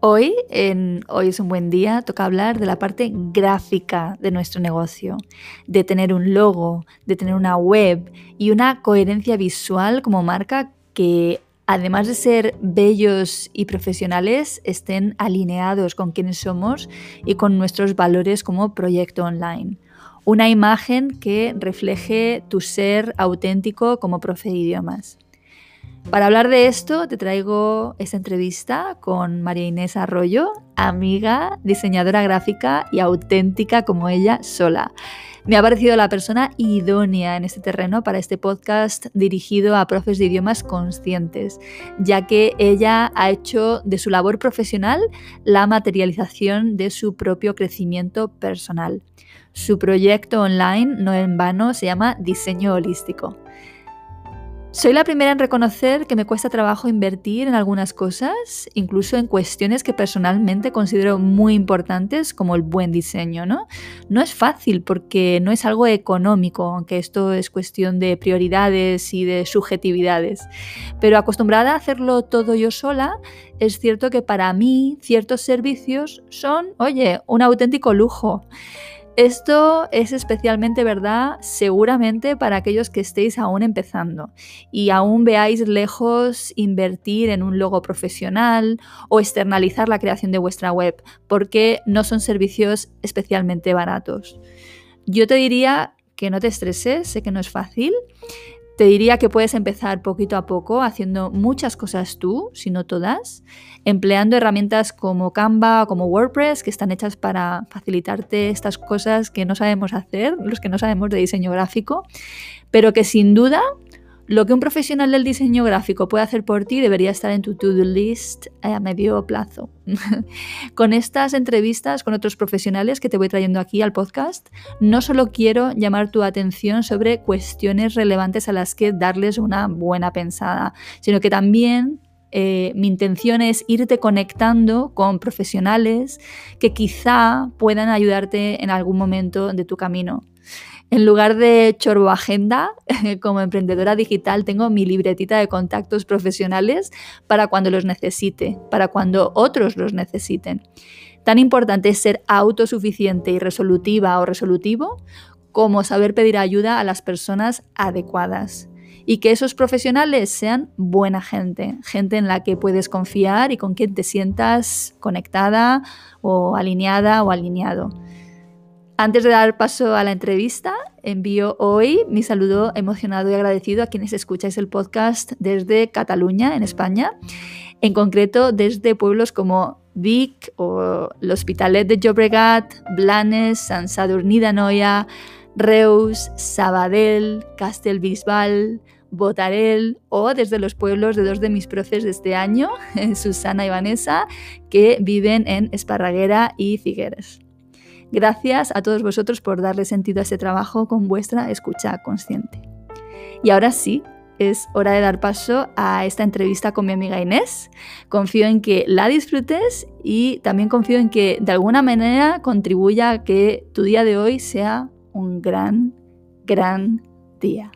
Hoy, 0.00 0.32
en 0.48 1.00
Hoy 1.08 1.28
es 1.28 1.40
un 1.40 1.48
buen 1.48 1.70
día, 1.70 2.02
toca 2.02 2.24
hablar 2.24 2.60
de 2.60 2.66
la 2.66 2.78
parte 2.78 3.10
gráfica 3.12 4.16
de 4.20 4.30
nuestro 4.30 4.60
negocio, 4.60 5.16
de 5.66 5.82
tener 5.82 6.14
un 6.14 6.34
logo, 6.34 6.84
de 7.06 7.16
tener 7.16 7.34
una 7.34 7.56
web 7.56 8.12
y 8.38 8.52
una 8.52 8.80
coherencia 8.82 9.36
visual 9.36 10.00
como 10.02 10.22
marca 10.22 10.70
que 10.94 11.40
además 11.66 12.06
de 12.06 12.14
ser 12.14 12.54
bellos 12.62 13.50
y 13.52 13.64
profesionales, 13.64 14.60
estén 14.62 15.16
alineados 15.18 15.96
con 15.96 16.12
quienes 16.12 16.38
somos 16.38 16.88
y 17.26 17.34
con 17.34 17.58
nuestros 17.58 17.96
valores 17.96 18.44
como 18.44 18.76
proyecto 18.76 19.24
online. 19.24 19.78
Una 20.24 20.48
imagen 20.48 21.18
que 21.18 21.56
refleje 21.58 22.44
tu 22.48 22.60
ser 22.60 23.14
auténtico 23.18 23.98
como 23.98 24.20
profe 24.20 24.50
de 24.50 24.58
idiomas. 24.58 25.18
Para 26.10 26.26
hablar 26.26 26.48
de 26.48 26.68
esto, 26.68 27.06
te 27.06 27.18
traigo 27.18 27.94
esta 27.98 28.16
entrevista 28.16 28.96
con 29.00 29.42
María 29.42 29.66
Inés 29.66 29.94
Arroyo, 29.96 30.52
amiga, 30.74 31.58
diseñadora 31.64 32.22
gráfica 32.22 32.86
y 32.90 33.00
auténtica 33.00 33.84
como 33.84 34.08
ella 34.08 34.42
sola. 34.42 34.92
Me 35.44 35.56
ha 35.56 35.62
parecido 35.62 35.96
la 35.96 36.08
persona 36.08 36.50
idónea 36.58 37.36
en 37.36 37.44
este 37.44 37.60
terreno 37.60 38.02
para 38.02 38.18
este 38.18 38.36
podcast 38.36 39.06
dirigido 39.14 39.76
a 39.76 39.86
profes 39.86 40.18
de 40.18 40.26
idiomas 40.26 40.62
conscientes, 40.62 41.58
ya 41.98 42.26
que 42.26 42.54
ella 42.58 43.12
ha 43.14 43.30
hecho 43.30 43.80
de 43.84 43.96
su 43.96 44.10
labor 44.10 44.38
profesional 44.38 45.00
la 45.44 45.66
materialización 45.66 46.76
de 46.76 46.90
su 46.90 47.16
propio 47.16 47.54
crecimiento 47.54 48.28
personal. 48.28 49.02
Su 49.52 49.78
proyecto 49.78 50.42
online, 50.42 50.96
no 51.02 51.14
en 51.14 51.36
vano, 51.36 51.72
se 51.74 51.86
llama 51.86 52.16
Diseño 52.20 52.74
Holístico. 52.74 53.38
Soy 54.70 54.92
la 54.92 55.02
primera 55.02 55.32
en 55.32 55.38
reconocer 55.38 56.06
que 56.06 56.14
me 56.14 56.26
cuesta 56.26 56.50
trabajo 56.50 56.88
invertir 56.88 57.48
en 57.48 57.54
algunas 57.54 57.94
cosas, 57.94 58.68
incluso 58.74 59.16
en 59.16 59.26
cuestiones 59.26 59.82
que 59.82 59.94
personalmente 59.94 60.72
considero 60.72 61.18
muy 61.18 61.54
importantes, 61.54 62.34
como 62.34 62.54
el 62.54 62.60
buen 62.60 62.92
diseño, 62.92 63.46
¿no? 63.46 63.66
No 64.10 64.20
es 64.20 64.34
fácil 64.34 64.82
porque 64.82 65.40
no 65.42 65.52
es 65.52 65.64
algo 65.64 65.86
económico, 65.86 66.64
aunque 66.64 66.98
esto 66.98 67.32
es 67.32 67.48
cuestión 67.48 67.98
de 67.98 68.18
prioridades 68.18 69.14
y 69.14 69.24
de 69.24 69.46
subjetividades. 69.46 70.46
Pero 71.00 71.16
acostumbrada 71.16 71.72
a 71.72 71.76
hacerlo 71.76 72.22
todo 72.22 72.54
yo 72.54 72.70
sola, 72.70 73.16
es 73.60 73.78
cierto 73.78 74.10
que 74.10 74.20
para 74.20 74.52
mí 74.52 74.98
ciertos 75.00 75.40
servicios 75.40 76.22
son, 76.28 76.66
oye, 76.76 77.20
un 77.26 77.40
auténtico 77.40 77.94
lujo. 77.94 78.46
Esto 79.18 79.88
es 79.90 80.12
especialmente 80.12 80.84
verdad 80.84 81.38
seguramente 81.40 82.36
para 82.36 82.54
aquellos 82.54 82.88
que 82.88 83.00
estéis 83.00 83.36
aún 83.36 83.64
empezando 83.64 84.30
y 84.70 84.90
aún 84.90 85.24
veáis 85.24 85.66
lejos 85.66 86.52
invertir 86.54 87.28
en 87.30 87.42
un 87.42 87.58
logo 87.58 87.82
profesional 87.82 88.78
o 89.08 89.18
externalizar 89.18 89.88
la 89.88 89.98
creación 89.98 90.30
de 90.30 90.38
vuestra 90.38 90.70
web, 90.70 91.02
porque 91.26 91.80
no 91.84 92.04
son 92.04 92.20
servicios 92.20 92.90
especialmente 93.02 93.74
baratos. 93.74 94.38
Yo 95.04 95.26
te 95.26 95.34
diría 95.34 95.96
que 96.14 96.30
no 96.30 96.38
te 96.38 96.46
estreses, 96.46 97.08
sé 97.08 97.20
que 97.20 97.32
no 97.32 97.40
es 97.40 97.48
fácil, 97.48 97.94
te 98.78 98.84
diría 98.84 99.18
que 99.18 99.28
puedes 99.28 99.54
empezar 99.54 100.02
poquito 100.02 100.36
a 100.36 100.46
poco 100.46 100.82
haciendo 100.82 101.32
muchas 101.32 101.76
cosas 101.76 102.20
tú, 102.20 102.52
si 102.54 102.70
no 102.70 102.86
todas, 102.86 103.42
empleando 103.84 104.36
herramientas 104.36 104.92
como 104.92 105.32
Canva 105.32 105.82
o 105.82 105.88
como 105.88 106.06
WordPress 106.06 106.62
que 106.62 106.70
están 106.70 106.92
hechas 106.92 107.16
para 107.16 107.66
facilitarte 107.70 108.50
estas 108.50 108.78
cosas 108.78 109.32
que 109.32 109.44
no 109.44 109.56
sabemos 109.56 109.94
hacer, 109.94 110.36
los 110.40 110.60
que 110.60 110.68
no 110.68 110.78
sabemos 110.78 111.10
de 111.10 111.18
diseño 111.18 111.50
gráfico, 111.50 112.06
pero 112.70 112.92
que 112.92 113.02
sin 113.02 113.34
duda 113.34 113.60
lo 114.28 114.44
que 114.44 114.52
un 114.52 114.60
profesional 114.60 115.10
del 115.10 115.24
diseño 115.24 115.64
gráfico 115.64 116.06
puede 116.06 116.22
hacer 116.22 116.44
por 116.44 116.66
ti 116.66 116.80
debería 116.80 117.10
estar 117.10 117.30
en 117.30 117.40
tu 117.40 117.54
to-do 117.54 117.82
list 117.82 118.46
a 118.62 118.78
medio 118.78 119.26
plazo. 119.26 119.70
con 120.74 120.92
estas 120.92 121.32
entrevistas 121.32 122.04
con 122.04 122.12
otros 122.12 122.36
profesionales 122.36 123.00
que 123.00 123.08
te 123.08 123.16
voy 123.16 123.28
trayendo 123.28 123.58
aquí 123.58 123.80
al 123.80 123.92
podcast, 123.92 124.48
no 124.80 125.00
solo 125.00 125.32
quiero 125.32 125.72
llamar 125.72 126.10
tu 126.10 126.22
atención 126.22 126.82
sobre 126.82 127.22
cuestiones 127.22 127.94
relevantes 127.94 128.50
a 128.50 128.52
las 128.52 128.74
que 128.74 128.92
darles 128.92 129.38
una 129.38 129.66
buena 129.66 130.12
pensada, 130.12 130.74
sino 131.00 131.20
que 131.20 131.30
también 131.30 132.00
eh, 132.30 132.72
mi 132.74 132.88
intención 132.88 133.40
es 133.40 133.64
irte 133.66 133.98
conectando 133.98 134.92
con 134.92 135.18
profesionales 135.18 136.20
que 136.60 136.74
quizá 136.74 137.50
puedan 137.56 137.88
ayudarte 137.88 138.62
en 138.62 138.68
algún 138.68 138.98
momento 138.98 139.54
de 139.54 139.64
tu 139.64 139.78
camino. 139.78 140.24
En 140.90 141.04
lugar 141.04 141.36
de 141.36 141.76
chorbo 141.78 142.08
agenda, 142.08 142.70
como 143.20 143.40
emprendedora 143.40 143.94
digital 143.94 144.44
tengo 144.44 144.70
mi 144.70 144.86
libretita 144.86 145.38
de 145.38 145.48
contactos 145.48 146.04
profesionales 146.04 146.90
para 147.26 147.48
cuando 147.48 147.70
los 147.70 147.84
necesite, 147.84 148.58
para 148.70 148.88
cuando 148.88 149.32
otros 149.34 149.76
los 149.76 149.92
necesiten. 149.92 150.62
Tan 151.24 151.38
importante 151.38 151.90
es 151.90 151.98
ser 151.98 152.22
autosuficiente 152.26 153.30
y 153.30 153.38
resolutiva 153.38 154.18
o 154.18 154.24
resolutivo 154.24 155.04
como 155.52 155.84
saber 155.84 156.14
pedir 156.14 156.38
ayuda 156.38 156.80
a 156.80 156.84
las 156.84 157.02
personas 157.02 157.64
adecuadas. 157.74 158.70
Y 159.04 159.18
que 159.18 159.30
esos 159.30 159.54
profesionales 159.54 160.30
sean 160.30 160.70
buena 160.76 161.20
gente, 161.20 161.78
gente 161.82 162.16
en 162.16 162.28
la 162.28 162.44
que 162.44 162.56
puedes 162.56 162.88
confiar 162.88 163.52
y 163.52 163.56
con 163.56 163.74
quien 163.74 163.94
te 163.94 164.02
sientas 164.02 164.94
conectada 165.00 165.82
o 166.20 166.56
alineada 166.56 167.22
o 167.22 167.30
alineado. 167.30 167.90
Antes 169.00 169.22
de 169.22 169.30
dar 169.30 169.56
paso 169.56 169.94
a 169.94 170.02
la 170.02 170.10
entrevista, 170.10 170.74
envío 171.04 171.54
hoy 171.60 172.00
mi 172.08 172.24
saludo 172.24 172.72
emocionado 172.74 173.30
y 173.30 173.34
agradecido 173.34 173.84
a 173.84 173.86
quienes 173.86 174.12
escucháis 174.12 174.58
el 174.58 174.66
podcast 174.66 175.34
desde 175.38 175.92
Cataluña, 175.92 176.56
en 176.56 176.64
España, 176.64 177.12
en 177.80 177.94
concreto 177.94 178.50
desde 178.50 178.96
pueblos 178.96 179.30
como 179.30 179.80
Vic 179.94 180.52
o 180.56 181.10
l'Hospitalet 181.20 181.86
de 181.86 181.98
Llobregat, 181.98 182.74
Blanes, 182.96 183.60
Sant 183.60 183.86
Sadurní 183.86 184.40
d'Anoia, 184.40 185.06
Reus, 185.54 186.32
Sabadell, 186.34 187.46
Castelbisbal, 187.56 188.80
Botarel 189.12 189.98
o 190.08 190.34
desde 190.34 190.58
los 190.58 190.74
pueblos 190.74 191.14
de 191.14 191.22
dos 191.22 191.38
de 191.38 191.50
mis 191.50 191.68
profes 191.68 192.02
de 192.02 192.10
este 192.10 192.34
año, 192.34 192.68
Susana 193.14 193.64
y 193.64 193.68
Vanessa, 193.68 194.26
que 194.70 194.98
viven 195.00 195.46
en 195.46 195.68
Esparraguera 195.70 196.54
y 196.58 196.78
Figueres. 196.78 197.38
Gracias 198.10 198.72
a 198.74 198.82
todos 198.82 199.02
vosotros 199.02 199.40
por 199.40 199.60
darle 199.60 199.84
sentido 199.84 200.20
a 200.20 200.22
este 200.22 200.38
trabajo 200.38 200.88
con 200.88 201.08
vuestra 201.08 201.50
escucha 201.50 201.98
consciente. 202.02 202.62
Y 203.42 203.50
ahora 203.50 203.70
sí, 203.70 204.02
es 204.38 204.68
hora 204.72 204.92
de 204.92 205.00
dar 205.00 205.20
paso 205.20 205.68
a 205.76 206.06
esta 206.06 206.22
entrevista 206.22 206.72
con 206.72 206.86
mi 206.86 206.92
amiga 206.92 207.20
Inés. 207.20 207.70
Confío 208.08 208.46
en 208.46 208.60
que 208.60 208.84
la 208.86 209.08
disfrutes 209.08 209.88
y 210.02 210.38
también 210.38 210.68
confío 210.68 210.98
en 210.98 211.10
que 211.10 211.38
de 211.40 211.52
alguna 211.52 211.82
manera 211.82 212.40
contribuya 212.40 213.10
a 213.10 213.24
que 213.24 213.66
tu 213.72 213.82
día 213.82 214.04
de 214.04 214.16
hoy 214.16 214.38
sea 214.38 214.90
un 215.12 215.42
gran, 215.42 215.94
gran 216.44 217.02
día. 217.40 217.72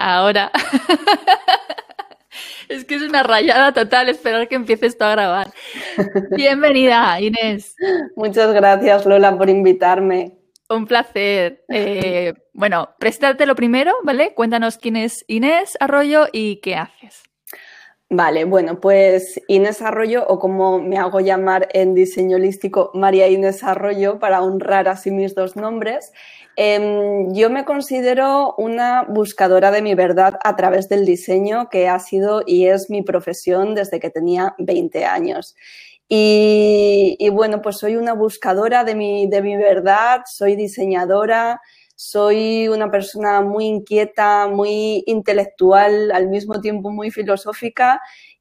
Ahora. 0.00 0.50
es 2.70 2.86
que 2.86 2.94
es 2.94 3.02
una 3.02 3.22
rayada 3.22 3.74
total 3.74 4.08
esperar 4.08 4.48
que 4.48 4.54
empiece 4.54 4.86
esto 4.86 5.04
a 5.04 5.12
grabar. 5.12 5.52
Bienvenida, 6.30 7.20
Inés. 7.20 7.76
Muchas 8.16 8.50
gracias, 8.54 9.04
Lola, 9.04 9.36
por 9.36 9.50
invitarme. 9.50 10.38
Un 10.70 10.86
placer. 10.86 11.64
Eh, 11.68 12.32
bueno, 12.54 12.88
preséntate 12.98 13.44
lo 13.44 13.54
primero, 13.54 13.92
¿vale? 14.02 14.32
Cuéntanos 14.32 14.78
quién 14.78 14.96
es 14.96 15.22
Inés 15.28 15.76
Arroyo 15.80 16.28
y 16.32 16.60
qué 16.62 16.76
haces. 16.76 17.22
Vale, 18.12 18.44
bueno, 18.44 18.80
pues 18.80 19.40
Inés 19.46 19.80
Arroyo, 19.82 20.26
o 20.26 20.40
como 20.40 20.80
me 20.80 20.96
hago 20.96 21.20
llamar 21.20 21.68
en 21.74 21.94
diseño 21.94 22.38
holístico, 22.38 22.90
María 22.92 23.28
Inés 23.28 23.62
Arroyo, 23.62 24.18
para 24.18 24.42
honrar 24.42 24.88
así 24.88 25.12
mis 25.12 25.36
dos 25.36 25.54
nombres. 25.54 26.12
Em, 26.56 27.32
yo 27.32 27.48
me 27.48 27.64
considero 27.64 28.54
una 28.58 29.04
buscadora 29.08 29.70
de 29.70 29.82
mi 29.82 29.94
verdad 29.94 30.38
a 30.42 30.56
través 30.56 30.88
del 30.88 31.06
diseño, 31.06 31.68
que 31.70 31.88
ha 31.88 31.98
sido 31.98 32.42
y 32.46 32.66
es 32.66 32.90
mi 32.90 33.02
profesión 33.02 33.74
desde 33.74 34.00
que 34.00 34.10
tenía 34.10 34.54
20 34.58 35.04
años. 35.04 35.56
Y, 36.08 37.28
bueno, 37.32 37.62
pues 37.62 37.78
soy 37.78 37.94
una 37.96 38.14
buscadora 38.14 38.82
de 38.82 38.96
mi, 38.96 39.28
de 39.28 39.42
mi 39.42 39.56
verdad, 39.56 40.22
soy 40.26 40.56
diseñadora, 40.56 41.60
soy 41.94 42.66
una 42.66 42.90
persona 42.90 43.42
muy 43.42 43.66
inquieta, 43.66 44.48
muy 44.48 45.04
intelectual, 45.06 46.10
al 46.10 46.28
mismo 46.28 46.60
tiempo 46.60 46.90
muy 46.90 47.12
filosófica 47.12 48.00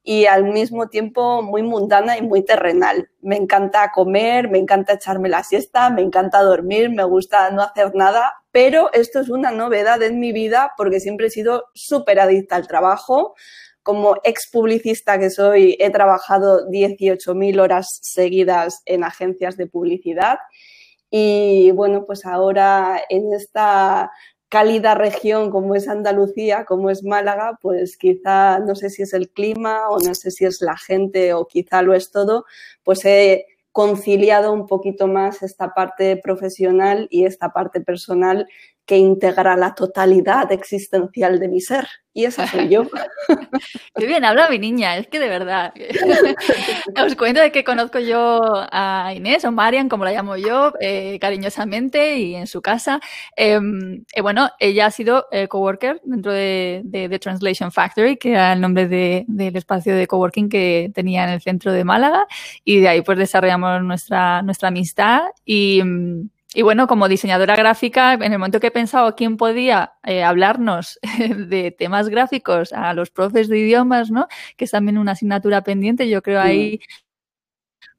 y 0.10 0.26
al 0.26 0.46
mismo 0.46 0.88
tiempo 0.88 1.44
muy 1.44 1.62
mundana 1.62 2.18
y 2.18 2.24
muy 2.24 2.44
terrenal. 2.44 3.12
Me 3.22 3.36
encanta 3.36 3.92
comer, 3.94 4.50
me 4.50 4.58
encanta 4.58 4.94
echarme 4.94 5.30
la 5.30 5.44
siesta, 5.44 5.92
me 5.92 6.02
encanta 6.02 6.42
dormir, 6.42 6.90
me 6.90 7.04
gusta 7.04 7.52
no 7.52 7.62
hacer 7.62 7.94
nada, 7.94 8.34
pero 8.50 8.92
esto 8.94 9.20
es 9.20 9.30
una 9.30 9.52
novedad 9.52 10.02
en 10.02 10.20
mi 10.20 10.32
vida 10.32 10.72
porque 10.78 11.00
siempre 11.00 11.28
he 11.28 11.30
sido 11.30 11.66
súper 11.76 12.20
adicta 12.20 12.56
al 12.56 12.68
trabajo. 12.68 13.36
Como 13.84 14.16
ex 14.24 14.50
publicista 14.52 15.20
que 15.20 15.30
soy, 15.30 15.78
he 15.80 15.92
trabajado 15.92 16.68
18.000 16.68 17.62
horas 17.62 18.00
seguidas 18.02 18.82
en 18.88 19.04
agencias 19.04 19.58
de 19.58 19.68
publicidad 19.68 20.40
y 21.12 21.70
bueno, 21.70 22.06
pues 22.08 22.26
ahora 22.26 23.00
en 23.10 23.32
esta 23.32 24.10
cálida 24.50 24.96
región 24.96 25.52
como 25.52 25.76
es 25.76 25.88
Andalucía, 25.88 26.66
como 26.66 26.90
es 26.90 27.04
Málaga, 27.04 27.58
pues 27.62 27.98
quizá 27.98 28.60
no 28.60 28.76
sé 28.76 28.90
si 28.90 29.04
es 29.04 29.14
el 29.14 29.30
clima 29.30 29.90
o 29.90 30.00
no 30.00 30.16
sé 30.16 30.32
si 30.32 30.46
es 30.46 30.62
la 30.62 30.76
gente 30.76 31.34
o 31.34 31.48
quizá 31.48 31.82
lo 31.84 31.94
es 31.94 32.12
todo, 32.12 32.46
pues 32.84 33.06
he 33.06 33.46
conciliado 33.72 34.52
un 34.52 34.66
poquito 34.66 35.08
más 35.08 35.44
esta 35.44 35.74
parte 35.74 36.18
profesional 36.18 37.08
y 37.12 37.26
esta 37.26 37.54
parte 37.54 37.80
personal 37.80 38.48
que 38.90 38.98
integra 38.98 39.56
la 39.56 39.76
totalidad 39.76 40.52
existencial 40.52 41.40
de 41.40 41.48
mi 41.48 41.62
ser. 41.62 41.88
Y 42.12 42.26
esa 42.26 42.48
soy 42.48 42.70
yo. 42.70 42.88
Qué 43.96 44.08
bien 44.08 44.26
habla 44.26 44.50
mi 44.50 44.58
niña, 44.58 44.98
es 44.98 45.06
que 45.06 45.20
de 45.20 45.30
verdad. 45.30 45.72
Os 47.06 47.16
cuento 47.16 47.40
de 47.40 47.52
que 47.52 47.64
conozco 47.64 48.00
yo 48.00 48.42
a 48.72 49.14
Inés 49.16 49.46
o 49.46 49.52
Marian, 49.52 49.90
como 49.90 50.06
la 50.06 50.12
llamo 50.12 50.38
yo, 50.38 50.74
eh, 50.82 51.20
cariñosamente 51.22 52.18
y 52.18 52.34
en 52.34 52.48
su 52.48 52.64
casa. 52.64 53.00
Em, 53.36 54.06
eh, 54.12 54.22
bueno, 54.22 54.50
ella 54.58 54.88
ha 54.88 54.92
sido 54.92 55.28
eh, 55.32 55.48
coworker 55.48 56.02
dentro 56.04 56.32
de, 56.32 56.84
The 56.92 57.20
Translation 57.20 57.72
Factory, 57.72 58.18
que 58.18 58.32
era 58.32 58.54
el 58.54 58.60
nombre 58.60 58.88
del 58.88 59.56
espacio 59.56 59.96
de 59.96 60.08
coworking 60.08 60.50
que 60.50 60.92
tenía 60.96 61.26
en 61.26 61.30
el 61.30 61.42
centro 61.42 61.72
de 61.72 61.84
Málaga. 61.84 62.26
Y 62.66 62.80
de 62.80 62.88
ahí 62.88 63.02
pues 63.04 63.20
desarrollamos 63.20 63.84
nuestra, 63.84 64.42
nuestra 64.42 64.70
amistad 64.70 65.22
y 65.46 65.84
mm, 65.84 66.30
y 66.54 66.64
bueno, 66.64 66.88
como 66.88 67.08
diseñadora 67.08 67.56
gráfica, 67.56 68.14
en 68.14 68.34
el 68.34 68.40
momento 68.40 68.60
que 68.60 68.68
he 68.68 68.72
pensado 68.72 69.16
quién 69.16 69.38
podía 69.38 69.94
eh, 70.04 70.24
hablarnos 70.24 71.00
de 71.48 71.72
temas 71.72 72.10
gráficos 72.10 72.74
a 72.74 72.94
los 72.94 73.12
profes 73.12 73.50
de 73.50 73.60
idiomas, 73.60 74.10
¿no? 74.10 74.28
Que 74.58 74.66
es 74.66 74.72
también 74.72 74.98
una 74.98 75.12
asignatura 75.12 75.62
pendiente, 75.64 76.10
yo 76.10 76.24
creo 76.24 76.42
ahí 76.42 76.80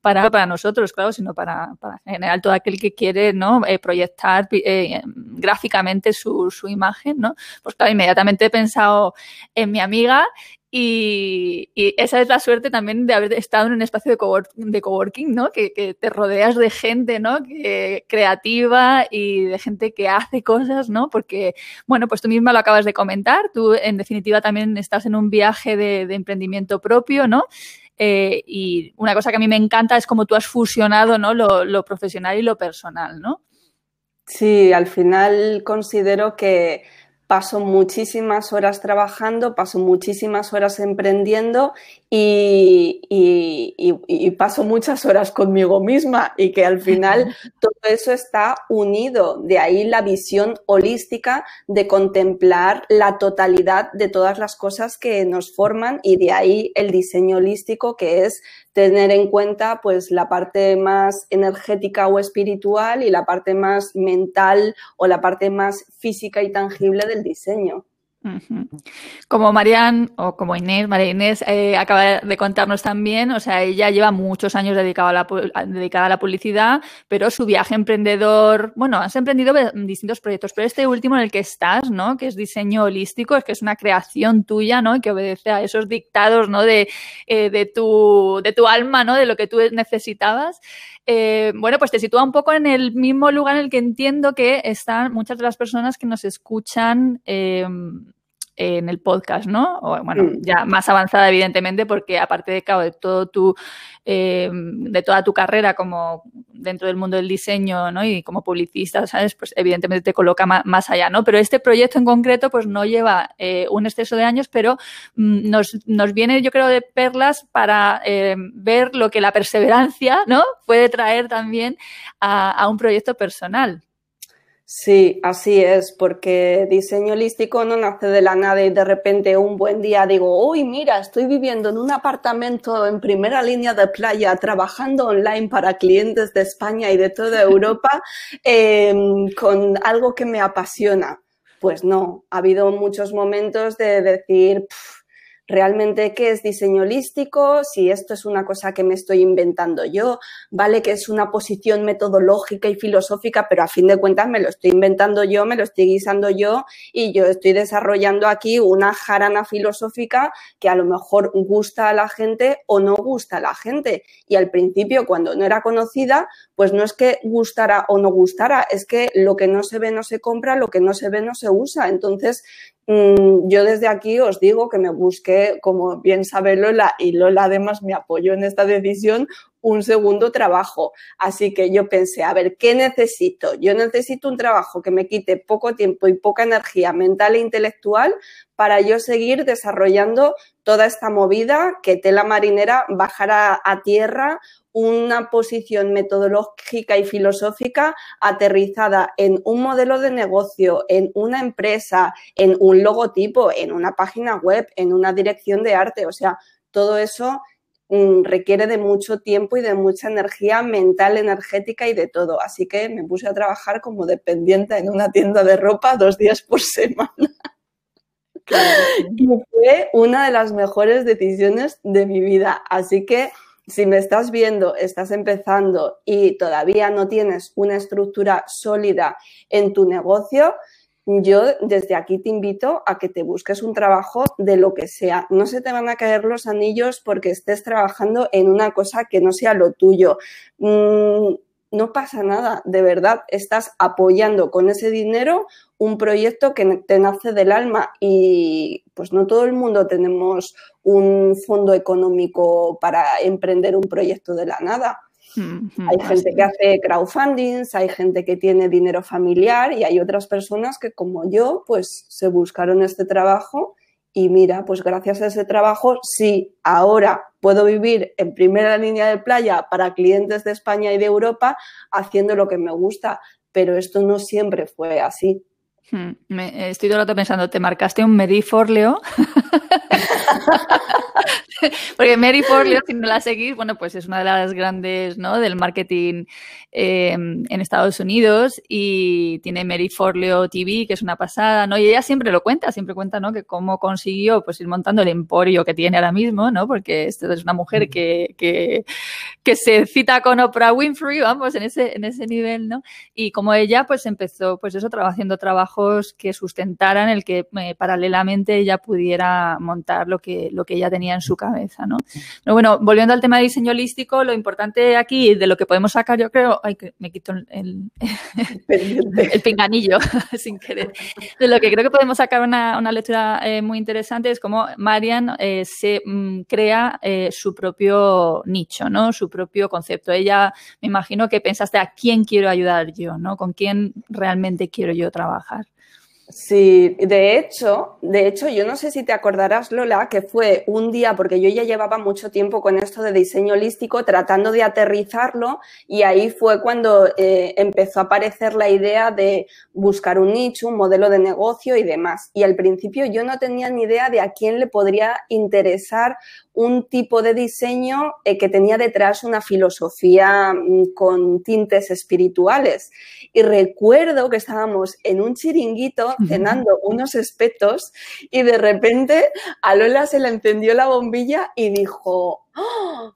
para, 0.00 0.30
para 0.30 0.46
nosotros, 0.46 0.92
claro, 0.92 1.12
sino 1.12 1.32
para, 1.34 1.74
para 1.78 2.00
en 2.04 2.14
general 2.14 2.40
todo 2.40 2.52
aquel 2.52 2.80
que 2.80 2.94
quiere 2.94 3.32
¿no? 3.32 3.62
Eh, 3.66 3.78
proyectar 3.78 4.48
eh, 4.50 5.02
gráficamente 5.04 6.12
su, 6.12 6.50
su 6.50 6.68
imagen, 6.68 7.18
¿no? 7.18 7.34
Pues 7.62 7.76
claro, 7.76 7.92
inmediatamente 7.92 8.46
he 8.46 8.50
pensado 8.50 9.14
en 9.54 9.70
mi 9.70 9.78
amiga 9.78 10.26
y, 10.72 11.70
esa 11.74 12.20
es 12.20 12.28
la 12.28 12.38
suerte 12.38 12.70
también 12.70 13.06
de 13.06 13.14
haber 13.14 13.32
estado 13.32 13.66
en 13.66 13.72
un 13.72 13.82
espacio 13.82 14.12
de, 14.12 14.80
coworking, 14.80 15.34
¿no? 15.34 15.50
Que, 15.50 15.96
te 15.98 16.10
rodeas 16.10 16.54
de 16.54 16.70
gente, 16.70 17.18
¿no? 17.18 17.42
Que, 17.42 18.04
creativa 18.08 19.06
y 19.10 19.44
de 19.44 19.58
gente 19.58 19.92
que 19.92 20.08
hace 20.08 20.42
cosas, 20.44 20.88
¿no? 20.88 21.10
Porque, 21.10 21.54
bueno, 21.86 22.06
pues 22.06 22.20
tú 22.20 22.28
misma 22.28 22.52
lo 22.52 22.60
acabas 22.60 22.84
de 22.84 22.92
comentar, 22.92 23.50
tú 23.52 23.74
en 23.74 23.96
definitiva 23.96 24.40
también 24.40 24.76
estás 24.76 25.06
en 25.06 25.16
un 25.16 25.28
viaje 25.28 25.76
de, 25.76 26.02
emprendimiento 26.14 26.80
propio, 26.80 27.26
¿no? 27.26 27.44
Eh, 27.98 28.42
y 28.46 28.94
una 28.96 29.14
cosa 29.14 29.30
que 29.30 29.36
a 29.36 29.40
mí 29.40 29.48
me 29.48 29.56
encanta 29.56 29.96
es 29.96 30.06
cómo 30.06 30.24
tú 30.24 30.34
has 30.34 30.46
fusionado 30.46 31.18
¿no? 31.18 31.34
lo 31.34 31.84
profesional 31.84 32.38
y 32.38 32.42
lo 32.42 32.56
personal, 32.56 33.20
¿no? 33.20 33.42
Sí, 34.30 34.72
al 34.72 34.86
final 34.86 35.62
considero 35.64 36.36
que 36.36 36.84
paso 37.30 37.60
muchísimas 37.60 38.52
horas 38.52 38.80
trabajando, 38.80 39.54
paso 39.54 39.78
muchísimas 39.78 40.52
horas 40.52 40.80
emprendiendo 40.80 41.74
y, 42.10 43.06
paso 44.36 44.64
muchas 44.64 45.04
horas 45.04 45.30
conmigo 45.30 45.78
misma 45.78 46.34
y 46.36 46.50
que 46.50 46.66
al 46.66 46.80
final 46.80 47.32
todo 47.60 47.72
eso 47.84 48.10
está 48.10 48.56
unido. 48.68 49.40
De 49.44 49.60
ahí 49.60 49.84
la 49.84 50.02
visión 50.02 50.58
holística 50.66 51.44
de 51.68 51.86
contemplar 51.86 52.82
la 52.88 53.16
totalidad 53.18 53.92
de 53.92 54.08
todas 54.08 54.40
las 54.40 54.56
cosas 54.56 54.98
que 54.98 55.24
nos 55.24 55.54
forman 55.54 56.00
y 56.02 56.16
de 56.16 56.32
ahí 56.32 56.72
el 56.74 56.90
diseño 56.90 57.36
holístico 57.36 57.96
que 57.96 58.24
es 58.24 58.42
tener 58.72 59.10
en 59.10 59.30
cuenta 59.30 59.80
pues 59.82 60.10
la 60.10 60.28
parte 60.28 60.76
más 60.76 61.26
energética 61.30 62.08
o 62.08 62.18
espiritual 62.18 63.02
y 63.02 63.10
la 63.10 63.24
parte 63.24 63.54
más 63.54 63.94
mental 63.96 64.74
o 64.96 65.06
la 65.06 65.20
parte 65.20 65.50
más 65.50 65.84
física 65.98 66.42
y 66.42 66.52
tangible 66.52 67.06
del 67.06 67.22
diseño. 67.22 67.84
Como 69.28 69.50
Marian 69.50 70.12
o 70.16 70.36
como 70.36 70.54
Inés, 70.54 70.86
María 70.88 71.08
Inés 71.08 71.42
eh, 71.46 71.78
acaba 71.78 72.20
de 72.20 72.36
contarnos 72.36 72.82
también, 72.82 73.30
o 73.30 73.40
sea, 73.40 73.62
ella 73.62 73.88
lleva 73.88 74.10
muchos 74.10 74.54
años 74.54 74.76
dedicada 74.76 75.08
a, 75.08 76.08
la, 76.08 76.18
publicidad, 76.18 76.82
pero 77.08 77.30
su 77.30 77.46
viaje 77.46 77.74
emprendedor, 77.74 78.74
bueno, 78.76 78.98
has 78.98 79.16
emprendido 79.16 79.54
distintos 79.72 80.20
proyectos, 80.20 80.52
pero 80.52 80.66
este 80.66 80.86
último 80.86 81.16
en 81.16 81.22
el 81.22 81.30
que 81.30 81.38
estás, 81.38 81.90
¿no? 81.90 82.18
Que 82.18 82.26
es 82.26 82.36
diseño 82.36 82.84
holístico, 82.84 83.36
es 83.36 83.44
que 83.44 83.52
es 83.52 83.62
una 83.62 83.76
creación 83.76 84.44
tuya, 84.44 84.82
¿no? 84.82 85.00
Que 85.00 85.12
obedece 85.12 85.50
a 85.50 85.62
esos 85.62 85.88
dictados, 85.88 86.50
¿no? 86.50 86.62
De, 86.62 86.90
eh, 87.26 87.48
de, 87.48 87.64
tu, 87.64 88.42
de 88.44 88.52
tu 88.52 88.66
alma, 88.66 89.02
¿no? 89.02 89.14
De 89.14 89.24
lo 89.24 89.36
que 89.36 89.46
tú 89.46 89.56
necesitabas. 89.72 90.60
Eh, 91.12 91.52
bueno, 91.56 91.80
pues 91.80 91.90
te 91.90 91.98
sitúa 91.98 92.22
un 92.22 92.30
poco 92.30 92.52
en 92.52 92.66
el 92.66 92.92
mismo 92.94 93.32
lugar 93.32 93.56
en 93.56 93.62
el 93.62 93.68
que 93.68 93.78
entiendo 93.78 94.32
que 94.32 94.60
están 94.62 95.12
muchas 95.12 95.38
de 95.38 95.42
las 95.42 95.56
personas 95.56 95.98
que 95.98 96.06
nos 96.06 96.24
escuchan 96.24 97.20
en 98.60 98.90
el 98.90 99.00
podcast, 99.00 99.46
¿no? 99.46 99.78
O, 99.80 100.04
bueno, 100.04 100.24
mm. 100.24 100.42
ya 100.42 100.66
más 100.66 100.86
avanzada, 100.90 101.30
evidentemente, 101.30 101.86
porque 101.86 102.18
aparte 102.18 102.52
de, 102.52 102.62
de 102.62 102.92
todo 102.92 103.26
tu, 103.26 103.54
eh, 104.04 104.50
de 104.52 105.02
toda 105.02 105.24
tu 105.24 105.32
carrera 105.32 105.72
como 105.72 106.24
dentro 106.52 106.86
del 106.86 106.96
mundo 106.96 107.16
del 107.16 107.26
diseño, 107.26 107.90
¿no? 107.90 108.04
Y 108.04 108.22
como 108.22 108.44
publicista, 108.44 109.06
¿sabes? 109.06 109.34
Pues 109.34 109.54
evidentemente 109.56 110.02
te 110.02 110.12
coloca 110.12 110.44
más, 110.44 110.90
allá, 110.90 111.08
¿no? 111.08 111.24
Pero 111.24 111.38
este 111.38 111.58
proyecto 111.58 111.98
en 111.98 112.04
concreto, 112.04 112.50
pues 112.50 112.66
no 112.66 112.84
lleva 112.84 113.30
eh, 113.38 113.66
un 113.70 113.86
exceso 113.86 114.14
de 114.14 114.24
años, 114.24 114.48
pero 114.48 114.76
mm, 115.14 115.48
nos, 115.48 115.78
nos 115.86 116.12
viene, 116.12 116.42
yo 116.42 116.50
creo, 116.50 116.66
de 116.66 116.82
perlas 116.82 117.46
para 117.52 118.02
eh, 118.04 118.36
ver 118.52 118.94
lo 118.94 119.10
que 119.10 119.22
la 119.22 119.32
perseverancia, 119.32 120.20
¿no? 120.26 120.44
Puede 120.66 120.90
traer 120.90 121.28
también 121.28 121.78
a, 122.20 122.50
a 122.50 122.68
un 122.68 122.76
proyecto 122.76 123.14
personal. 123.14 123.82
Sí, 124.72 125.18
así 125.24 125.64
es, 125.64 125.90
porque 125.90 126.68
diseño 126.70 127.14
holístico 127.14 127.64
no 127.64 127.76
nace 127.76 128.06
de 128.06 128.22
la 128.22 128.36
nada 128.36 128.62
y 128.62 128.70
de 128.70 128.84
repente 128.84 129.36
un 129.36 129.56
buen 129.56 129.82
día 129.82 130.06
digo, 130.06 130.48
uy, 130.48 130.62
mira, 130.62 131.00
estoy 131.00 131.26
viviendo 131.26 131.70
en 131.70 131.76
un 131.76 131.90
apartamento 131.90 132.86
en 132.86 133.00
primera 133.00 133.42
línea 133.42 133.74
de 133.74 133.88
playa, 133.88 134.36
trabajando 134.36 135.08
online 135.08 135.48
para 135.48 135.74
clientes 135.76 136.32
de 136.34 136.42
España 136.42 136.88
y 136.92 136.96
de 136.96 137.10
toda 137.10 137.42
Europa 137.42 138.00
em, 138.44 139.26
con 139.32 139.76
algo 139.84 140.14
que 140.14 140.24
me 140.24 140.40
apasiona. 140.40 141.20
Pues 141.58 141.82
no, 141.82 142.24
ha 142.30 142.38
habido 142.38 142.70
muchos 142.70 143.12
momentos 143.12 143.76
de 143.76 144.02
decir, 144.02 144.66
realmente 145.50 146.14
qué 146.14 146.30
es 146.30 146.42
diseño 146.42 146.82
holístico, 146.82 147.64
si 147.64 147.90
esto 147.90 148.14
es 148.14 148.24
una 148.24 148.44
cosa 148.44 148.72
que 148.72 148.84
me 148.84 148.94
estoy 148.94 149.20
inventando 149.20 149.84
yo, 149.84 150.20
vale 150.50 150.80
que 150.80 150.92
es 150.92 151.08
una 151.08 151.30
posición 151.30 151.84
metodológica 151.84 152.68
y 152.68 152.76
filosófica, 152.76 153.46
pero 153.48 153.64
a 153.64 153.68
fin 153.68 153.86
de 153.88 153.96
cuentas 153.96 154.28
me 154.28 154.40
lo 154.40 154.48
estoy 154.48 154.70
inventando 154.70 155.24
yo, 155.24 155.44
me 155.44 155.56
lo 155.56 155.64
estoy 155.64 155.86
guisando 155.86 156.30
yo 156.30 156.64
y 156.92 157.12
yo 157.12 157.26
estoy 157.26 157.52
desarrollando 157.52 158.28
aquí 158.28 158.60
una 158.60 158.94
jarana 158.94 159.44
filosófica 159.44 160.32
que 160.58 160.68
a 160.68 160.74
lo 160.74 160.84
mejor 160.84 161.32
gusta 161.34 161.88
a 161.88 161.94
la 161.94 162.08
gente 162.08 162.58
o 162.66 162.80
no 162.80 162.94
gusta 162.94 163.38
a 163.38 163.40
la 163.40 163.54
gente. 163.54 164.04
Y 164.28 164.36
al 164.36 164.50
principio, 164.50 165.06
cuando 165.06 165.34
no 165.34 165.44
era 165.44 165.62
conocida, 165.62 166.28
pues 166.54 166.72
no 166.72 166.84
es 166.84 166.92
que 166.92 167.18
gustara 167.24 167.86
o 167.88 167.98
no 167.98 168.10
gustara, 168.10 168.66
es 168.70 168.86
que 168.86 169.10
lo 169.14 169.36
que 169.36 169.48
no 169.48 169.62
se 169.62 169.78
ve 169.78 169.90
no 169.90 170.02
se 170.02 170.20
compra, 170.20 170.56
lo 170.56 170.68
que 170.68 170.80
no 170.80 170.94
se 170.94 171.08
ve 171.08 171.20
no 171.22 171.34
se 171.34 171.50
usa. 171.50 171.88
Entonces, 171.88 172.44
yo 172.86 173.64
desde 173.64 173.86
aquí 173.86 174.18
os 174.20 174.40
digo 174.40 174.68
que 174.68 174.78
me 174.78 174.90
busqué, 174.90 175.58
como 175.62 176.00
bien 176.00 176.24
sabe 176.24 176.56
Lola, 176.56 176.94
y 176.98 177.12
Lola 177.12 177.44
además 177.44 177.82
me 177.82 177.94
apoyó 177.94 178.32
en 178.32 178.42
esta 178.42 178.64
decisión, 178.64 179.28
un 179.60 179.82
segundo 179.82 180.32
trabajo. 180.32 180.92
Así 181.18 181.54
que 181.54 181.70
yo 181.70 181.88
pensé, 181.88 182.22
a 182.22 182.34
ver, 182.34 182.56
¿qué 182.56 182.74
necesito? 182.74 183.54
Yo 183.54 183.74
necesito 183.74 184.28
un 184.28 184.36
trabajo 184.36 184.82
que 184.82 184.90
me 184.90 185.06
quite 185.06 185.36
poco 185.36 185.74
tiempo 185.74 186.08
y 186.08 186.14
poca 186.14 186.42
energía 186.42 186.92
mental 186.92 187.34
e 187.34 187.40
intelectual 187.40 188.14
para 188.56 188.80
yo 188.80 188.98
seguir 188.98 189.44
desarrollando 189.44 190.34
toda 190.62 190.86
esta 190.86 191.08
movida, 191.08 191.78
que 191.82 191.96
tela 191.96 192.24
marinera 192.24 192.84
bajara 192.88 193.60
a 193.64 193.82
tierra 193.82 194.38
una 194.72 195.30
posición 195.30 195.92
metodológica 195.92 196.96
y 196.96 197.04
filosófica 197.04 197.94
aterrizada 198.20 199.12
en 199.16 199.40
un 199.44 199.62
modelo 199.62 199.98
de 199.98 200.10
negocio, 200.10 200.84
en 200.88 201.10
una 201.14 201.40
empresa, 201.40 202.14
en 202.36 202.56
un 202.60 202.82
logotipo, 202.82 203.50
en 203.50 203.72
una 203.72 203.96
página 203.96 204.36
web, 204.36 204.68
en 204.76 204.92
una 204.92 205.12
dirección 205.12 205.62
de 205.62 205.74
arte. 205.74 206.06
O 206.06 206.12
sea, 206.12 206.38
todo 206.70 206.98
eso 206.98 207.40
requiere 208.24 208.66
de 208.66 208.78
mucho 208.78 209.20
tiempo 209.20 209.56
y 209.56 209.62
de 209.62 209.74
mucha 209.74 210.08
energía 210.08 210.62
mental, 210.62 211.16
energética 211.16 211.88
y 211.88 211.94
de 211.94 212.06
todo. 212.06 212.40
Así 212.40 212.66
que 212.66 212.88
me 212.88 213.04
puse 213.04 213.28
a 213.28 213.34
trabajar 213.34 213.80
como 213.80 214.06
dependiente 214.06 214.76
en 214.76 214.88
una 214.88 215.10
tienda 215.10 215.42
de 215.42 215.56
ropa 215.56 215.96
dos 215.96 216.16
días 216.16 216.42
por 216.42 216.60
semana. 216.60 217.12
Y 219.16 219.26
fue 219.50 219.90
una 219.92 220.26
de 220.26 220.32
las 220.32 220.52
mejores 220.52 221.04
decisiones 221.04 221.80
de 221.82 222.06
mi 222.06 222.20
vida. 222.20 222.62
Así 222.68 223.06
que 223.06 223.30
si 223.66 223.86
me 223.86 223.98
estás 223.98 224.30
viendo, 224.30 224.74
estás 224.74 225.10
empezando 225.10 225.98
y 226.04 226.36
todavía 226.38 226.90
no 226.90 227.08
tienes 227.08 227.52
una 227.54 227.76
estructura 227.76 228.44
sólida 228.48 229.16
en 229.48 229.72
tu 229.72 229.88
negocio, 229.88 230.54
yo 231.06 231.42
desde 231.62 231.94
aquí 231.94 232.18
te 232.18 232.28
invito 232.28 232.82
a 232.86 232.98
que 232.98 233.08
te 233.08 233.22
busques 233.22 233.62
un 233.62 233.74
trabajo 233.74 234.24
de 234.38 234.56
lo 234.56 234.74
que 234.74 234.86
sea. 234.88 235.26
No 235.30 235.46
se 235.46 235.60
te 235.60 235.72
van 235.72 235.88
a 235.88 235.96
caer 235.96 236.24
los 236.24 236.46
anillos 236.46 237.00
porque 237.04 237.30
estés 237.30 237.62
trabajando 237.62 238.28
en 238.32 238.48
una 238.50 238.72
cosa 238.72 239.04
que 239.04 239.20
no 239.20 239.32
sea 239.32 239.54
lo 239.54 239.72
tuyo. 239.72 240.18
Mm, 240.58 241.34
no 241.72 241.92
pasa 241.92 242.22
nada, 242.22 242.62
de 242.64 242.82
verdad, 242.82 243.20
estás 243.28 243.72
apoyando 243.78 244.50
con 244.50 244.68
ese 244.68 244.90
dinero 244.90 245.46
un 245.78 245.98
proyecto 245.98 246.52
que 246.52 246.82
te 246.86 246.98
nace 246.98 247.32
del 247.32 247.52
alma 247.52 247.92
y 248.00 248.84
pues 248.94 249.12
no 249.12 249.26
todo 249.26 249.44
el 249.44 249.52
mundo 249.52 249.86
tenemos 249.86 250.56
un 250.82 251.36
fondo 251.46 251.72
económico 251.72 252.78
para 252.80 253.20
emprender 253.22 253.76
un 253.76 253.82
proyecto 253.82 254.34
de 254.34 254.46
la 254.46 254.58
nada. 254.60 255.00
Hay 255.36 256.06
gente 256.06 256.34
que 256.34 256.42
hace 256.42 256.80
crowdfundings, 256.82 257.74
hay 257.74 257.88
gente 257.88 258.24
que 258.24 258.36
tiene 258.36 258.68
dinero 258.68 259.02
familiar 259.02 259.72
y 259.72 259.84
hay 259.84 260.00
otras 260.00 260.26
personas 260.26 260.78
que 260.78 260.92
como 260.92 261.30
yo 261.30 261.64
pues 261.66 262.04
se 262.08 262.28
buscaron 262.28 262.82
este 262.82 263.04
trabajo 263.04 263.76
y 264.12 264.28
mira, 264.28 264.64
pues 264.64 264.82
gracias 264.82 265.22
a 265.22 265.26
ese 265.26 265.44
trabajo, 265.44 265.98
sí, 266.02 266.56
ahora 266.64 267.22
puedo 267.40 267.64
vivir 267.64 268.12
en 268.16 268.34
primera 268.34 268.76
línea 268.76 269.06
de 269.06 269.18
playa 269.18 269.66
para 269.70 269.94
clientes 269.94 270.42
de 270.42 270.50
España 270.50 270.92
y 270.92 270.98
de 270.98 271.04
Europa 271.04 271.56
haciendo 271.92 272.34
lo 272.34 272.48
que 272.48 272.58
me 272.58 272.72
gusta, 272.72 273.20
pero 273.52 273.76
esto 273.76 274.02
no 274.02 274.18
siempre 274.18 274.66
fue 274.66 275.00
así. 275.00 275.44
Hmm, 275.92 276.12
me, 276.28 276.70
estoy 276.70 276.88
todo 276.88 276.98
el 276.98 277.06
rato 277.06 277.14
pensando, 277.14 277.50
¿te 277.50 277.60
marcaste 277.60 278.04
un 278.04 278.16
Mediforleo? 278.16 279.00
Porque 281.96 282.16
Mary 282.16 282.42
Forleo, 282.42 282.80
si 282.86 282.94
no 282.94 283.06
la 283.06 283.20
seguís, 283.20 283.54
bueno, 283.54 283.76
pues 283.76 283.94
es 283.94 284.06
una 284.06 284.18
de 284.18 284.24
las 284.24 284.52
grandes, 284.52 285.18
¿no? 285.18 285.38
Del 285.38 285.56
marketing 285.56 286.24
eh, 286.72 287.12
en 287.12 287.60
Estados 287.60 288.00
Unidos 288.00 288.60
y 288.68 289.40
tiene 289.40 289.64
Mary 289.64 289.88
Forleo 289.88 290.48
TV, 290.48 290.86
que 290.86 290.94
es 290.94 291.02
una 291.02 291.16
pasada, 291.16 291.66
¿no? 291.66 291.76
Y 291.78 291.88
ella 291.88 292.02
siempre 292.02 292.32
lo 292.32 292.42
cuenta, 292.42 292.72
siempre 292.72 292.94
cuenta, 292.94 293.20
¿no? 293.20 293.32
Que 293.32 293.44
cómo 293.44 293.78
consiguió, 293.78 294.44
pues, 294.44 294.60
ir 294.60 294.68
montando 294.68 295.02
el 295.02 295.08
emporio 295.08 295.64
que 295.64 295.74
tiene 295.74 295.96
ahora 295.96 296.12
mismo, 296.12 296.50
¿no? 296.50 296.66
Porque 296.66 297.06
esto 297.06 297.30
es 297.32 297.42
una 297.42 297.52
mujer 297.52 297.90
que, 297.90 298.34
que, 298.38 298.84
que 299.42 299.56
se 299.56 299.86
cita 299.86 300.20
con 300.22 300.40
Oprah 300.40 300.72
Winfrey, 300.72 301.20
vamos, 301.20 301.54
en 301.54 301.64
ese, 301.64 301.96
en 301.96 302.04
ese 302.04 302.26
nivel, 302.26 302.68
¿no? 302.68 302.82
Y 303.14 303.32
como 303.32 303.52
ella, 303.52 303.84
pues, 303.84 304.06
empezó, 304.06 304.58
pues, 304.58 304.74
eso, 304.74 304.88
haciendo 305.00 305.38
trabajos 305.38 306.14
que 306.14 306.32
sustentaran 306.32 307.08
el 307.08 307.24
que 307.24 307.46
eh, 307.56 307.74
paralelamente 307.74 308.56
ella 308.56 308.78
pudiera 308.78 309.58
montar 309.60 310.08
lo 310.08 310.19
que, 310.20 310.50
lo 310.52 310.64
que 310.64 310.74
ella 310.74 310.90
tenía 310.90 311.14
en 311.14 311.20
su 311.20 311.36
cabeza, 311.36 311.86
¿no? 311.86 311.96
Pero 312.44 312.54
bueno, 312.54 312.78
volviendo 312.80 313.12
al 313.12 313.20
tema 313.20 313.38
de 313.38 313.44
diseño 313.44 313.72
holístico, 313.72 314.24
lo 314.24 314.32
importante 314.32 314.96
aquí, 314.96 315.34
de 315.34 315.46
lo 315.46 315.56
que 315.56 315.66
podemos 315.66 315.92
sacar, 315.92 316.18
yo 316.18 316.30
creo, 316.30 316.60
ay, 316.62 316.76
que 316.76 316.94
me 316.98 317.10
quito 317.10 317.32
el, 317.32 317.90
el, 318.68 319.40
pinganillo 319.44 319.98
sin 320.38 320.58
querer, 320.58 320.92
de 321.38 321.48
lo 321.48 321.60
que 321.60 321.70
creo 321.70 321.84
que 321.84 321.90
podemos 321.90 322.18
sacar 322.18 322.42
una, 322.42 322.78
una 322.78 322.92
lectura 322.92 323.40
eh, 323.42 323.62
muy 323.62 323.78
interesante 323.78 324.30
es 324.30 324.40
cómo 324.40 324.66
Marian 324.76 325.36
eh, 325.38 325.64
se 325.64 326.02
mm, 326.04 326.42
crea 326.42 326.98
eh, 327.02 327.28
su 327.32 327.54
propio 327.54 328.42
nicho, 328.46 328.88
¿no? 328.90 329.12
Su 329.12 329.28
propio 329.28 329.68
concepto. 329.68 330.12
Ella, 330.12 330.52
me 330.80 330.88
imagino 330.88 331.28
que 331.28 331.40
pensaste 331.40 331.78
a 331.78 331.92
quién 331.94 332.24
quiero 332.24 332.48
ayudar 332.48 332.92
yo, 332.92 333.18
¿no? 333.18 333.36
Con 333.36 333.52
quién 333.52 333.92
realmente 334.08 334.68
quiero 334.68 334.92
yo 334.92 335.10
trabajar. 335.10 335.66
Sí, 336.32 336.96
de 337.00 337.38
hecho, 337.38 337.98
de 338.02 338.28
hecho, 338.28 338.48
yo 338.48 338.64
no 338.64 338.76
sé 338.76 338.92
si 338.92 339.02
te 339.02 339.12
acordarás, 339.12 339.72
Lola, 339.72 340.08
que 340.08 340.22
fue 340.22 340.62
un 340.68 340.92
día, 340.92 341.16
porque 341.16 341.40
yo 341.40 341.48
ya 341.48 341.64
llevaba 341.64 341.98
mucho 341.98 342.30
tiempo 342.30 342.60
con 342.60 342.78
esto 342.78 343.02
de 343.02 343.12
diseño 343.12 343.54
holístico, 343.54 344.04
tratando 344.04 344.52
de 344.52 344.62
aterrizarlo, 344.62 345.58
y 345.88 346.02
ahí 346.02 346.30
fue 346.30 346.62
cuando 346.62 347.08
eh, 347.16 347.54
empezó 347.56 347.98
a 347.98 348.04
aparecer 348.04 348.54
la 348.54 348.68
idea 348.68 349.10
de 349.10 349.48
buscar 349.72 350.20
un 350.20 350.32
nicho, 350.32 350.68
un 350.68 350.76
modelo 350.76 351.10
de 351.10 351.18
negocio 351.18 351.74
y 351.76 351.82
demás. 351.82 352.30
Y 352.32 352.44
al 352.44 352.54
principio 352.54 353.06
yo 353.06 353.24
no 353.24 353.40
tenía 353.40 353.68
ni 353.68 353.82
idea 353.82 354.08
de 354.08 354.20
a 354.20 354.30
quién 354.30 354.60
le 354.60 354.68
podría 354.68 355.16
interesar 355.28 356.16
un 356.60 356.86
tipo 356.88 357.22
de 357.22 357.32
diseño 357.32 358.12
eh, 358.24 358.36
que 358.36 358.50
tenía 358.50 358.76
detrás 358.76 359.24
una 359.24 359.40
filosofía 359.40 360.52
mm, 360.52 360.92
con 360.94 361.42
tintes 361.42 361.90
espirituales. 361.90 362.90
Y 363.32 363.40
recuerdo 363.40 364.28
que 364.28 364.36
estábamos 364.36 364.96
en 365.02 365.22
un 365.22 365.34
chiringuito 365.34 366.14
cenando 366.28 366.78
unos 366.82 367.14
espetos 367.14 367.92
y 368.30 368.42
de 368.42 368.58
repente 368.58 369.30
a 369.62 369.74
Lola 369.74 370.06
se 370.06 370.18
le 370.18 370.28
encendió 370.28 370.74
la 370.74 370.86
bombilla 370.86 371.50
y 371.56 371.70
dijo, 371.70 372.46
¡Oh! 372.54 373.14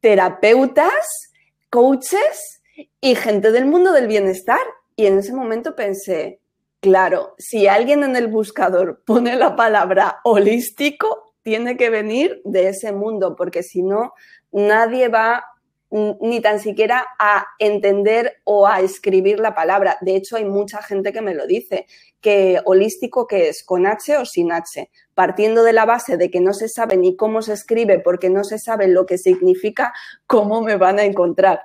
terapeutas, 0.00 1.32
coaches 1.70 2.62
y 3.00 3.16
gente 3.16 3.50
del 3.50 3.66
mundo 3.66 3.90
del 3.90 4.06
bienestar. 4.06 4.60
Y 4.94 5.06
en 5.06 5.18
ese 5.18 5.32
momento 5.32 5.74
pensé, 5.74 6.40
claro, 6.80 7.34
si 7.38 7.66
alguien 7.66 8.04
en 8.04 8.14
el 8.14 8.28
buscador 8.28 9.02
pone 9.04 9.34
la 9.34 9.56
palabra 9.56 10.20
holístico, 10.22 11.25
tiene 11.46 11.76
que 11.76 11.90
venir 11.90 12.42
de 12.44 12.70
ese 12.70 12.90
mundo, 12.90 13.36
porque 13.36 13.62
si 13.62 13.80
no, 13.80 14.14
nadie 14.50 15.06
va 15.06 15.44
ni 15.92 16.40
tan 16.40 16.58
siquiera 16.58 17.06
a 17.20 17.46
entender 17.60 18.40
o 18.42 18.66
a 18.66 18.80
escribir 18.80 19.38
la 19.38 19.54
palabra. 19.54 19.96
De 20.00 20.16
hecho, 20.16 20.34
hay 20.34 20.44
mucha 20.44 20.82
gente 20.82 21.12
que 21.12 21.22
me 21.22 21.36
lo 21.36 21.46
dice, 21.46 21.86
que 22.20 22.60
holístico 22.64 23.26
que 23.26 23.48
es, 23.48 23.62
con 23.62 23.86
H 23.86 24.18
o 24.18 24.24
sin 24.24 24.52
H, 24.52 24.90
partiendo 25.14 25.62
de 25.62 25.72
la 25.72 25.84
base 25.84 26.16
de 26.16 26.30
que 26.30 26.40
no 26.40 26.52
se 26.52 26.68
sabe 26.68 26.96
ni 26.96 27.16
cómo 27.16 27.40
se 27.42 27.52
escribe 27.52 28.00
porque 28.00 28.30
no 28.30 28.44
se 28.44 28.58
sabe 28.58 28.88
lo 28.88 29.06
que 29.06 29.16
significa, 29.16 29.94
cómo 30.26 30.60
me 30.60 30.76
van 30.76 30.98
a 30.98 31.04
encontrar. 31.04 31.62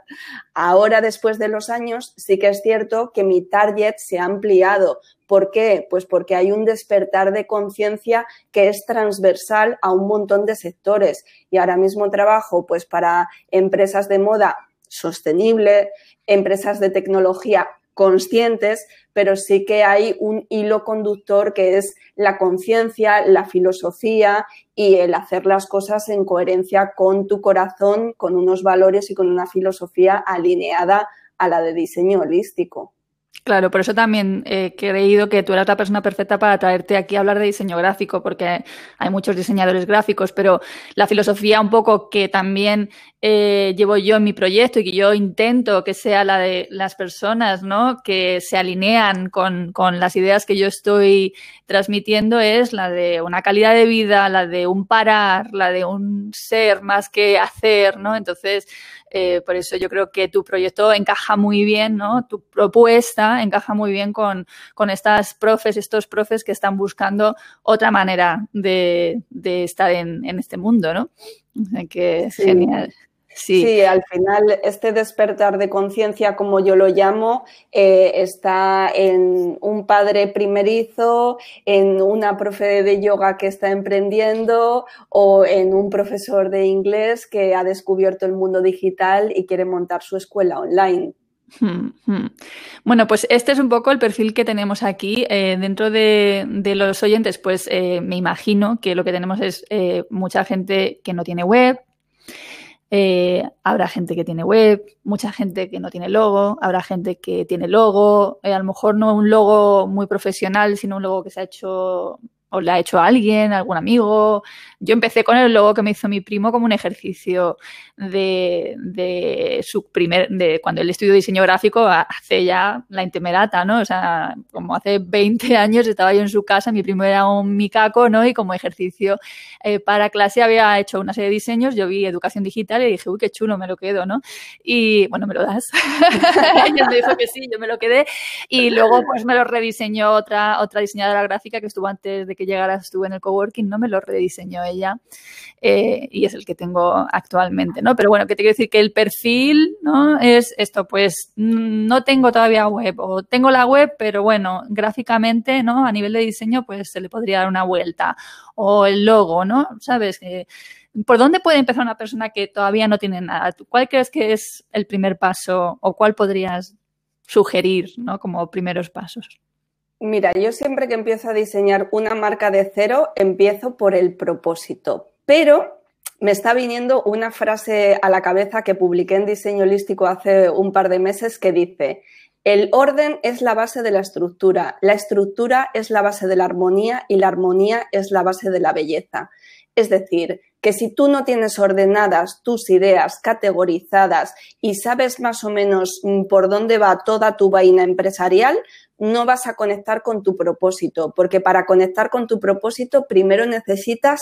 Ahora, 0.54 1.02
después 1.02 1.40
de 1.40 1.48
los 1.48 1.70
años, 1.70 2.14
sí 2.16 2.38
que 2.38 2.50
es 2.50 2.62
cierto 2.62 3.12
que 3.14 3.24
mi 3.24 3.42
target 3.42 3.96
se 3.98 4.20
ha 4.20 4.26
ampliado. 4.26 5.02
¿Por 5.28 5.52
qué? 5.52 5.88
Pues 5.90 6.06
porque 6.06 6.36
hay 6.36 6.52
un 6.52 6.66
despertar 6.66 7.34
de 7.34 7.48
conciencia 7.48 8.28
que 8.52 8.68
es 8.68 8.86
transversal 8.86 9.80
a 9.82 9.92
un 9.92 10.08
montón 10.08 10.46
de 10.46 10.56
sectores. 10.56 11.26
Y 11.50 11.58
ahora 11.58 11.78
mismo 11.78 12.10
trabajo 12.10 12.66
pues 12.66 12.86
para 12.86 13.30
empresas 13.50 14.08
de 14.08 14.20
moda 14.20 14.58
sostenible, 14.88 15.90
empresas 16.28 16.80
de 16.80 16.90
tecnología 16.90 17.68
conscientes, 17.94 18.88
pero 19.14 19.36
sí 19.36 19.66
que 19.66 19.84
hay 19.84 20.16
un 20.20 20.46
hilo 20.50 20.84
conductor 20.84 21.54
que 21.54 21.78
es 21.78 21.96
la 22.16 22.38
conciencia, 22.38 23.26
la 23.26 23.46
filosofía 23.46 24.46
y 24.76 24.96
el 24.96 25.14
hacer 25.14 25.46
las 25.46 25.68
cosas 25.68 26.10
en 26.10 26.26
coherencia 26.26 26.94
con 26.96 27.28
tu 27.28 27.42
corazón, 27.42 28.14
con 28.18 28.36
unos 28.36 28.64
valores 28.64 29.12
y 29.12 29.16
con 29.16 29.30
una 29.30 29.48
filosofía 29.48 30.18
alineada 30.18 31.08
a 31.38 31.48
la 31.48 31.62
de 31.62 31.74
diseño 31.74 32.22
holístico. 32.22 32.94
Claro, 33.44 33.72
por 33.72 33.82
eso 33.82 33.96
también 33.96 34.44
he 34.46 34.76
creído 34.76 35.28
que 35.28 35.42
tú 35.42 35.52
eras 35.54 35.68
la 35.68 35.76
persona 35.76 36.04
perfecta 36.04 36.38
para 36.38 36.60
traerte 36.60 36.96
aquí 36.96 37.16
a 37.16 37.22
hablar 37.22 37.40
de 37.40 37.46
diseño 37.46 37.76
gráfico, 37.76 38.22
porque 38.22 38.64
hay 39.00 39.10
muchos 39.10 39.36
diseñadores 39.36 39.88
gráficos, 39.88 40.32
pero 40.32 40.62
la 40.94 41.08
filosofía 41.08 41.60
un 41.60 41.72
poco 41.72 42.08
que 42.12 42.30
también 42.30 42.92
eh, 43.20 43.74
llevo 43.76 43.98
yo 43.98 44.18
en 44.18 44.24
mi 44.26 44.34
proyecto 44.34 44.80
y 44.80 44.84
que 44.84 44.92
yo 44.92 45.14
intento 45.16 45.84
que 45.84 45.96
sea 45.96 46.24
la 46.24 46.38
de 46.38 46.68
las 46.70 46.94
personas, 46.94 47.64
¿no? 47.64 47.98
Que 48.04 48.42
se 48.42 48.58
alinean 48.58 49.30
con, 49.32 49.72
con 49.74 50.00
las 50.00 50.16
ideas 50.16 50.46
que 50.46 50.56
yo 50.56 50.68
estoy 50.68 51.34
transmitiendo 51.66 52.40
es 52.40 52.74
la 52.74 52.92
de 52.92 53.22
una 53.22 53.42
calidad 53.42 53.74
de 53.74 53.86
vida, 53.86 54.30
la 54.30 54.46
de 54.46 54.68
un 54.68 54.86
parar, 54.86 55.48
la 55.52 55.72
de 55.72 55.84
un 55.86 56.30
ser 56.34 56.84
más 56.84 57.10
que 57.10 57.40
hacer, 57.40 57.98
¿no? 57.98 58.16
Entonces, 58.16 58.68
eh, 59.14 59.42
por 59.46 59.56
eso 59.56 59.76
yo 59.78 59.90
creo 59.90 60.12
que 60.12 60.28
tu 60.30 60.44
proyecto 60.44 60.94
encaja 60.94 61.36
muy 61.38 61.64
bien, 61.66 61.98
¿no? 61.98 62.26
Tu 62.28 62.42
propuesta 62.42 63.31
encaja 63.40 63.74
muy 63.74 63.92
bien 63.92 64.14
con, 64.14 64.46
con 64.76 64.90
estas 64.90 65.34
profes, 65.34 65.78
estos 65.78 66.08
profes 66.08 66.44
que 66.44 66.52
están 66.52 66.78
buscando 66.78 67.36
otra 67.64 67.92
manera 67.92 68.48
de, 68.54 69.22
de 69.30 69.64
estar 69.64 69.92
en, 69.92 70.26
en, 70.26 70.40
este 70.40 70.58
mundo, 70.58 70.94
¿no? 70.94 71.10
que 71.90 72.30
genial. 72.32 72.94
Sí. 73.34 73.82
al 73.82 74.04
final 74.10 74.60
este 74.64 74.92
despertar 74.92 75.58
de 75.58 75.70
conciencia, 75.70 76.36
como 76.36 76.60
yo 76.60 76.76
lo 76.76 76.88
llamo, 76.90 77.46
eh, 77.72 78.12
está 78.16 78.92
en 78.94 79.58
un 79.62 79.86
padre 79.86 80.28
primerizo, 80.28 81.38
en 81.66 82.02
una 82.02 82.38
profe 82.38 82.84
de 82.84 83.02
yoga 83.02 83.38
que 83.38 83.48
está 83.48 83.72
emprendiendo 83.72 84.86
o 85.10 85.46
en 85.46 85.74
un 85.74 85.90
profesor 85.90 86.50
de 86.50 86.66
inglés 86.66 87.26
que 87.26 87.56
ha 87.56 87.64
descubierto 87.64 88.26
el 88.26 88.34
mundo 88.34 88.62
digital 88.62 89.32
y 89.36 89.46
quiere 89.46 89.66
montar 89.66 90.04
su 90.04 90.18
escuela 90.18 90.60
online. 90.60 91.14
Bueno, 92.84 93.08
pues 93.08 93.28
este 93.30 93.52
es 93.52 93.60
un 93.60 93.70
poco 93.70 93.92
el 93.92 94.00
perfil 94.00 94.34
que 94.34 94.46
tenemos 94.46 94.84
aquí. 94.84 95.26
Eh, 95.30 95.58
dentro 95.60 95.92
de, 95.92 96.46
los 96.76 97.04
oyentes, 97.04 97.38
pues 97.38 97.68
eh, 97.72 98.02
me 98.02 98.16
imagino 98.16 98.80
que 98.82 98.96
lo 98.96 99.04
que 99.04 99.12
tenemos 99.12 99.40
es 99.42 99.66
mucha 100.10 100.46
gente 100.46 101.02
que 101.04 101.14
no 101.14 101.24
tiene 101.24 101.44
web, 101.44 101.80
Eh, 102.94 103.44
habrá 103.64 103.88
gente 103.88 104.16
que 104.16 104.26
tiene 104.26 104.44
web, 104.44 104.84
mucha 105.06 105.32
gente 105.32 105.70
que 105.70 105.80
no 105.80 105.90
tiene 105.90 106.10
logo, 106.10 106.58
habrá 106.62 106.82
gente 106.84 107.20
que 107.20 107.46
tiene 107.46 107.70
logo, 107.70 108.42
eh, 108.44 108.54
a 108.54 108.60
lo 108.60 108.66
mejor 108.66 108.96
no 108.96 109.16
un 109.16 109.30
logo 109.30 109.88
muy 109.88 110.08
profesional, 110.08 110.76
sino 110.78 110.98
un 110.98 111.04
logo 111.04 111.24
que 111.24 111.30
se 111.30 111.40
ha 111.40 111.44
hecho 111.44 112.20
o 112.52 112.62
le 112.62 112.72
ha 112.72 112.80
hecho 112.80 113.00
alguien, 113.00 113.54
algún 113.54 113.78
amigo. 113.78 114.44
Yo 114.80 114.94
empecé 114.94 115.24
con 115.24 115.38
el 115.38 115.54
logo 115.54 115.74
que 115.74 115.82
me 115.82 115.92
hizo 115.92 116.10
mi 116.10 116.22
primo 116.22 116.52
como 116.52 116.66
un 116.66 116.72
ejercicio 116.74 117.58
de, 117.96 118.76
de 118.78 119.62
su 119.64 119.90
primer, 119.90 120.28
de 120.30 120.60
cuando 120.62 120.82
él 120.82 120.90
estudió 120.90 121.14
diseño 121.14 121.44
gráfico 121.44 121.88
hace 121.88 122.44
ya 122.44 122.84
la 122.90 123.04
intemerata, 123.04 123.64
¿no? 123.64 123.80
O 123.80 123.86
sea, 123.86 124.36
como 124.52 124.76
hace 124.76 125.00
20 125.00 125.56
años 125.56 125.88
estaba 125.88 126.14
yo 126.14 126.22
en 126.22 126.30
su 126.30 126.44
casa, 126.44 126.72
mi 126.72 126.84
primo 126.84 127.04
era 127.04 127.28
un 127.28 127.56
micaco, 127.56 128.10
¿no? 128.10 128.26
Y 128.26 128.34
como 128.34 128.54
ejercicio 128.54 129.18
eh, 129.64 129.80
para 129.80 130.10
clase 130.10 130.44
había 130.44 130.78
hecho 130.80 131.00
una 131.00 131.14
serie 131.14 131.30
de 131.30 131.36
diseños, 131.36 131.76
yo 131.76 131.88
vi 131.88 132.06
educación 132.06 132.44
digital 132.44 132.82
y 132.82 132.92
dije, 132.92 133.10
uy, 133.10 133.18
qué 133.18 133.30
chulo, 133.30 133.58
me 133.58 133.68
lo 133.68 133.78
quedo, 133.78 134.06
¿no? 134.06 134.22
Y 134.64 135.08
bueno, 135.08 135.26
me 135.26 135.36
lo 135.36 135.44
das. 135.44 135.70
Ella 136.68 136.88
me 136.90 136.96
dijo 136.98 137.16
que 137.16 137.28
sí, 137.28 137.48
yo 137.52 137.60
me 137.60 137.68
lo 137.68 137.78
quedé. 137.78 138.06
Y 138.50 138.72
luego 138.72 139.04
pues 139.06 139.24
me 139.24 139.36
lo 139.36 139.46
rediseñó 139.46 140.12
otra, 140.12 140.60
otra 140.60 140.82
diseñadora 140.82 141.24
gráfica 141.24 141.62
que 141.62 141.68
estuvo 141.68 141.88
antes 141.88 142.28
de 142.28 142.36
que 142.36 142.41
llegara, 142.46 142.76
estuve 142.76 143.08
en 143.08 143.14
el 143.14 143.22
coworking, 143.22 143.68
no 143.68 143.80
me 143.80 143.88
lo 143.88 144.00
rediseñó 144.00 144.64
ella 144.64 144.98
eh, 145.62 146.08
y 146.12 146.26
es 146.26 146.34
el 146.34 146.46
que 146.46 146.56
tengo 146.56 147.08
actualmente, 147.12 147.82
¿no? 147.82 147.96
Pero 147.96 148.10
bueno, 148.10 148.28
que 148.28 148.36
te 148.36 148.44
quiero 148.44 148.54
decir 148.54 148.70
que 148.70 148.80
el 148.80 148.92
perfil, 148.92 149.78
¿no? 149.82 150.20
Es 150.20 150.54
esto, 150.58 150.88
pues 150.88 151.32
mm, 151.36 151.86
no 151.88 152.04
tengo 152.04 152.32
todavía 152.32 152.68
web 152.68 152.96
o 153.00 153.24
tengo 153.24 153.52
la 153.52 153.66
web, 153.66 153.94
pero 153.98 154.24
bueno, 154.24 154.64
gráficamente, 154.70 155.64
¿no? 155.64 155.86
A 155.86 155.92
nivel 155.92 156.14
de 156.14 156.20
diseño, 156.20 156.66
pues 156.66 156.92
se 156.92 157.02
le 157.02 157.10
podría 157.10 157.40
dar 157.40 157.48
una 157.48 157.64
vuelta 157.64 158.16
o 158.56 158.86
el 158.86 159.06
logo, 159.06 159.46
¿no? 159.46 159.68
¿Sabes? 159.80 160.20
¿Por 161.06 161.18
dónde 161.18 161.40
puede 161.40 161.60
empezar 161.60 161.84
una 161.84 161.98
persona 161.98 162.30
que 162.30 162.48
todavía 162.48 162.88
no 162.88 162.98
tiene 162.98 163.22
nada? 163.22 163.56
¿Cuál 163.70 163.88
crees 163.88 164.10
que 164.10 164.34
es 164.34 164.66
el 164.72 164.86
primer 164.88 165.18
paso 165.18 165.78
o 165.82 165.96
cuál 165.96 166.16
podrías 166.16 166.76
sugerir, 167.28 167.92
¿no? 167.98 168.20
Como 168.20 168.50
primeros 168.52 168.90
pasos? 168.90 169.40
Mira, 170.02 170.32
yo 170.34 170.52
siempre 170.52 170.88
que 170.88 170.96
empiezo 170.96 171.30
a 171.30 171.34
diseñar 171.34 171.88
una 171.92 172.16
marca 172.16 172.50
de 172.50 172.72
cero, 172.74 173.10
empiezo 173.16 173.78
por 173.78 173.94
el 173.94 174.16
propósito. 174.16 175.12
Pero 175.26 175.80
me 176.20 176.32
está 176.32 176.56
viniendo 176.56 177.04
una 177.04 177.30
frase 177.30 178.00
a 178.02 178.10
la 178.10 178.24
cabeza 178.24 178.64
que 178.64 178.74
publiqué 178.74 179.14
en 179.14 179.28
Diseño 179.28 179.62
Holístico 179.62 180.08
hace 180.08 180.50
un 180.50 180.72
par 180.72 180.90
de 180.90 180.98
meses 180.98 181.38
que 181.38 181.52
dice, 181.52 182.02
el 182.44 182.70
orden 182.72 183.20
es 183.22 183.44
la 183.44 183.54
base 183.54 183.84
de 183.84 183.92
la 183.92 184.00
estructura, 184.00 184.80
la 184.82 184.94
estructura 184.94 185.70
es 185.76 185.92
la 185.92 186.02
base 186.02 186.26
de 186.26 186.36
la 186.36 186.46
armonía 186.46 187.06
y 187.08 187.18
la 187.18 187.28
armonía 187.28 187.84
es 187.92 188.10
la 188.10 188.24
base 188.24 188.50
de 188.50 188.60
la 188.60 188.74
belleza. 188.74 189.30
Es 189.76 189.92
decir, 189.92 190.42
que 190.62 190.74
si 190.74 190.94
tú 190.94 191.08
no 191.08 191.24
tienes 191.26 191.58
ordenadas 191.60 192.42
tus 192.44 192.70
ideas, 192.70 193.20
categorizadas 193.22 194.34
y 194.62 194.76
sabes 194.76 195.20
más 195.20 195.44
o 195.44 195.50
menos 195.50 196.00
mm, 196.04 196.26
por 196.26 196.50
dónde 196.50 196.78
va 196.78 197.04
toda 197.04 197.36
tu 197.36 197.50
vaina 197.50 197.84
empresarial, 197.84 198.60
no 199.00 199.26
vas 199.26 199.48
a 199.48 199.56
conectar 199.56 200.04
con 200.04 200.22
tu 200.22 200.36
propósito, 200.36 201.14
porque 201.16 201.42
para 201.42 201.66
conectar 201.66 202.12
con 202.12 202.28
tu 202.28 202.40
propósito 202.40 203.08
primero 203.08 203.48
necesitas 203.48 204.22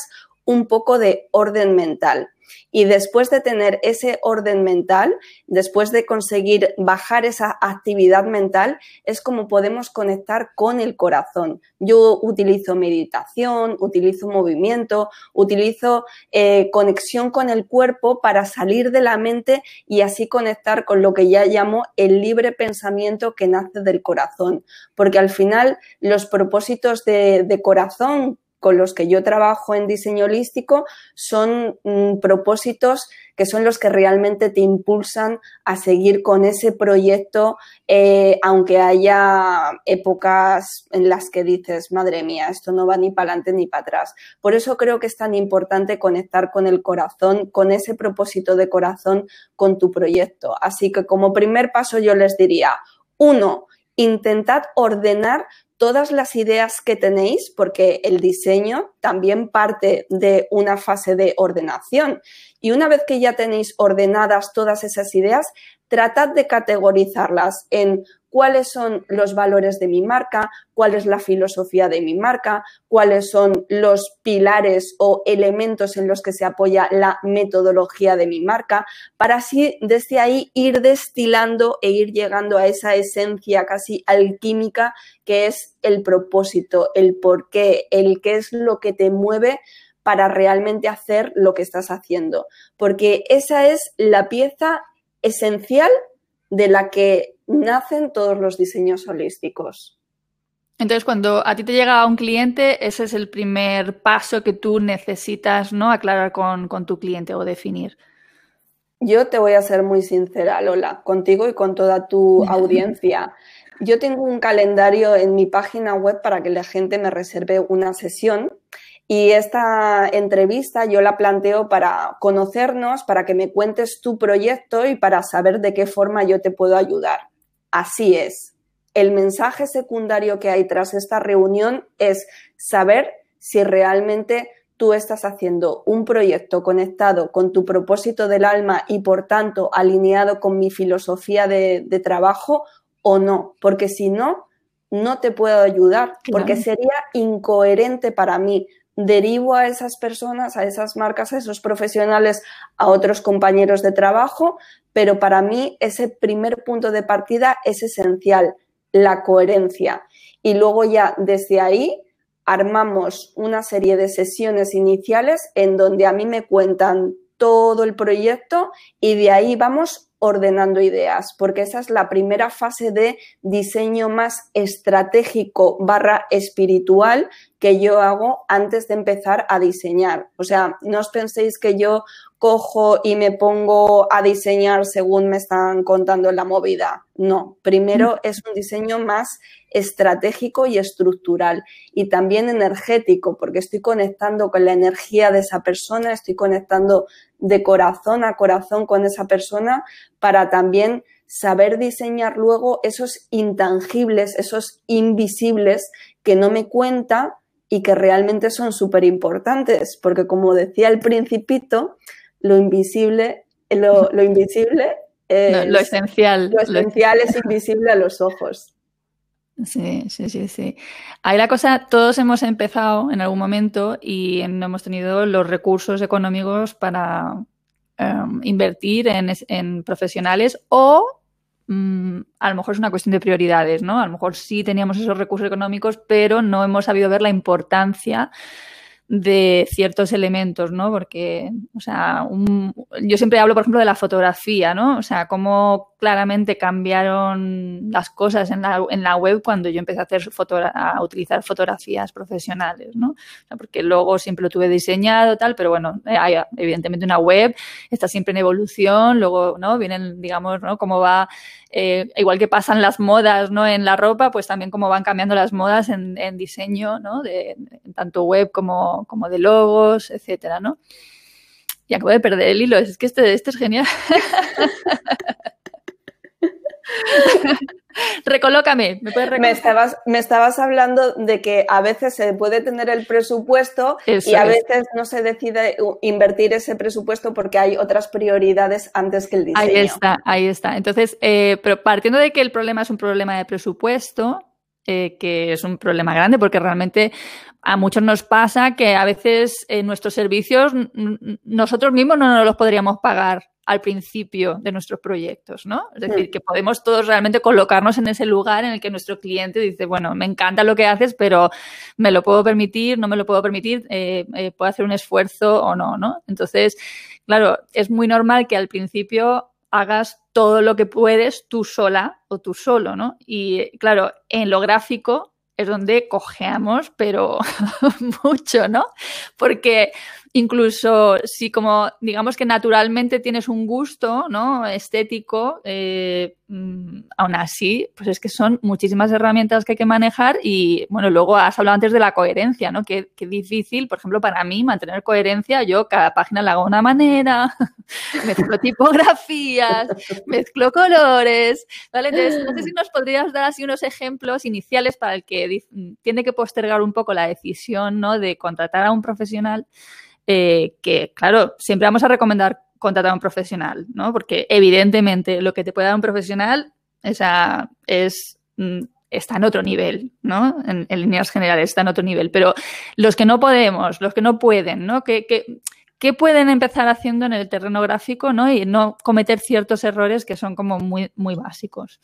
un 0.50 0.65
poco 0.65 0.98
de 0.98 1.29
orden 1.29 1.75
mental. 1.75 2.29
Y 2.72 2.86
después 2.86 3.29
de 3.29 3.39
tener 3.39 3.79
ese 3.84 4.18
orden 4.24 4.63
mental, 4.63 5.15
después 5.46 5.91
de 5.91 6.08
conseguir 6.08 6.74
bajar 6.75 7.24
esa 7.24 7.56
actividad 7.62 8.24
mental, 8.24 8.79
es 9.03 9.22
como 9.22 9.48
podemos 9.48 9.91
conectar 9.91 10.50
con 10.56 10.79
el 10.79 10.96
corazón. 10.96 11.62
Yo 11.77 12.18
utilizo 12.24 12.74
meditación, 12.74 13.77
utilizo 13.79 14.27
movimiento, 14.27 15.12
utilizo 15.34 16.06
eh, 16.32 16.72
conexión 16.72 17.29
con 17.29 17.51
el 17.51 17.68
cuerpo 17.68 18.20
para 18.20 18.46
salir 18.46 18.89
de 18.89 19.01
la 19.01 19.18
mente 19.18 19.62
y 19.86 20.01
así 20.01 20.27
conectar 20.27 20.84
con 20.84 21.03
lo 21.03 21.13
que 21.13 21.29
ya 21.29 21.46
llamo 21.46 21.84
el 21.96 22.22
libre 22.22 22.53
pensamiento 22.53 23.36
que 23.36 23.47
nace 23.47 23.82
del 23.82 24.02
corazón. 24.02 24.65
Porque 24.95 25.19
al 25.19 25.30
final 25.30 25.78
los 26.00 26.26
propósitos 26.26 27.06
de, 27.06 27.43
de 27.43 27.62
corazón 27.62 28.39
con 28.60 28.78
los 28.78 28.93
que 28.93 29.08
yo 29.08 29.24
trabajo 29.24 29.74
en 29.74 29.88
diseño 29.88 30.26
holístico 30.26 30.86
son 31.15 31.80
mm, 31.84 32.19
propósitos 32.19 33.10
que 33.39 33.45
son 33.45 33.63
los 33.63 33.80
que 33.80 33.88
realmente 33.88 34.50
te 34.50 34.60
impulsan 34.60 35.39
a 35.63 35.78
seguir 35.78 36.24
con 36.24 36.43
ese 36.43 36.74
proyecto, 36.74 37.58
eh, 37.88 38.38
aunque 38.43 38.82
haya 38.82 39.80
épocas 39.86 40.89
en 40.91 41.08
las 41.08 41.30
que 41.30 41.45
dices, 41.45 41.89
madre 41.93 42.22
mía, 42.22 42.50
esto 42.50 42.74
no 42.74 42.86
va 42.86 42.98
ni 42.98 43.12
para 43.12 43.32
adelante 43.32 43.54
ni 43.54 43.65
para 43.65 43.84
atrás. 43.84 44.13
Por 44.41 44.56
eso 44.56 44.76
creo 44.76 45.00
que 45.00 45.08
es 45.08 45.15
tan 45.15 45.36
importante 45.36 46.00
conectar 46.00 46.52
con 46.52 46.67
el 46.67 46.82
corazón, 46.82 47.50
con 47.50 47.72
ese 47.72 47.95
propósito 47.95 48.58
de 48.58 48.67
corazón, 48.67 49.26
con 49.56 49.78
tu 49.78 49.89
proyecto. 49.89 50.56
Así 50.62 50.91
que 50.91 51.06
como 51.06 51.32
primer 51.32 51.72
paso 51.72 51.98
yo 51.98 52.15
les 52.15 52.36
diría, 52.36 52.76
uno, 53.15 53.67
intentad 53.95 54.63
ordenar 54.76 55.45
todas 55.80 56.12
las 56.12 56.36
ideas 56.36 56.82
que 56.82 56.98
tenéis, 56.98 57.52
porque 57.56 58.02
el 58.04 58.20
diseño 58.20 58.92
también 59.00 59.48
parte 59.48 60.06
de 60.10 60.48
una 60.52 60.76
fase 60.76 61.15
de 61.15 61.34
ordenación. 61.38 62.22
Y 62.60 62.72
una 62.72 62.89
vez 62.89 63.04
que 63.08 63.22
ya 63.22 63.38
tenéis 63.38 63.76
ordenadas 63.78 64.52
todas 64.54 64.84
esas 64.84 65.15
ideas, 65.15 65.48
tratad 65.88 66.30
de 66.36 66.48
categorizarlas 66.48 67.65
en 67.70 68.04
cuáles 68.30 68.72
son 68.72 69.06
los 69.08 69.36
valores 69.36 69.80
de 69.80 69.88
mi 69.88 70.02
marca, 70.02 70.50
cuál 70.74 70.96
es 70.96 71.06
la 71.06 71.20
filosofía 71.20 71.89
de 71.89 72.02
mi 72.02 72.15
marca, 72.15 72.63
cuáles 72.88 73.30
son 73.32 73.65
los 73.70 74.18
pilares 74.24 74.96
o 75.00 75.24
elementos 75.26 75.98
en 75.98 76.08
los 76.08 76.22
que 76.22 76.34
se 76.34 76.46
apoya 76.46 76.88
la 76.92 77.20
metodología 77.24 78.15
de 78.15 78.28
mi 78.28 78.42
marca, 78.42 78.86
para 79.18 79.36
así 79.36 79.78
desde 79.82 80.20
ahí 80.20 80.52
ir 80.54 80.82
destilando 80.82 81.80
e 81.82 81.89
ir 81.92 82.13
llegando 82.13 82.58
a 82.58 82.68
esa 82.68 82.96
esencia 82.96 83.65
casi 83.65 84.04
alquímica 84.06 84.94
que 85.26 85.48
es 85.48 85.78
el 85.82 86.04
propósito, 86.04 86.92
el 86.96 87.15
por 87.15 87.50
qué, 87.50 87.88
el 87.92 88.22
qué 88.22 88.36
es 88.36 88.54
lo 88.54 88.80
que 88.80 88.94
te 88.94 89.10
mueve 89.10 89.60
para 90.04 90.28
realmente 90.28 90.88
hacer 90.88 91.32
lo 91.36 91.54
que 91.54 91.62
estás 91.62 91.92
haciendo. 91.92 92.48
Porque 92.78 93.24
esa 93.30 93.68
es 93.68 93.94
la 93.98 94.30
pieza 94.30 94.82
esencial 95.22 95.92
de 96.50 96.68
la 96.68 96.89
que 96.89 97.36
nacen 97.49 98.13
todos 98.13 98.39
los 98.39 98.57
diseños 98.57 99.07
holísticos. 99.07 99.99
Entonces, 100.77 101.03
cuando 101.03 101.45
a 101.45 101.55
ti 101.57 101.65
te 101.65 101.73
llega 101.73 102.05
un 102.05 102.15
cliente, 102.15 102.85
ese 102.88 103.03
es 103.03 103.13
el 103.13 103.27
primer 103.27 104.01
paso 104.01 104.43
que 104.43 104.53
tú 104.53 104.79
necesitas 104.79 105.73
¿no? 105.73 105.91
aclarar 105.91 106.31
con, 106.31 106.69
tu 106.85 106.99
cliente 106.99 107.33
o 107.35 107.43
definir. 107.43 107.97
Yo 109.01 109.27
te 109.27 109.39
voy 109.39 109.53
a 109.53 109.62
ser 109.62 109.83
muy 109.83 110.01
sincera, 110.01 110.62
Lola, 110.62 111.01
contigo 111.03 111.49
y 111.49 111.53
con 111.53 111.75
toda 111.75 112.07
tu 112.07 112.45
audiencia. 112.47 113.33
Yo 113.81 113.99
tengo 113.99 114.23
un 114.23 114.39
calendario 114.39 115.15
en 115.15 115.35
mi 115.35 115.45
página 115.45 115.95
web 115.95 116.21
para 116.21 116.41
que 116.43 116.49
la 116.49 116.63
gente 116.63 116.97
me 116.97 117.09
reserve 117.09 117.59
una 117.59 117.93
sesión 117.93 118.53
y 119.05 119.31
esta 119.31 120.07
entrevista 120.07 120.85
yo 120.85 121.01
la 121.01 121.17
planteo 121.17 121.67
para 121.67 122.17
conocernos, 122.19 123.03
para 123.03 123.25
que 123.25 123.33
me 123.33 123.51
cuentes 123.51 124.01
tu 124.01 124.17
proyecto 124.17 124.85
y 124.85 124.95
para 124.95 125.23
saber 125.23 125.59
de 125.59 125.73
qué 125.73 125.88
forma 125.88 126.23
yo 126.23 126.39
te 126.41 126.51
puedo 126.51 126.77
ayudar. 126.77 127.29
Así 127.71 128.15
es. 128.15 128.55
El 128.93 129.12
mensaje 129.12 129.67
secundario 129.67 130.39
que 130.39 130.49
hay 130.49 130.67
tras 130.67 130.93
esta 130.93 131.19
reunión 131.19 131.88
es 131.99 132.25
saber 132.58 133.12
si 133.38 133.63
realmente 133.63 134.49
tú 134.79 134.93
estás 134.93 135.25
haciendo 135.25 135.84
un 135.86 136.05
proyecto 136.05 136.63
conectado 136.63 137.32
con 137.32 137.51
tu 137.51 137.65
propósito 137.65 138.29
del 138.29 138.45
alma 138.45 138.86
y 138.88 138.99
por 138.99 139.27
tanto 139.27 139.69
alineado 139.73 140.39
con 140.39 140.58
mi 140.58 140.71
filosofía 140.71 141.47
de, 141.47 142.01
trabajo 142.01 142.63
o 143.01 143.19
no, 143.19 143.55
porque 143.60 143.89
si 143.89 144.10
no, 144.10 144.47
no 144.89 145.19
te 145.19 145.32
puedo 145.32 145.62
ayudar, 145.62 146.13
porque 146.32 146.55
sería 146.55 146.93
incoherente 147.13 148.12
para 148.13 148.39
mí. 148.39 148.67
Derivo 149.01 149.53
a 149.53 149.67
esas 149.67 149.95
personas, 149.95 150.57
a 150.57 150.65
esas 150.65 150.97
marcas, 150.97 151.31
a 151.31 151.38
esos 151.38 151.62
profesionales, 151.62 152.43
a 152.75 152.89
otros 152.89 153.21
compañeros 153.21 153.81
de 153.81 153.93
trabajo, 153.93 154.59
pero 154.91 155.19
para 155.19 155.41
mí 155.41 155.77
ese 155.79 156.09
primer 156.09 156.65
punto 156.65 156.91
de 156.91 157.01
partida 157.01 157.59
es 157.63 157.81
esencial, 157.81 158.55
la 158.91 159.23
coherencia. 159.23 160.03
Y 160.43 160.55
luego 160.55 160.83
ya 160.83 161.15
desde 161.17 161.62
ahí 161.62 162.01
armamos 162.43 163.31
una 163.38 163.63
serie 163.63 163.95
de 163.95 164.09
sesiones 164.09 164.73
iniciales 164.73 165.49
en 165.55 165.77
donde 165.77 166.05
a 166.05 166.12
mí 166.12 166.25
me 166.25 166.45
cuentan 166.45 167.15
todo 167.38 167.85
el 167.85 167.95
proyecto 167.95 168.73
y 168.99 169.15
de 169.15 169.31
ahí 169.31 169.55
vamos 169.55 170.09
ordenando 170.19 170.82
ideas, 170.82 171.34
porque 171.38 171.62
esa 171.62 171.79
es 171.79 171.89
la 171.89 172.10
primera 172.10 172.49
fase 172.49 172.91
de 172.91 173.17
diseño 173.41 174.10
más 174.10 174.49
estratégico 174.53 175.77
barra 175.79 176.25
espiritual 176.29 177.29
que 177.58 177.79
yo 177.79 178.01
hago 178.01 178.45
antes 178.47 178.88
de 178.88 178.93
empezar 178.95 179.45
a 179.49 179.60
diseñar. 179.60 180.29
O 180.38 180.43
sea, 180.43 180.77
no 180.82 180.99
os 180.99 181.10
penséis 181.10 181.58
que 181.58 181.77
yo 181.77 182.03
cojo 182.38 182.99
y 183.03 183.15
me 183.15 183.34
pongo 183.34 184.12
a 184.12 184.21
diseñar 184.21 184.86
según 184.86 185.27
me 185.27 185.38
están 185.38 185.84
contando 185.84 186.29
en 186.29 186.38
la 186.38 186.45
movida. 186.45 187.05
No, 187.15 187.58
primero 187.62 188.15
mm. 188.15 188.19
es 188.23 188.41
un 188.47 188.53
diseño 188.53 188.99
más 188.99 189.39
estratégico 189.69 190.65
y 190.65 190.77
estructural 190.77 191.63
y 191.91 192.08
también 192.08 192.47
energético, 192.47 193.38
porque 193.38 193.60
estoy 193.60 193.82
conectando 193.82 194.51
con 194.51 194.63
la 194.63 194.71
energía 194.71 195.32
de 195.32 195.39
esa 195.39 195.62
persona, 195.63 196.13
estoy 196.13 196.36
conectando 196.36 197.08
de 197.39 197.63
corazón 197.63 198.23
a 198.23 198.36
corazón 198.36 198.86
con 198.86 199.06
esa 199.06 199.25
persona 199.25 199.84
para 200.19 200.49
también 200.49 201.04
saber 201.25 201.78
diseñar 201.78 202.38
luego 202.38 202.80
esos 202.84 203.28
intangibles, 203.30 204.36
esos 204.38 204.82
invisibles 204.88 205.91
que 206.23 206.36
no 206.36 206.49
me 206.49 206.67
cuenta 206.67 207.38
y 207.69 207.84
que 207.84 207.93
realmente 207.93 208.49
son 208.49 208.73
súper 208.73 209.04
importantes, 209.04 209.97
porque 210.02 210.25
como 210.25 210.56
decía 210.56 210.88
el 210.88 210.99
principito, 210.99 211.97
lo 212.39 212.58
invisible, 212.58 213.45
lo, 213.69 214.10
invisible 214.23 214.95
es, 215.28 215.67
lo 215.67 215.78
esencial. 215.78 216.49
Lo 216.49 216.62
esencial 216.62 217.19
es 217.19 217.36
invisible 217.36 217.91
a 217.91 217.95
los 217.95 218.21
ojos. 218.21 218.75
Sí, 219.65 220.06
sí, 220.10 220.30
sí, 220.30 220.48
sí. 220.48 220.78
Ahí 221.22 221.38
la 221.38 221.48
cosa, 221.48 221.88
todos 221.89 222.17
hemos 222.17 222.43
empezado 222.43 223.12
en 223.12 223.22
algún 223.22 223.39
momento 223.39 223.98
y 224.02 224.43
no 224.50 224.67
hemos 224.67 224.84
tenido 224.84 225.26
los 225.26 225.48
recursos 225.48 226.02
económicos 226.02 226.76
para 226.76 227.43
em, 227.98 228.39
invertir 228.43 229.08
en, 229.08 229.84
profesionales 229.84 230.60
o 230.69 231.19
Mm, 231.72 232.22
a 232.39 232.50
lo 232.50 232.56
mejor 232.56 232.74
es 232.74 232.80
una 232.80 232.89
cuestión 232.89 233.12
de 233.12 233.19
prioridades, 233.19 233.84
¿no? 233.84 234.00
A 234.00 234.06
lo 234.08 234.12
mejor 234.13 234.36
sí 234.36 234.63
teníamos 234.63 234.98
esos 234.98 235.15
recursos 235.15 235.45
económicos, 235.45 236.00
pero 236.08 236.41
no 236.41 236.63
hemos 236.63 236.86
sabido 236.86 237.12
ver 237.12 237.22
la 237.22 237.30
importancia 237.30 238.32
de 239.10 239.67
ciertos 239.72 240.13
elementos, 240.13 240.72
¿no? 240.72 240.91
Porque, 240.91 241.52
o 241.76 241.80
sea, 241.80 242.28
yo 243.02 243.17
siempre 243.17 243.39
hablo, 243.39 243.56
por 243.56 243.62
ejemplo, 243.62 243.80
de 243.80 243.86
la 243.86 243.95
fotografía, 243.95 244.76
¿no? 244.76 245.00
O 245.00 245.02
sea, 245.02 245.28
cómo 245.28 245.89
claramente 246.00 246.58
cambiaron 246.58 247.91
las 247.91 248.10
cosas 248.10 248.52
en 248.52 248.62
la, 248.62 248.86
en 248.89 249.04
la 249.04 249.17
web 249.17 249.41
cuando 249.43 249.67
yo 249.67 249.80
empecé 249.80 250.00
a, 250.00 250.04
hacer 250.04 250.30
a 250.74 251.04
utilizar 251.04 251.43
fotografías 251.43 252.13
profesionales, 252.13 252.95
¿no? 252.95 253.15
porque 253.58 253.84
luego 253.84 254.17
siempre 254.17 254.43
lo 254.43 254.50
tuve 254.50 254.69
diseñado, 254.69 255.36
tal, 255.36 255.56
pero 255.56 255.69
bueno, 255.69 256.00
hay 256.06 256.36
evidentemente 256.56 257.06
una 257.06 257.17
web, 257.17 257.54
está 257.89 258.08
siempre 258.08 258.32
en 258.32 258.38
evolución, 258.38 259.19
luego, 259.19 259.58
¿no? 259.60 259.78
Vienen, 259.78 260.22
digamos, 260.22 260.62
¿no? 260.62 260.78
Cómo 260.78 261.00
va, 261.00 261.28
eh, 261.72 262.10
igual 262.15 262.39
que 262.39 262.48
pasan 262.48 262.82
las 262.82 263.00
modas, 263.00 263.52
¿no? 263.52 263.67
En 263.67 263.84
la 263.84 263.98
ropa, 263.98 264.32
pues 264.32 264.48
también 264.48 264.72
cómo 264.72 264.88
van 264.88 265.04
cambiando 265.04 265.36
las 265.36 265.52
modas 265.52 265.89
en, 265.89 266.17
en 266.17 266.38
diseño, 266.38 267.00
¿no? 267.00 267.22
De, 267.22 267.58
tanto 267.93 268.24
web 268.24 268.52
como, 268.52 268.98
como 269.05 269.29
de 269.29 269.39
logos, 269.39 270.12
etcétera, 270.12 270.59
¿no? 270.59 270.77
Y 271.88 271.95
acabo 271.95 272.09
de 272.09 272.19
perder 272.19 272.49
el 272.49 272.62
hilo, 272.62 272.77
es 272.77 272.97
que 272.97 273.07
este, 273.07 273.33
este 273.33 273.49
es 273.49 273.57
genial. 273.57 273.85
Recolócame, 278.25 278.99
¿me 279.01 279.12
puedes 279.12 279.39
me 279.39 279.51
estabas, 279.51 279.97
me 280.05 280.19
estabas 280.19 280.59
hablando 280.59 281.13
de 281.13 281.41
que 281.41 281.65
a 281.67 281.81
veces 281.81 282.15
se 282.15 282.33
puede 282.33 282.62
tener 282.62 282.89
el 282.89 283.05
presupuesto 283.05 283.97
y 284.05 284.35
a 284.35 284.45
veces 284.45 284.85
no 284.95 285.05
se 285.05 285.23
decide 285.23 285.77
invertir 286.01 286.53
ese 286.53 286.75
presupuesto 286.75 287.33
porque 287.33 287.57
hay 287.57 287.77
otras 287.77 288.07
prioridades 288.07 288.91
antes 288.93 289.27
que 289.27 289.38
el 289.38 289.45
diseño. 289.45 289.67
Ahí 289.67 289.75
está, 289.75 290.17
ahí 290.25 290.47
está. 290.47 290.77
Entonces, 290.77 291.17
eh, 291.21 291.57
pero 291.63 291.83
partiendo 291.83 292.19
de 292.19 292.31
que 292.31 292.41
el 292.41 292.51
problema 292.51 292.83
es 292.83 292.89
un 292.89 292.97
problema 292.97 293.38
de 293.38 293.45
presupuesto, 293.45 294.39
eh, 294.85 295.17
que 295.19 295.53
es 295.53 295.63
un 295.63 295.77
problema 295.77 296.13
grande 296.13 296.39
porque 296.39 296.59
realmente 296.59 297.12
a 297.62 297.78
muchos 297.78 298.04
nos 298.04 298.24
pasa 298.24 298.76
que 298.76 298.95
a 298.95 299.06
veces 299.06 299.65
en 299.67 299.86
nuestros 299.86 300.13
servicios 300.13 300.74
nosotros 301.43 301.91
mismos 301.91 302.17
no 302.17 302.34
nos 302.34 302.45
los 302.45 302.56
podríamos 302.56 302.98
pagar 303.02 303.50
al 303.69 303.82
principio 303.82 304.56
de 304.60 304.72
nuestros 304.72 305.00
proyectos, 305.00 305.67
¿no? 305.67 305.89
Es 305.93 306.02
decir, 306.02 306.32
que 306.32 306.39
podemos 306.39 306.84
todos 306.84 307.06
realmente 307.06 307.39
colocarnos 307.39 308.00
en 308.00 308.08
ese 308.08 308.26
lugar 308.26 308.63
en 308.63 308.72
el 308.72 308.82
que 308.82 308.89
nuestro 308.89 309.19
cliente 309.19 309.60
dice, 309.60 309.86
bueno, 309.86 310.15
me 310.15 310.26
encanta 310.26 310.63
lo 310.63 310.76
que 310.76 310.88
haces, 310.88 311.13
pero 311.13 311.52
me 311.95 312.10
lo 312.10 312.24
puedo 312.24 312.43
permitir, 312.43 312.98
no 312.98 313.08
me 313.08 313.15
lo 313.15 313.28
puedo 313.28 313.43
permitir, 313.43 313.86
eh, 313.91 314.26
eh, 314.34 314.52
puedo 314.52 314.69
hacer 314.69 314.86
un 314.86 314.91
esfuerzo 314.91 315.63
o 315.63 315.76
no, 315.76 316.00
¿no? 316.00 316.24
Entonces, 316.26 316.78
claro, 317.28 317.60
es 317.72 317.91
muy 317.91 318.08
normal 318.08 318.48
que 318.48 318.58
al 318.58 318.69
principio 318.69 319.52
hagas 319.69 320.19
todo 320.34 320.63
lo 320.63 320.76
que 320.76 320.88
puedes 320.88 321.48
tú 321.48 321.63
sola 321.63 322.22
o 322.28 322.39
tú 322.39 322.56
solo, 322.56 322.95
¿no? 322.95 323.17
Y 323.28 323.78
claro, 323.78 324.13
en 324.30 324.50
lo 324.50 324.62
gráfico 324.62 325.36
es 325.60 325.67
donde 325.67 326.08
cojeamos, 326.08 326.89
pero 326.95 327.38
mucho, 328.24 328.69
¿no? 328.69 328.86
Porque 329.36 329.91
incluso 330.34 331.18
si 331.24 331.50
como 331.50 331.89
digamos 332.02 332.38
que 332.38 332.46
naturalmente 332.46 333.20
tienes 333.20 333.48
un 333.48 333.65
gusto 333.65 334.28
no 334.30 334.65
estético 334.65 335.62
eh, 335.63 336.36
mm, 336.48 337.00
aún 337.18 337.36
así 337.36 337.88
pues 337.96 338.10
es 338.10 338.20
que 338.20 338.30
son 338.30 338.60
muchísimas 338.62 339.12
herramientas 339.12 339.65
que 339.65 339.72
hay 339.72 339.78
que 339.78 339.86
manejar 339.86 340.38
y 340.44 340.86
bueno 340.89 341.10
luego 341.10 341.36
has 341.36 341.58
hablado 341.58 341.76
antes 341.76 341.92
de 341.92 342.00
la 342.00 342.12
coherencia 342.12 342.72
no 342.72 342.84
que, 342.84 343.10
difícil 343.18 343.88
por 343.88 343.98
ejemplo 343.98 344.22
para 344.22 344.44
mí 344.44 344.63
mantener 344.63 345.02
coherencia 345.02 345.63
yo 345.63 345.88
cada 345.88 346.13
página 346.13 346.42
la 346.42 346.52
hago 346.52 346.63
de 346.63 346.68
una 346.68 346.82
manera 346.82 347.56
mezclo 348.26 348.60
tipografías 348.60 349.88
mezclo 350.28 350.72
colores 350.72 351.65
vale 351.92 352.10
entonces 352.10 352.44
no 352.46 352.54
sé 352.54 352.63
si 352.63 352.72
nos 352.72 352.89
podrías 352.89 353.34
dar 353.34 353.46
así 353.46 353.63
unos 353.63 353.82
ejemplos 353.82 354.46
iniciales 354.46 354.96
para 354.96 355.15
el 355.15 355.24
que 355.24 355.63
tiene 356.04 356.24
que 356.24 356.34
postergar 356.34 356.82
un 356.84 356.94
poco 356.94 357.13
la 357.13 357.28
decisión 357.28 358.00
no 358.00 358.20
de 358.20 358.38
contratar 358.38 358.86
a 358.86 358.92
un 358.92 359.02
profesional 359.02 359.65
eh, 360.32 360.76
que, 360.84 361.12
claro, 361.15 361.56
siempre 361.58 361.88
vamos 361.88 362.04
a 362.04 362.08
recomendar 362.08 362.60
contratar 362.78 363.10
a 363.10 363.15
un 363.15 363.20
profesional, 363.20 363.88
¿no? 363.92 364.13
Porque 364.13 364.46
evidentemente 364.52 365.42
lo 365.42 365.56
que 365.56 365.63
te 365.63 365.74
puede 365.74 365.88
dar 365.88 365.96
un 365.96 366.02
profesional 366.02 366.72
esa, 367.02 367.72
es 367.88 368.38
mm, 368.58 368.82
está 369.10 369.38
en 369.38 369.44
otro 369.44 369.63
nivel, 369.63 370.12
¿no? 370.22 370.56
En, 370.68 370.86
líneas 370.88 371.32
generales 371.32 371.72
está 371.72 371.82
en 371.82 371.88
otro 371.88 372.04
nivel. 372.04 372.30
Pero 372.30 372.54
los 372.96 373.15
que 373.15 373.26
no 373.26 373.39
podemos, 373.39 374.00
los 374.02 374.13
que 374.13 374.22
no 374.22 374.38
pueden, 374.38 374.86
¿no? 374.86 375.04
¿Qué, 375.04 375.26
qué, 375.98 376.13
pueden 376.13 376.48
empezar 376.50 376.88
haciendo 376.89 377.26
en 377.26 377.34
el 377.34 377.50
terreno 377.50 377.82
gráfico, 377.82 378.32
¿no? 378.32 378.52
Y 378.52 378.68
no 378.68 378.98
cometer 379.04 379.39
ciertos 379.39 379.84
errores 379.84 380.26
que 380.26 380.38
son 380.38 380.56
como 380.56 380.78
muy, 380.78 381.12
muy 381.15 381.34
básicos. 381.34 382.00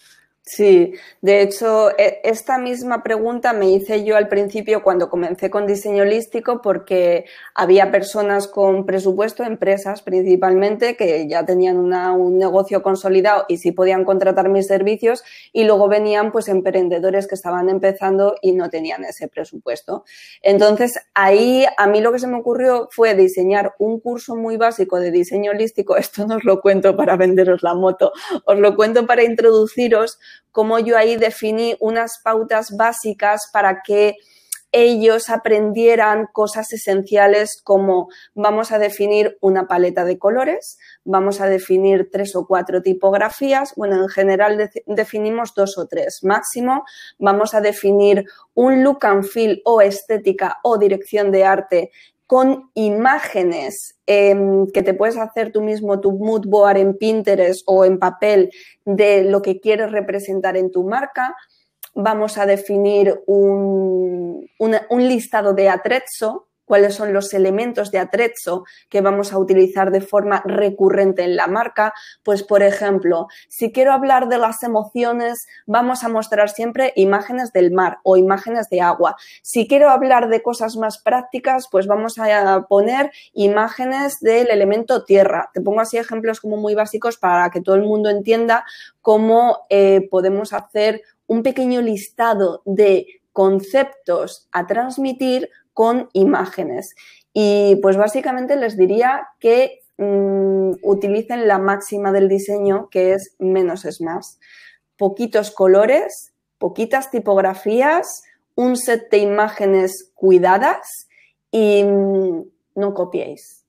Sí, 0.48 0.94
de 1.22 1.42
hecho, 1.42 1.90
e, 1.98 2.22
esta 2.24 2.60
misma 2.60 3.02
pregunta 3.02 3.52
me 3.52 3.72
hice 3.72 4.04
yo 4.04 4.16
al 4.16 4.28
principio 4.28 4.84
cuando 4.84 5.10
comencé 5.10 5.50
con 5.50 5.66
diseño 5.66 6.04
holístico 6.04 6.62
porque 6.62 7.26
había 7.56 7.90
personas 7.92 8.48
con 8.48 8.86
presupuesto, 8.86 9.44
empresas 9.44 10.04
principalmente, 10.04 10.96
que 10.96 11.28
ya 11.28 11.44
tenían 11.48 11.78
un 11.78 12.38
negocio 12.38 12.84
consolidado 12.84 13.46
y 13.48 13.58
sí 13.58 13.72
podían 13.72 14.06
contratar 14.06 14.50
mis 14.50 14.68
servicios 14.68 15.24
y 15.52 15.64
luego 15.64 15.88
venían 15.88 16.32
pues 16.32 16.48
emprendedores 16.48 17.28
que 17.28 17.34
estaban 17.34 17.68
empezando 17.68 18.36
y 18.40 18.52
no 18.52 18.70
tenían 18.70 19.04
ese 19.04 19.28
presupuesto. 19.28 20.04
Entonces, 20.44 21.00
ahí 21.16 21.66
a 21.76 21.88
mí 21.88 22.02
lo 22.02 22.12
que 22.12 22.20
se 22.20 22.28
me 22.28 22.38
ocurrió 22.38 22.88
fue 22.92 23.16
diseñar 23.16 23.74
un 23.80 24.00
curso 24.00 24.36
muy 24.36 24.58
básico 24.58 25.00
de 25.00 25.10
diseño 25.10 25.52
holístico. 25.52 25.98
Esto 26.06 26.28
no 26.28 26.36
os 26.36 26.44
lo 26.44 26.62
cuento 26.62 26.96
para 26.96 27.16
venderos 27.18 27.64
la 27.64 27.74
moto, 27.74 28.12
os 28.46 28.60
lo 28.60 28.76
cuento 28.76 29.08
para 29.08 29.24
introduciros 29.24 30.20
cómo 30.52 30.80
yo 30.80 30.98
ahí 30.98 31.18
definí 31.18 31.76
unas 31.80 32.20
pautas 32.24 32.76
básicas 32.76 33.50
para 33.52 33.82
que 33.82 34.16
ellos 34.78 35.30
aprendieran 35.30 36.28
cosas 36.34 36.74
esenciales 36.74 37.62
como 37.64 38.10
vamos 38.34 38.74
a 38.74 38.78
definir 38.78 39.38
una 39.40 39.70
paleta 39.70 40.04
de 40.04 40.20
colores, 40.20 40.78
vamos 41.06 41.40
a 41.40 41.48
definir 41.48 42.10
tres 42.12 42.36
o 42.36 42.46
cuatro 42.46 42.82
tipografías, 42.82 43.74
bueno, 43.78 43.96
en 44.02 44.10
general 44.10 44.70
definimos 44.86 45.56
dos 45.56 45.78
o 45.78 45.88
tres 45.88 46.20
máximo, 46.24 46.84
vamos 47.18 47.54
a 47.54 47.62
definir 47.62 48.26
un 48.54 48.84
look 48.84 49.06
and 49.06 49.24
feel 49.24 49.62
o 49.64 49.80
estética 49.80 50.58
o 50.62 50.78
dirección 50.78 51.32
de 51.32 51.46
arte 51.46 51.92
con 52.28 52.72
imágenes 52.74 53.98
em, 54.06 54.68
que 54.68 54.82
te 54.82 54.94
puedes 54.94 55.18
hacer 55.18 55.52
tú 55.52 55.62
mismo, 55.62 56.00
tu 56.00 56.12
mood 56.12 56.48
board 56.48 56.78
en 56.78 56.98
Pinterest 56.98 57.62
o 57.68 57.86
en 57.86 58.00
papel 58.00 58.52
de 58.84 59.24
lo 59.24 59.42
que 59.42 59.60
quieres 59.60 59.92
representar 59.92 60.58
en 60.58 60.72
tu 60.72 60.84
marca. 60.84 61.36
Vamos 61.94 62.38
a 62.38 62.46
definir 62.46 63.22
un, 63.28 64.48
un 64.60 65.08
listado 65.08 65.54
de 65.54 65.70
atrezzo 65.70 66.48
cuáles 66.66 66.96
son 66.96 67.14
los 67.14 67.34
elementos 67.34 67.92
de 67.92 68.00
atrezzo 68.00 68.66
que 68.90 69.02
vamos 69.02 69.32
a 69.32 69.38
utilizar 69.38 69.92
de 69.92 70.02
forma 70.02 70.42
recurrente 70.46 71.24
en 71.24 71.36
la 71.36 71.48
marca. 71.48 71.94
Pues, 72.24 72.44
por 72.44 72.64
ejemplo, 72.64 73.28
si 73.48 73.72
quiero 73.72 73.94
hablar 73.94 74.28
de 74.28 74.38
las 74.38 74.64
emociones, 74.64 75.48
vamos 75.66 76.04
a 76.04 76.10
mostrar 76.10 76.50
siempre 76.50 76.92
imágenes 76.96 77.54
del 77.54 77.72
mar 77.72 78.00
o 78.04 78.18
imágenes 78.18 78.70
de 78.70 78.82
agua. 78.82 79.16
Si 79.42 79.68
quiero 79.68 79.90
hablar 79.90 80.30
de 80.30 80.42
cosas 80.42 80.76
más 80.76 80.98
prácticas, 80.98 81.68
pues 81.72 81.88
vamos 81.88 82.18
a 82.18 82.66
poner 82.68 83.12
imágenes 83.34 84.20
del 84.20 84.50
elemento 84.50 85.06
tierra. 85.06 85.50
Te 85.54 85.62
pongo 85.62 85.82
así 85.82 85.98
ejemplos 85.98 86.42
como 86.42 86.58
muy 86.58 86.76
básicos 86.76 87.18
para 87.18 87.50
que 87.50 87.62
todo 87.62 87.76
el 87.76 87.84
mundo 87.84 88.10
entienda 88.10 88.66
cómo 89.02 89.66
eh, 89.70 90.08
podemos 90.10 90.54
hacer 90.54 91.02
un 91.28 91.44
pequeño 91.44 91.82
listado 91.82 92.62
de 92.66 93.08
conceptos 93.32 94.48
a 94.52 94.66
transmitir 94.66 95.50
con 95.76 96.10
imágenes. 96.14 96.96
Y 97.34 97.76
pues 97.82 97.98
básicamente 97.98 98.56
les 98.56 98.78
diría 98.78 99.28
que 99.40 99.82
mm, 99.98 100.72
utilicen 100.82 101.48
la 101.48 101.60
máxima 101.60 102.14
del 102.14 102.30
diseño, 102.30 102.88
que 102.90 103.12
es 103.14 103.36
menos 103.40 103.84
es 103.84 104.00
más. 104.00 104.40
Poquitos 104.96 105.52
colores, 105.52 106.34
poquitas 106.58 107.12
tipografías, 107.12 108.24
un 108.56 108.78
set 108.78 109.12
de 109.12 109.18
imágenes 109.18 110.12
cuidadas 110.16 111.10
y 111.52 111.84
mm, 111.84 112.44
no 112.76 112.94
copiéis. 112.94 113.66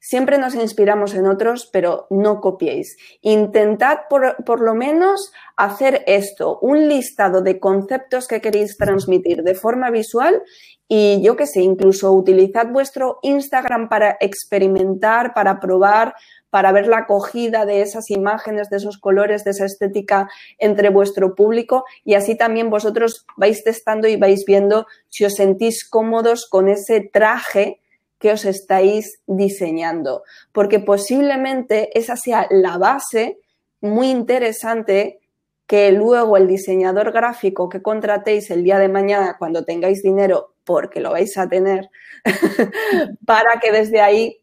Siempre 0.00 0.38
nos 0.38 0.56
inspiramos 0.56 1.14
en 1.14 1.28
otros, 1.28 1.70
pero 1.72 2.08
no 2.10 2.40
copiéis. 2.40 2.96
Intentad 3.20 3.98
por, 4.10 4.42
por, 4.44 4.60
lo 4.60 4.74
menos 4.74 5.32
hacer 5.56 6.02
esto, 6.08 6.58
un 6.60 6.88
listado 6.88 7.42
de 7.42 7.60
conceptos 7.60 8.26
que 8.26 8.40
queréis 8.40 8.76
transmitir 8.76 9.44
de 9.44 9.54
forma 9.54 9.90
visual 9.90 10.42
y 10.88 11.20
yo 11.20 11.36
qué 11.36 11.46
sé, 11.46 11.60
incluso 11.60 12.12
utilizad 12.12 12.68
vuestro 12.68 13.18
Instagram 13.22 13.90
para 13.90 14.16
experimentar, 14.20 15.34
para 15.34 15.60
probar, 15.60 16.14
para 16.48 16.72
ver 16.72 16.86
la 16.86 16.98
acogida 16.98 17.66
de 17.66 17.82
esas 17.82 18.10
imágenes, 18.10 18.70
de 18.70 18.78
esos 18.78 18.96
colores, 18.96 19.44
de 19.44 19.50
esa 19.50 19.66
estética 19.66 20.30
entre 20.56 20.88
vuestro 20.88 21.34
público. 21.34 21.84
Y 22.04 22.14
así 22.14 22.36
también 22.36 22.70
vosotros 22.70 23.26
vais 23.36 23.62
testando 23.62 24.08
y 24.08 24.16
vais 24.16 24.44
viendo 24.46 24.86
si 25.10 25.26
os 25.26 25.34
sentís 25.34 25.86
cómodos 25.86 26.48
con 26.48 26.68
ese 26.68 27.00
traje 27.12 27.80
que 28.18 28.32
os 28.32 28.46
estáis 28.46 29.20
diseñando, 29.26 30.24
porque 30.52 30.80
posiblemente 30.80 31.96
esa 31.96 32.16
sea 32.16 32.48
la 32.50 32.78
base 32.78 33.38
muy 33.80 34.10
interesante 34.10 35.20
que 35.68 35.92
luego 35.92 36.36
el 36.36 36.48
diseñador 36.48 37.12
gráfico 37.12 37.68
que 37.68 37.82
contratéis 37.82 38.50
el 38.50 38.64
día 38.64 38.78
de 38.78 38.88
mañana 38.88 39.36
cuando 39.38 39.64
tengáis 39.64 40.02
dinero, 40.02 40.54
porque 40.68 41.00
lo 41.00 41.12
vais 41.12 41.38
a 41.38 41.48
tener, 41.48 41.88
para 43.24 43.58
que 43.58 43.72
desde 43.72 44.02
ahí 44.02 44.36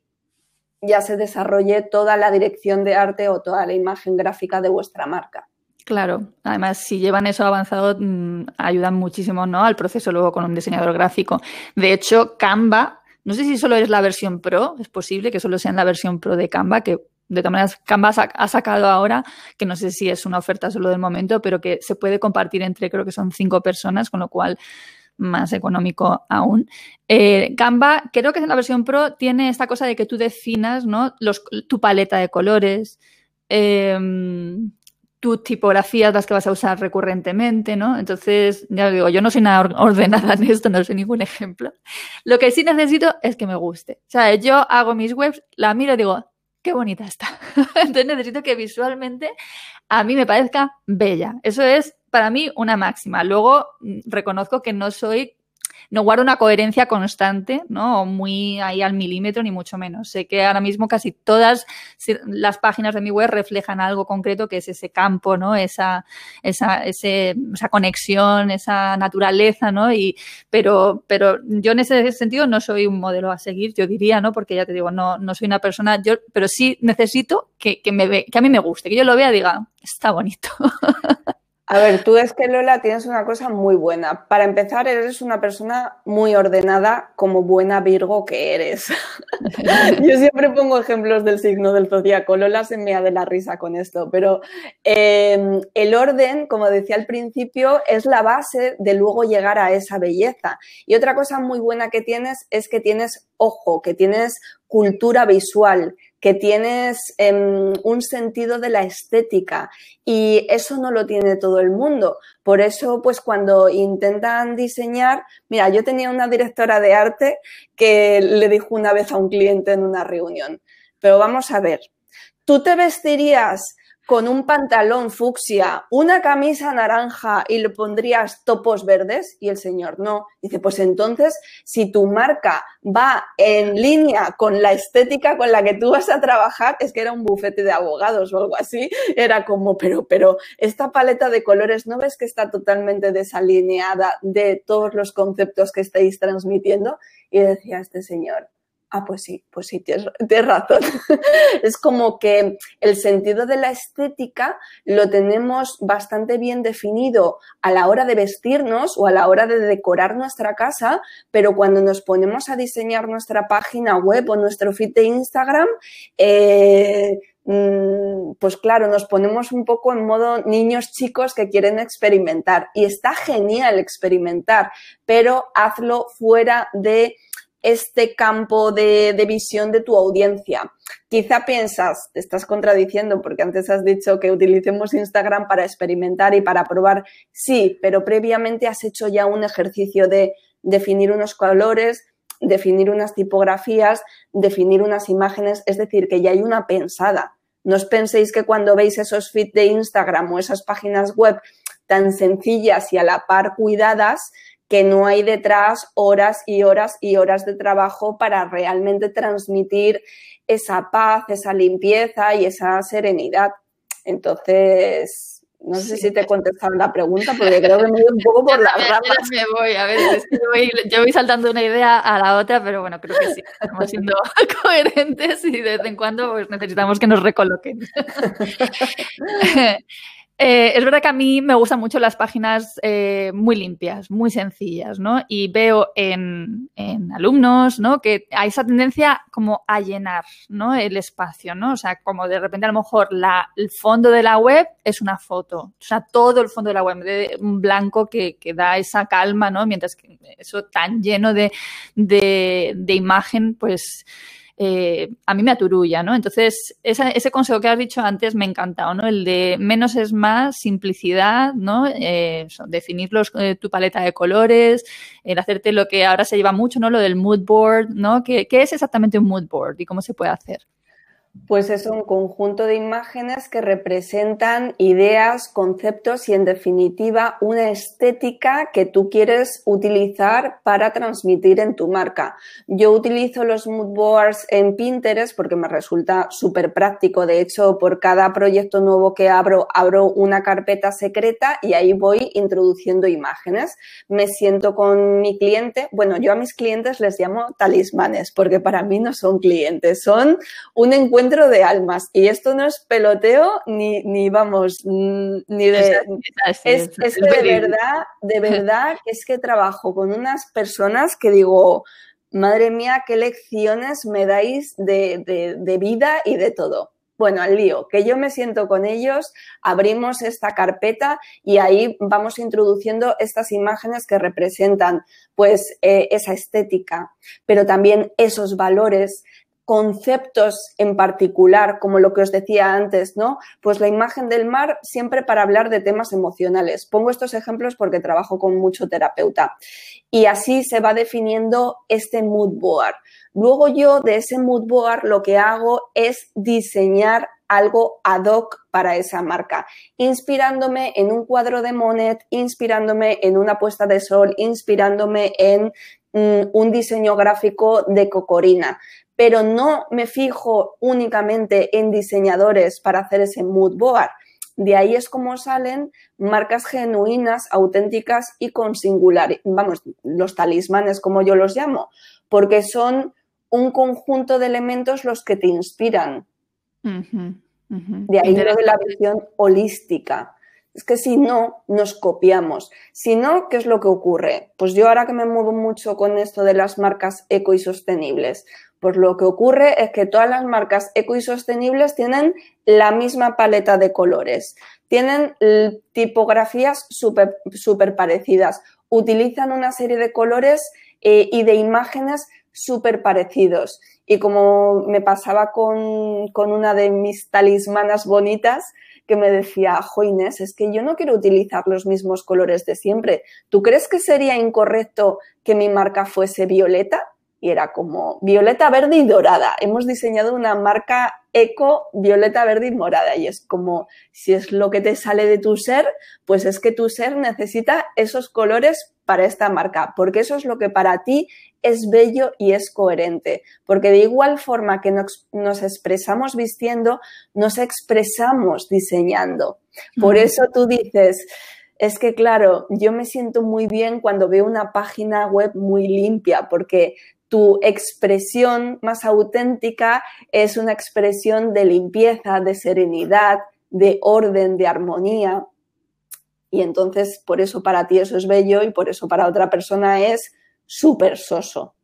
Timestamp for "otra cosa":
100.93-101.39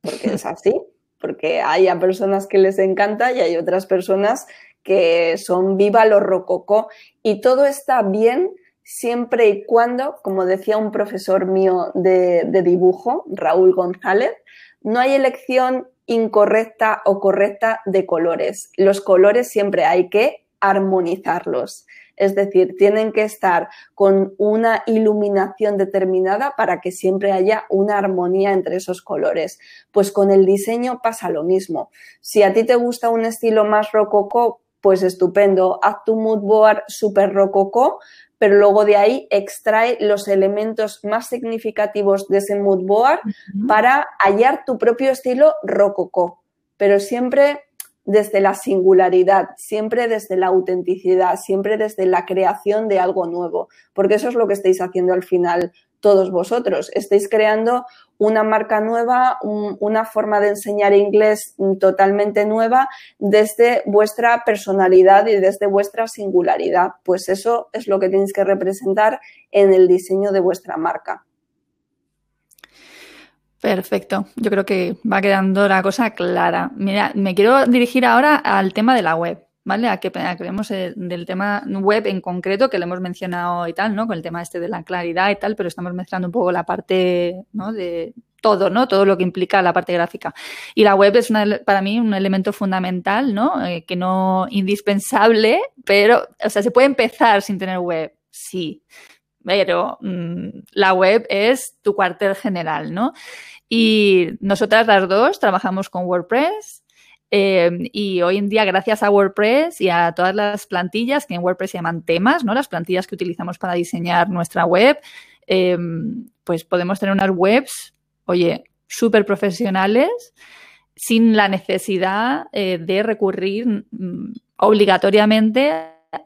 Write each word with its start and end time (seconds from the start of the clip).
Porque 0.00 0.34
es 0.34 0.44
así, 0.44 0.80
porque 1.20 1.60
hay 1.60 1.88
a 1.88 1.98
personas 1.98 2.46
que 2.46 2.58
les 2.58 2.78
encanta 2.78 3.32
y 3.32 3.40
hay 3.40 3.56
otras 3.56 3.86
personas 3.86 4.46
que 4.82 5.36
son 5.38 5.76
viva 5.76 6.04
lo 6.04 6.20
rococó. 6.20 6.88
Y 7.22 7.40
todo 7.40 7.64
está 7.66 8.02
bien 8.02 8.50
siempre 8.82 9.48
y 9.48 9.64
cuando, 9.64 10.16
como 10.22 10.46
decía 10.46 10.78
un 10.78 10.90
profesor 10.90 11.44
mío 11.44 11.90
de, 11.94 12.62
dibujo, 12.64 13.24
Raúl 13.28 13.74
González, 13.74 14.32
no 14.80 15.00
hay 15.00 15.14
elección 15.14 15.88
incorrecta 16.06 17.02
o 17.04 17.20
correcta 17.20 17.80
de 17.84 18.06
colores. 18.06 18.70
Los 18.76 19.00
colores 19.00 19.48
siempre 19.48 19.84
hay 19.84 20.08
que 20.08 20.46
armonizarlos. 20.60 21.86
Es 22.16 22.34
decir, 22.34 22.74
tienen 22.76 23.12
que 23.12 23.22
estar 23.22 23.68
con 23.94 24.34
una 24.38 24.82
iluminación 24.86 25.76
determinada 25.76 26.54
para 26.56 26.80
que 26.80 26.90
siempre 26.90 27.30
haya 27.30 27.64
una 27.70 27.96
armonía 27.96 28.52
entre 28.52 28.76
esos 28.76 29.02
colores. 29.02 29.60
Pues 29.92 30.10
con 30.10 30.32
el 30.32 30.44
diseño 30.44 31.00
pasa 31.00 31.30
lo 31.30 31.44
mismo. 31.44 31.90
Si 32.20 32.42
a 32.42 32.52
ti 32.52 32.64
te 32.64 32.74
gusta 32.74 33.08
un 33.10 33.24
estilo 33.24 33.64
más 33.64 33.92
rococó, 33.92 34.62
pues 34.80 35.02
estupendo, 35.02 35.78
haz 35.82 35.96
tu 36.04 36.16
mood 36.16 36.40
board 36.40 36.82
super 36.88 37.32
rococó, 37.32 38.00
pero 38.38 38.56
luego 38.56 38.84
de 38.84 38.96
ahí 38.96 39.26
extrae 39.30 39.98
los 40.00 40.28
elementos 40.28 41.04
más 41.04 41.26
significativos 41.28 42.28
de 42.28 42.38
ese 42.38 42.56
mood 42.56 42.84
board 42.86 43.20
para 43.66 44.06
hallar 44.18 44.64
tu 44.64 44.78
propio 44.78 45.10
estilo 45.10 45.54
rococó, 45.62 46.42
pero 46.76 47.00
siempre 47.00 47.64
desde 48.04 48.40
la 48.40 48.54
singularidad, 48.54 49.50
siempre 49.58 50.08
desde 50.08 50.36
la 50.36 50.46
autenticidad, 50.46 51.36
siempre 51.36 51.76
desde 51.76 52.06
la 52.06 52.24
creación 52.24 52.88
de 52.88 52.98
algo 52.98 53.26
nuevo, 53.26 53.68
porque 53.92 54.14
eso 54.14 54.28
es 54.28 54.34
lo 54.34 54.46
que 54.48 54.54
estáis 54.54 54.80
haciendo 54.80 55.12
al 55.12 55.22
final 55.22 55.72
todos 56.00 56.30
vosotros. 56.30 56.90
Estáis 56.94 57.28
creando 57.28 57.84
una 58.18 58.42
marca 58.42 58.80
nueva, 58.80 59.38
una 59.42 60.04
forma 60.04 60.40
de 60.40 60.48
enseñar 60.48 60.92
inglés 60.92 61.54
totalmente 61.80 62.44
nueva 62.46 62.88
desde 63.18 63.82
vuestra 63.86 64.42
personalidad 64.44 65.26
y 65.26 65.36
desde 65.36 65.66
vuestra 65.66 66.08
singularidad. 66.08 66.92
Pues 67.04 67.28
eso 67.28 67.68
es 67.72 67.86
lo 67.86 67.98
que 68.00 68.08
tenéis 68.08 68.32
que 68.32 68.44
representar 68.44 69.20
en 69.52 69.72
el 69.72 69.88
diseño 69.88 70.32
de 70.32 70.40
vuestra 70.40 70.76
marca. 70.76 71.24
Perfecto, 73.60 74.26
yo 74.36 74.50
creo 74.50 74.64
que 74.64 74.96
va 75.10 75.20
quedando 75.20 75.66
la 75.66 75.82
cosa 75.82 76.10
clara. 76.10 76.70
Mira, 76.76 77.10
me 77.14 77.34
quiero 77.34 77.66
dirigir 77.66 78.04
ahora 78.04 78.36
al 78.36 78.72
tema 78.72 78.94
de 78.94 79.02
la 79.02 79.16
web. 79.16 79.47
¿Vale? 79.68 79.88
A 79.88 79.98
que, 79.98 80.10
a 80.14 80.34
vemos 80.34 80.70
eh, 80.70 80.94
del 80.96 81.26
tema 81.26 81.62
web 81.66 82.06
en 82.06 82.22
concreto, 82.22 82.70
que 82.70 82.78
lo 82.78 82.84
hemos 82.84 83.00
mencionado 83.00 83.68
y 83.68 83.74
tal, 83.74 83.94
¿no? 83.94 84.06
Con 84.06 84.16
el 84.16 84.22
tema 84.22 84.40
este 84.40 84.60
de 84.60 84.68
la 84.68 84.82
claridad 84.82 85.30
y 85.30 85.36
tal, 85.36 85.56
pero 85.56 85.68
estamos 85.68 85.92
mezclando 85.92 86.28
un 86.28 86.32
poco 86.32 86.50
la 86.50 86.64
parte, 86.64 87.44
¿no? 87.52 87.74
De, 87.74 88.14
todo, 88.40 88.70
¿no? 88.70 88.88
Todo 88.88 89.04
lo 89.04 89.18
que 89.18 89.24
implica 89.24 89.60
la 89.60 89.74
parte 89.74 89.92
gráfica. 89.92 90.34
Y 90.74 90.84
la 90.84 90.94
web 90.94 91.14
es 91.16 91.30
para 91.66 91.82
mí 91.82 92.00
un 92.00 92.14
elemento 92.14 92.54
fundamental, 92.54 93.34
¿no? 93.34 93.62
Eh, 93.66 93.84
que 93.84 93.94
no 93.94 94.46
indispensable, 94.48 95.60
pero, 95.84 96.26
o 96.42 96.48
sea, 96.48 96.62
se 96.62 96.70
puede 96.70 96.86
empezar 96.86 97.42
sin 97.42 97.58
tener 97.58 97.78
web, 97.78 98.14
sí, 98.30 98.82
pero 99.44 99.98
mm, 100.00 100.48
la 100.72 100.94
web 100.94 101.26
es 101.28 101.76
tu 101.82 101.94
cuartel 101.94 102.34
general, 102.36 102.94
¿no? 102.94 103.12
Y 103.68 104.28
nosotras 104.40 104.86
las 104.86 105.06
dos 105.08 105.38
trabajamos 105.38 105.90
con 105.90 106.06
WordPress. 106.06 106.84
Eh, 107.30 107.70
y 107.92 108.22
hoy 108.22 108.38
en 108.38 108.48
día, 108.48 108.64
gracias 108.64 109.02
a 109.02 109.10
WordPress 109.10 109.80
y 109.80 109.90
a 109.90 110.12
todas 110.12 110.34
las 110.34 110.66
plantillas 110.66 111.26
que 111.26 111.34
en 111.34 111.42
WordPress 111.42 111.72
se 111.72 111.78
llaman 111.78 112.02
temas, 112.02 112.44
¿no? 112.44 112.54
Las 112.54 112.68
plantillas 112.68 113.06
que 113.06 113.14
utilizamos 113.14 113.58
para 113.58 113.74
diseñar 113.74 114.30
nuestra 114.30 114.64
web, 114.64 114.98
eh, 115.46 115.76
pues 116.44 116.64
podemos 116.64 116.98
tener 117.00 117.12
unas 117.12 117.30
webs 117.30 117.94
oye, 118.28 118.64
súper 118.86 119.24
profesionales 119.24 120.10
sin 120.94 121.36
la 121.36 121.48
necesidad 121.48 122.46
eh, 122.52 122.78
de 122.78 123.02
recurrir 123.02 123.86
mm, 123.90 124.32
obligatoriamente 124.58 125.72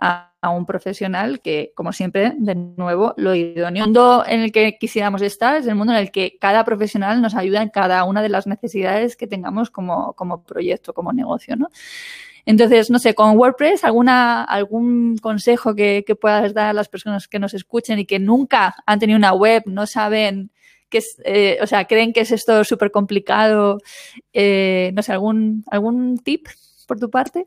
a, 0.00 0.28
un 0.50 0.66
profesional 0.66 1.40
que, 1.40 1.72
como 1.76 1.92
siempre, 1.92 2.34
de 2.36 2.54
nuevo, 2.54 3.14
lo 3.16 3.34
idóneo. 3.34 3.84
El 3.84 3.90
mundo 3.90 4.24
en 4.26 4.40
el 4.40 4.52
que 4.52 4.76
quisiéramos 4.78 5.22
estar 5.22 5.56
es 5.56 5.66
el 5.66 5.76
mundo 5.76 5.92
en 5.92 6.00
el 6.00 6.10
que 6.10 6.36
cada 6.40 6.64
profesional 6.64 7.22
nos 7.22 7.34
ayuda 7.36 7.62
en 7.62 7.68
cada 7.68 8.02
una 8.04 8.22
de 8.22 8.28
las 8.28 8.46
necesidades 8.46 9.16
que 9.16 9.28
tengamos 9.28 9.70
como, 9.70 10.14
como 10.14 10.42
proyecto, 10.42 10.94
como 10.94 11.12
negocio, 11.12 11.56
¿no? 11.56 11.68
Entonces, 12.44 12.90
no 12.90 12.98
sé, 12.98 13.14
con 13.14 13.36
WordPress, 13.38 13.84
alguna, 13.84 14.42
algún 14.42 15.16
consejo 15.18 15.76
que, 15.76 16.02
que 16.04 16.16
puedas 16.16 16.52
dar 16.54 16.70
a 16.70 16.72
las 16.72 16.88
personas 16.88 17.28
que 17.28 17.38
nos 17.38 17.54
escuchen 17.54 18.00
y 18.00 18.04
que 18.04 18.18
nunca 18.18 18.74
han 18.84 18.98
tenido 18.98 19.16
una 19.16 19.32
web, 19.32 19.62
no 19.66 19.86
saben 19.86 20.50
que 20.92 20.98
es, 20.98 21.16
eh, 21.24 21.58
o 21.60 21.66
sea, 21.66 21.86
creen 21.86 22.12
que 22.12 22.20
es 22.20 22.30
esto 22.30 22.62
súper 22.64 22.90
complicado. 22.92 23.78
Eh, 24.32 24.92
no 24.94 25.02
sé, 25.02 25.12
¿algún, 25.12 25.64
¿algún 25.70 26.18
tip 26.18 26.46
por 26.86 27.00
tu 27.00 27.10
parte? 27.10 27.46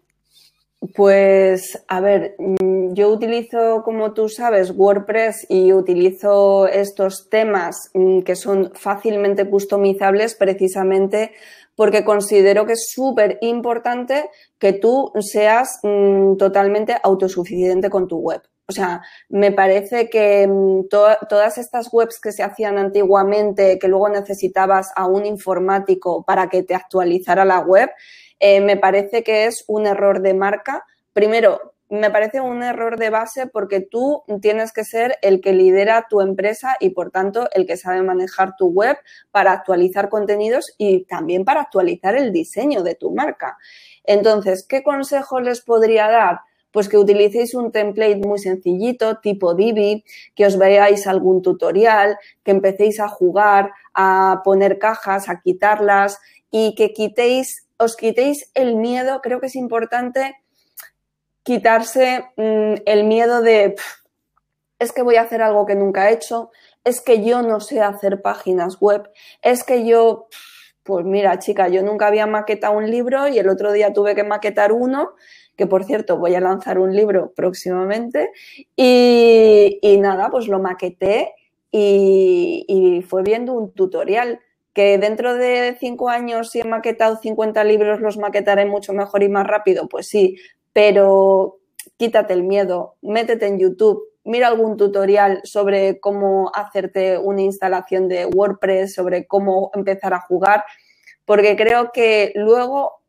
Pues, 0.93 1.81
a 1.87 2.01
ver, 2.01 2.35
mm, 2.37 2.93
yo 2.93 3.09
utilizo, 3.09 3.81
como 3.83 4.13
tú 4.13 4.27
sabes, 4.27 4.71
WordPress 4.75 5.45
y 5.49 5.71
utilizo 5.71 6.67
estos 6.67 7.29
temas 7.29 7.89
mm, 7.93 8.21
que 8.21 8.35
son 8.35 8.71
fácilmente 8.75 9.49
customizables 9.49 10.35
precisamente 10.35 11.31
porque 11.75 12.03
considero 12.03 12.65
que 12.65 12.73
es 12.73 12.87
súper 12.89 13.37
importante 13.41 14.29
que 14.59 14.73
tú 14.73 15.11
seas 15.19 15.79
mm, 15.83 16.35
totalmente 16.37 16.95
autosuficiente 17.03 17.89
con 17.89 18.07
tu 18.07 18.17
web. 18.17 18.41
O 18.67 18.71
sea, 18.71 19.01
me 19.29 19.51
parece 19.51 20.09
que 20.09 20.49
todas 20.89 21.57
estas 21.57 21.87
webs 21.93 22.19
que 22.19 22.31
se 22.31 22.41
hacían 22.41 22.79
antiguamente, 22.79 23.77
que 23.77 23.87
luego 23.87 24.09
necesitabas 24.09 24.91
a 24.95 25.05
un 25.05 25.25
informático 25.25 26.23
para 26.25 26.49
que 26.49 26.63
te 26.63 26.73
actualizara 26.73 27.45
la 27.45 27.59
web, 27.59 27.91
eh, 28.39 28.61
me 28.61 28.77
parece 28.77 29.23
que 29.23 29.45
es 29.45 29.63
un 29.67 29.87
error 29.87 30.21
de 30.21 30.33
marca. 30.33 30.83
Primero, 31.13 31.73
me 31.89 32.09
parece 32.09 32.41
un 32.41 32.63
error 32.63 32.97
de 32.97 33.09
base 33.09 33.47
porque 33.47 33.79
tú 33.79 34.23
tienes 34.41 34.73
que 34.73 34.83
ser 34.83 35.17
el 35.21 35.39
que 35.39 35.53
lidera 35.53 36.07
tu 36.09 36.21
empresa 36.21 36.75
y 36.79 36.89
por 36.89 37.11
tanto 37.11 37.47
el 37.53 37.67
que 37.67 37.77
sabe 37.77 38.01
manejar 38.01 38.55
tu 38.57 38.67
web 38.67 38.97
para 39.31 39.51
actualizar 39.51 40.09
contenidos 40.09 40.73
y 40.77 41.05
también 41.05 41.45
para 41.45 41.61
actualizar 41.61 42.15
el 42.15 42.31
diseño 42.31 42.81
de 42.81 42.95
tu 42.95 43.11
marca. 43.11 43.57
Entonces, 44.03 44.65
¿qué 44.67 44.83
consejos 44.83 45.41
les 45.43 45.61
podría 45.61 46.09
dar? 46.09 46.39
pues 46.75 46.89
que 46.89 46.97
utilicéis 46.97 47.55
un 47.55 47.71
template 47.71 48.17
muy 48.17 48.37
sencillito, 48.37 49.19
tipo 49.19 49.53
Divi, 49.53 50.03
que 50.35 50.45
os 50.45 50.57
veáis 50.57 51.07
algún 51.07 51.41
tutorial, 51.41 52.17
que 52.43 52.51
empecéis 52.51 52.99
a 52.99 53.07
jugar, 53.07 53.71
a 53.93 54.41
poner 54.43 54.77
cajas, 54.77 55.29
a 55.29 55.39
quitarlas 55.39 56.19
y 56.51 56.75
que 56.75 56.91
quitéis, 56.91 57.64
os 57.77 57.95
quitéis 57.95 58.51
el 58.53 58.75
miedo, 58.75 59.21
creo 59.21 59.39
que 59.39 59.47
es 59.47 59.55
importante 59.55 60.35
quitarse 61.43 62.25
mm, 62.37 62.81
el 62.85 63.03
miedo 63.03 63.41
de 63.41 63.75
es 64.77 64.91
que 64.91 65.03
voy 65.03 65.15
a 65.15 65.21
hacer 65.21 65.41
algo 65.41 65.65
que 65.65 65.75
nunca 65.75 66.09
he 66.09 66.13
hecho, 66.13 66.51
es 66.83 67.01
que 67.01 67.23
yo 67.23 67.41
no 67.41 67.59
sé 67.59 67.81
hacer 67.81 68.21
páginas 68.21 68.79
web, 68.81 69.09
es 69.41 69.63
que 69.63 69.85
yo, 69.85 70.27
pues 70.83 71.05
mira, 71.05 71.39
chica, 71.39 71.69
yo 71.69 71.81
nunca 71.81 72.07
había 72.07 72.27
maquetado 72.27 72.77
un 72.77 72.91
libro 72.91 73.27
y 73.27 73.39
el 73.39 73.47
otro 73.47 73.71
día 73.71 73.93
tuve 73.93 74.15
que 74.15 74.23
maquetar 74.25 74.73
uno 74.73 75.13
que 75.55 75.67
por 75.67 75.85
cierto 75.85 76.17
voy 76.17 76.35
a 76.35 76.41
lanzar 76.41 76.79
un 76.79 76.95
libro 76.95 77.31
próximamente 77.35 78.31
y, 78.75 79.79
nada, 79.99 80.29
pues 80.29 80.47
lo 80.47 80.59
maqueté 80.59 81.33
y, 81.71 83.03
fue 83.07 83.23
viendo 83.23 83.53
un 83.53 83.71
tutorial 83.73 84.39
que 84.75 84.97
dentro 84.97 85.35
de 85.35 85.77
cinco 85.79 86.09
años 86.09 86.51
si 86.51 86.59
he 86.59 86.63
maquetado 86.65 87.15
50 87.15 87.63
libros 87.63 88.01
los 88.01 88.17
maquetaré 88.17 88.65
mucho 88.65 88.91
mejor 88.93 89.23
y 89.23 89.29
más 89.29 89.47
rápido, 89.47 89.87
pues 89.87 90.07
sí, 90.07 90.37
pero 90.73 91.59
quítate 91.97 92.33
el 92.33 92.43
miedo, 92.43 92.97
métete 93.01 93.47
en 93.47 93.57
YouTube, 93.57 94.03
mira 94.25 94.49
algún 94.49 94.75
tutorial 94.75 95.39
sobre 95.45 96.01
cómo 96.01 96.51
hacerte 96.53 97.17
una 97.17 97.41
instalación 97.41 98.09
de 98.09 98.25
WordPress, 98.25 98.93
sobre 98.93 99.25
cómo 99.25 99.71
empezar 99.73 100.13
a 100.13 100.19
jugar, 100.19 100.65
porque 101.23 101.55
creo 101.55 101.91
que 101.93 102.33
luego 102.35 103.01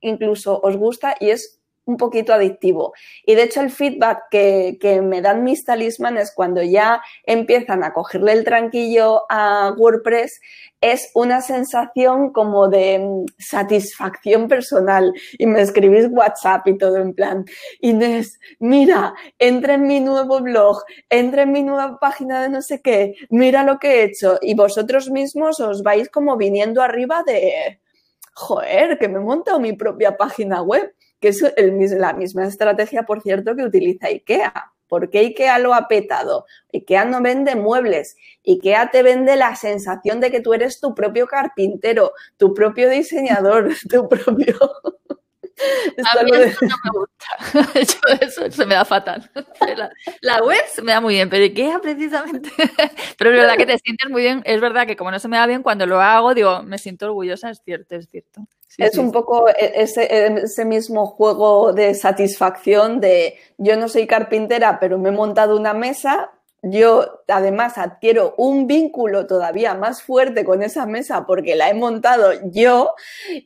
incluso 0.00 0.60
os 0.62 0.76
gusta 0.76 1.16
y 1.18 1.30
es 1.30 1.62
un 1.86 1.96
poquito 1.96 2.32
adictivo. 2.32 2.94
Y 3.24 3.34
de 3.34 3.44
hecho 3.44 3.60
el 3.60 3.70
feedback 3.70 4.24
que, 4.30 4.78
que, 4.80 5.02
me 5.02 5.20
dan 5.20 5.44
mis 5.44 5.64
talismanes 5.64 6.32
cuando 6.34 6.62
ya 6.62 7.02
empiezan 7.24 7.84
a 7.84 7.92
cogerle 7.92 8.32
el 8.32 8.44
tranquillo 8.44 9.22
a 9.28 9.74
WordPress 9.76 10.40
es 10.84 11.10
una 11.14 11.40
sensación 11.40 12.30
como 12.30 12.68
de 12.68 12.98
mm, 12.98 13.24
satisfacción 13.38 14.48
personal. 14.48 15.14
Y 15.38 15.46
me 15.46 15.62
escribís 15.62 16.08
WhatsApp 16.10 16.66
y 16.68 16.76
todo 16.76 16.98
en 16.98 17.14
plan, 17.14 17.46
Inés, 17.80 18.38
mira, 18.58 19.14
entra 19.38 19.74
en 19.74 19.86
mi 19.86 20.00
nuevo 20.00 20.40
blog, 20.40 20.82
entra 21.08 21.42
en 21.42 21.52
mi 21.52 21.62
nueva 21.62 21.98
página 21.98 22.42
de 22.42 22.50
no 22.50 22.60
sé 22.60 22.82
qué, 22.82 23.14
mira 23.30 23.64
lo 23.64 23.78
que 23.78 24.00
he 24.00 24.04
hecho. 24.04 24.38
Y 24.42 24.54
vosotros 24.54 25.10
mismos 25.10 25.58
os 25.60 25.82
vais 25.82 26.10
como 26.10 26.36
viniendo 26.36 26.82
arriba 26.82 27.22
de, 27.26 27.80
joder, 28.34 28.98
que 28.98 29.08
me 29.08 29.20
he 29.20 29.22
montado 29.22 29.58
mi 29.60 29.72
propia 29.72 30.18
página 30.18 30.60
web, 30.60 30.92
que 31.24 31.30
es 31.30 31.92
la 31.92 32.12
misma 32.12 32.44
estrategia, 32.44 33.04
por 33.04 33.22
cierto, 33.22 33.56
que 33.56 33.62
utiliza 33.62 34.08
IKEA. 34.08 34.52
¿Por 34.88 35.08
qué 35.08 35.20
IKEA 35.20 35.58
lo 35.58 35.72
ha 35.72 35.88
petado? 35.88 36.44
IKEA 36.70 37.06
no 37.06 37.22
vende 37.22 37.56
muebles. 37.56 38.16
IKEA 38.44 38.90
te 38.90 39.02
vende 39.02 39.34
la 39.34 39.56
sensación 39.56 40.20
de 40.20 40.30
que 40.30 40.40
tú 40.40 40.52
eres 40.52 40.80
tu 40.80 40.94
propio 40.94 41.26
carpintero, 41.26 42.12
tu 42.36 42.52
propio 42.52 42.90
diseñador, 42.90 43.70
tu 43.88 44.06
propio... 44.06 44.58
A 46.18 46.22
mí 46.22 46.30
eso 46.34 46.58
no 46.62 46.76
me 46.84 46.90
gusta. 46.98 48.20
eso 48.20 48.50
se 48.50 48.66
me 48.66 48.74
da 48.74 48.84
fatal. 48.84 49.30
La, 50.20 50.42
web 50.42 50.64
se 50.72 50.82
me 50.82 50.92
da 50.92 51.00
muy 51.00 51.14
bien, 51.14 51.30
pero 51.30 51.44
IKEA 51.44 51.78
precisamente. 51.78 52.50
Pero 53.18 53.30
es 53.30 53.36
verdad 53.36 53.56
que 53.56 53.66
te 53.66 53.78
sientes 53.78 54.10
muy 54.10 54.22
bien. 54.22 54.42
Es 54.44 54.60
verdad 54.60 54.86
que 54.86 54.96
como 54.96 55.10
no 55.10 55.18
se 55.18 55.28
me 55.28 55.36
da 55.36 55.46
bien, 55.46 55.62
cuando 55.62 55.86
lo 55.86 56.00
hago, 56.00 56.34
digo, 56.34 56.62
me 56.62 56.78
siento 56.78 57.06
orgullosa, 57.06 57.50
es 57.50 57.60
cierto, 57.64 57.94
es 57.96 58.08
cierto. 58.08 58.46
es 58.78 58.98
un 58.98 59.12
poco 59.12 59.48
e, 59.48 59.72
ese, 59.76 60.08
ese, 60.42 60.64
mismo 60.64 61.06
juego 61.06 61.72
de 61.72 61.94
satisfacción 61.94 63.00
de 63.00 63.38
yo 63.58 63.76
no 63.76 63.88
soy 63.88 64.06
carpintera, 64.06 64.78
pero 64.80 64.98
me 64.98 65.10
he 65.10 65.12
montado 65.12 65.56
una 65.56 65.74
mesa, 65.74 66.30
yo 66.66 67.22
además 67.28 67.78
adquiero 67.78 68.34
un 68.38 68.66
vínculo 68.66 69.26
todavía 69.26 69.74
más 69.74 70.02
fuerte 70.02 70.44
con 70.44 70.62
esa 70.62 70.86
mesa 70.86 71.26
porque 71.26 71.56
la 71.56 71.68
he 71.68 71.74
montado 71.74 72.32
yo 72.44 72.94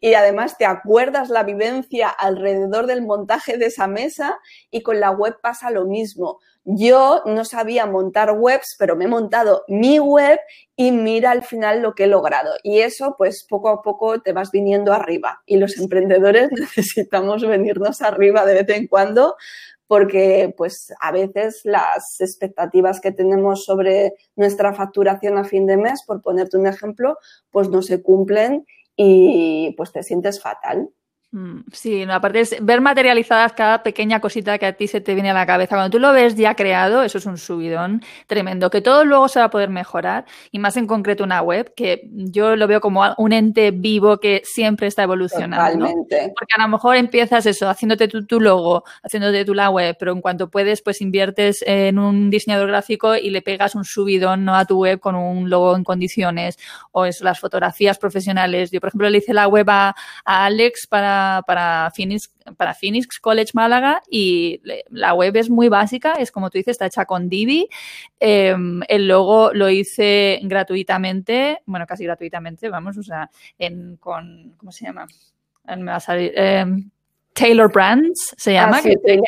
y 0.00 0.14
además 0.14 0.56
te 0.56 0.66
acuerdas 0.66 1.28
la 1.28 1.42
vivencia 1.42 2.08
alrededor 2.08 2.86
del 2.86 3.02
montaje 3.02 3.58
de 3.58 3.66
esa 3.66 3.86
mesa 3.86 4.38
y 4.70 4.82
con 4.82 5.00
la 5.00 5.10
web 5.10 5.36
pasa 5.42 5.70
lo 5.70 5.84
mismo. 5.84 6.38
Yo 6.70 7.22
no 7.24 7.46
sabía 7.46 7.86
montar 7.86 8.32
webs, 8.32 8.76
pero 8.78 8.94
me 8.94 9.06
he 9.06 9.08
montado 9.08 9.64
mi 9.68 9.98
web 9.98 10.38
y 10.76 10.92
mira 10.92 11.30
al 11.30 11.42
final 11.42 11.80
lo 11.80 11.94
que 11.94 12.04
he 12.04 12.08
logrado. 12.08 12.52
Y 12.62 12.80
eso, 12.80 13.14
pues 13.16 13.46
poco 13.48 13.70
a 13.70 13.80
poco 13.80 14.20
te 14.20 14.34
vas 14.34 14.50
viniendo 14.50 14.92
arriba. 14.92 15.42
Y 15.46 15.56
los 15.56 15.78
emprendedores 15.78 16.50
necesitamos 16.52 17.46
venirnos 17.46 18.02
arriba 18.02 18.44
de 18.44 18.54
vez 18.54 18.68
en 18.68 18.86
cuando 18.86 19.36
porque 19.88 20.54
pues 20.56 20.92
a 21.00 21.10
veces 21.10 21.62
las 21.64 22.20
expectativas 22.20 23.00
que 23.00 23.10
tenemos 23.10 23.64
sobre 23.64 24.14
nuestra 24.36 24.74
facturación 24.74 25.38
a 25.38 25.44
fin 25.44 25.66
de 25.66 25.78
mes, 25.78 26.04
por 26.06 26.22
ponerte 26.22 26.58
un 26.58 26.68
ejemplo, 26.68 27.16
pues 27.50 27.70
no 27.70 27.82
se 27.82 28.02
cumplen 28.02 28.66
y 28.96 29.74
pues 29.76 29.90
te 29.90 30.02
sientes 30.04 30.40
fatal. 30.40 30.90
Mm, 31.30 31.60
sí, 31.72 32.04
aparte 32.04 32.40
es 32.40 32.56
ver 32.62 32.80
materializadas 32.80 33.52
cada 33.52 33.82
pequeña 33.82 34.18
cosita 34.18 34.56
que 34.56 34.64
a 34.64 34.72
ti 34.72 34.88
se 34.88 35.02
te 35.02 35.12
viene 35.12 35.30
a 35.30 35.34
la 35.34 35.44
cabeza. 35.44 35.76
Cuando 35.76 35.90
tú 35.90 35.98
lo 35.98 36.10
ves 36.12 36.36
ya 36.36 36.54
creado, 36.54 37.02
eso 37.02 37.18
es 37.18 37.26
un 37.26 37.36
subidón 37.36 38.02
tremendo, 38.26 38.70
que 38.70 38.80
todo 38.80 39.04
luego 39.04 39.28
se 39.28 39.38
va 39.38 39.46
a 39.46 39.50
poder 39.50 39.68
mejorar, 39.68 40.24
y 40.50 40.58
más 40.58 40.78
en 40.78 40.86
concreto 40.86 41.24
una 41.24 41.42
web, 41.42 41.74
que 41.76 42.08
yo 42.10 42.56
lo 42.56 42.66
veo 42.66 42.80
como 42.80 43.02
un 43.18 43.32
ente 43.34 43.72
vivo 43.72 44.18
que 44.20 44.40
siempre 44.44 44.86
está 44.86 45.02
evolucionando. 45.02 45.84
Totalmente. 45.84 46.32
Porque 46.34 46.54
a 46.56 46.62
lo 46.62 46.68
mejor 46.68 46.96
empiezas 46.96 47.44
eso, 47.44 47.68
haciéndote 47.68 48.08
tu, 48.08 48.24
tu, 48.24 48.40
logo, 48.40 48.84
haciéndote 49.02 49.44
tu 49.44 49.52
la 49.52 49.68
web, 49.68 49.96
pero 49.98 50.12
en 50.12 50.22
cuanto 50.22 50.48
puedes, 50.48 50.80
pues 50.80 51.02
inviertes 51.02 51.62
en 51.66 51.98
un 51.98 52.30
diseñador 52.30 52.68
gráfico 52.68 53.16
y 53.16 53.28
le 53.28 53.42
pegas 53.42 53.74
un 53.74 53.84
subidón 53.84 54.46
¿no? 54.46 54.54
a 54.54 54.64
tu 54.64 54.78
web 54.78 54.98
con 54.98 55.14
un 55.14 55.50
logo 55.50 55.76
en 55.76 55.84
condiciones, 55.84 56.58
o 56.92 57.04
eso, 57.04 57.22
las 57.22 57.38
fotografías 57.38 57.98
profesionales. 57.98 58.70
Yo, 58.70 58.80
por 58.80 58.88
ejemplo, 58.88 59.10
le 59.10 59.18
hice 59.18 59.34
la 59.34 59.46
web 59.46 59.68
a 59.68 59.94
Alex 60.24 60.86
para 60.86 61.17
para, 61.46 61.90
Phoenix, 61.94 62.34
para 62.56 62.74
Phoenix 62.74 63.18
College 63.20 63.52
Málaga 63.54 64.02
y 64.10 64.60
la 64.90 65.14
web 65.14 65.36
es 65.36 65.50
muy 65.50 65.68
básica, 65.68 66.14
es 66.14 66.32
como 66.32 66.50
tú 66.50 66.58
dices, 66.58 66.72
está 66.72 66.86
hecha 66.86 67.04
con 67.04 67.28
Divi. 67.28 67.68
Em, 68.20 68.80
el 68.88 69.08
logo 69.08 69.52
lo 69.52 69.70
hice 69.70 70.40
gratuitamente, 70.42 71.60
bueno, 71.66 71.86
casi 71.86 72.04
gratuitamente, 72.04 72.68
vamos, 72.68 72.96
o 72.98 73.02
sea, 73.02 73.30
en, 73.58 73.96
con, 73.96 74.54
¿cómo 74.56 74.72
se 74.72 74.86
llama? 74.86 75.06
Me 75.64 75.84
va 75.84 75.96
a 75.96 76.00
salir, 76.00 76.32
em, 76.34 76.90
Taylor 77.38 77.70
Brands 77.70 78.34
se 78.36 78.52
llama, 78.52 78.78
ah, 78.78 78.82
que, 78.82 78.96
te, 78.96 79.20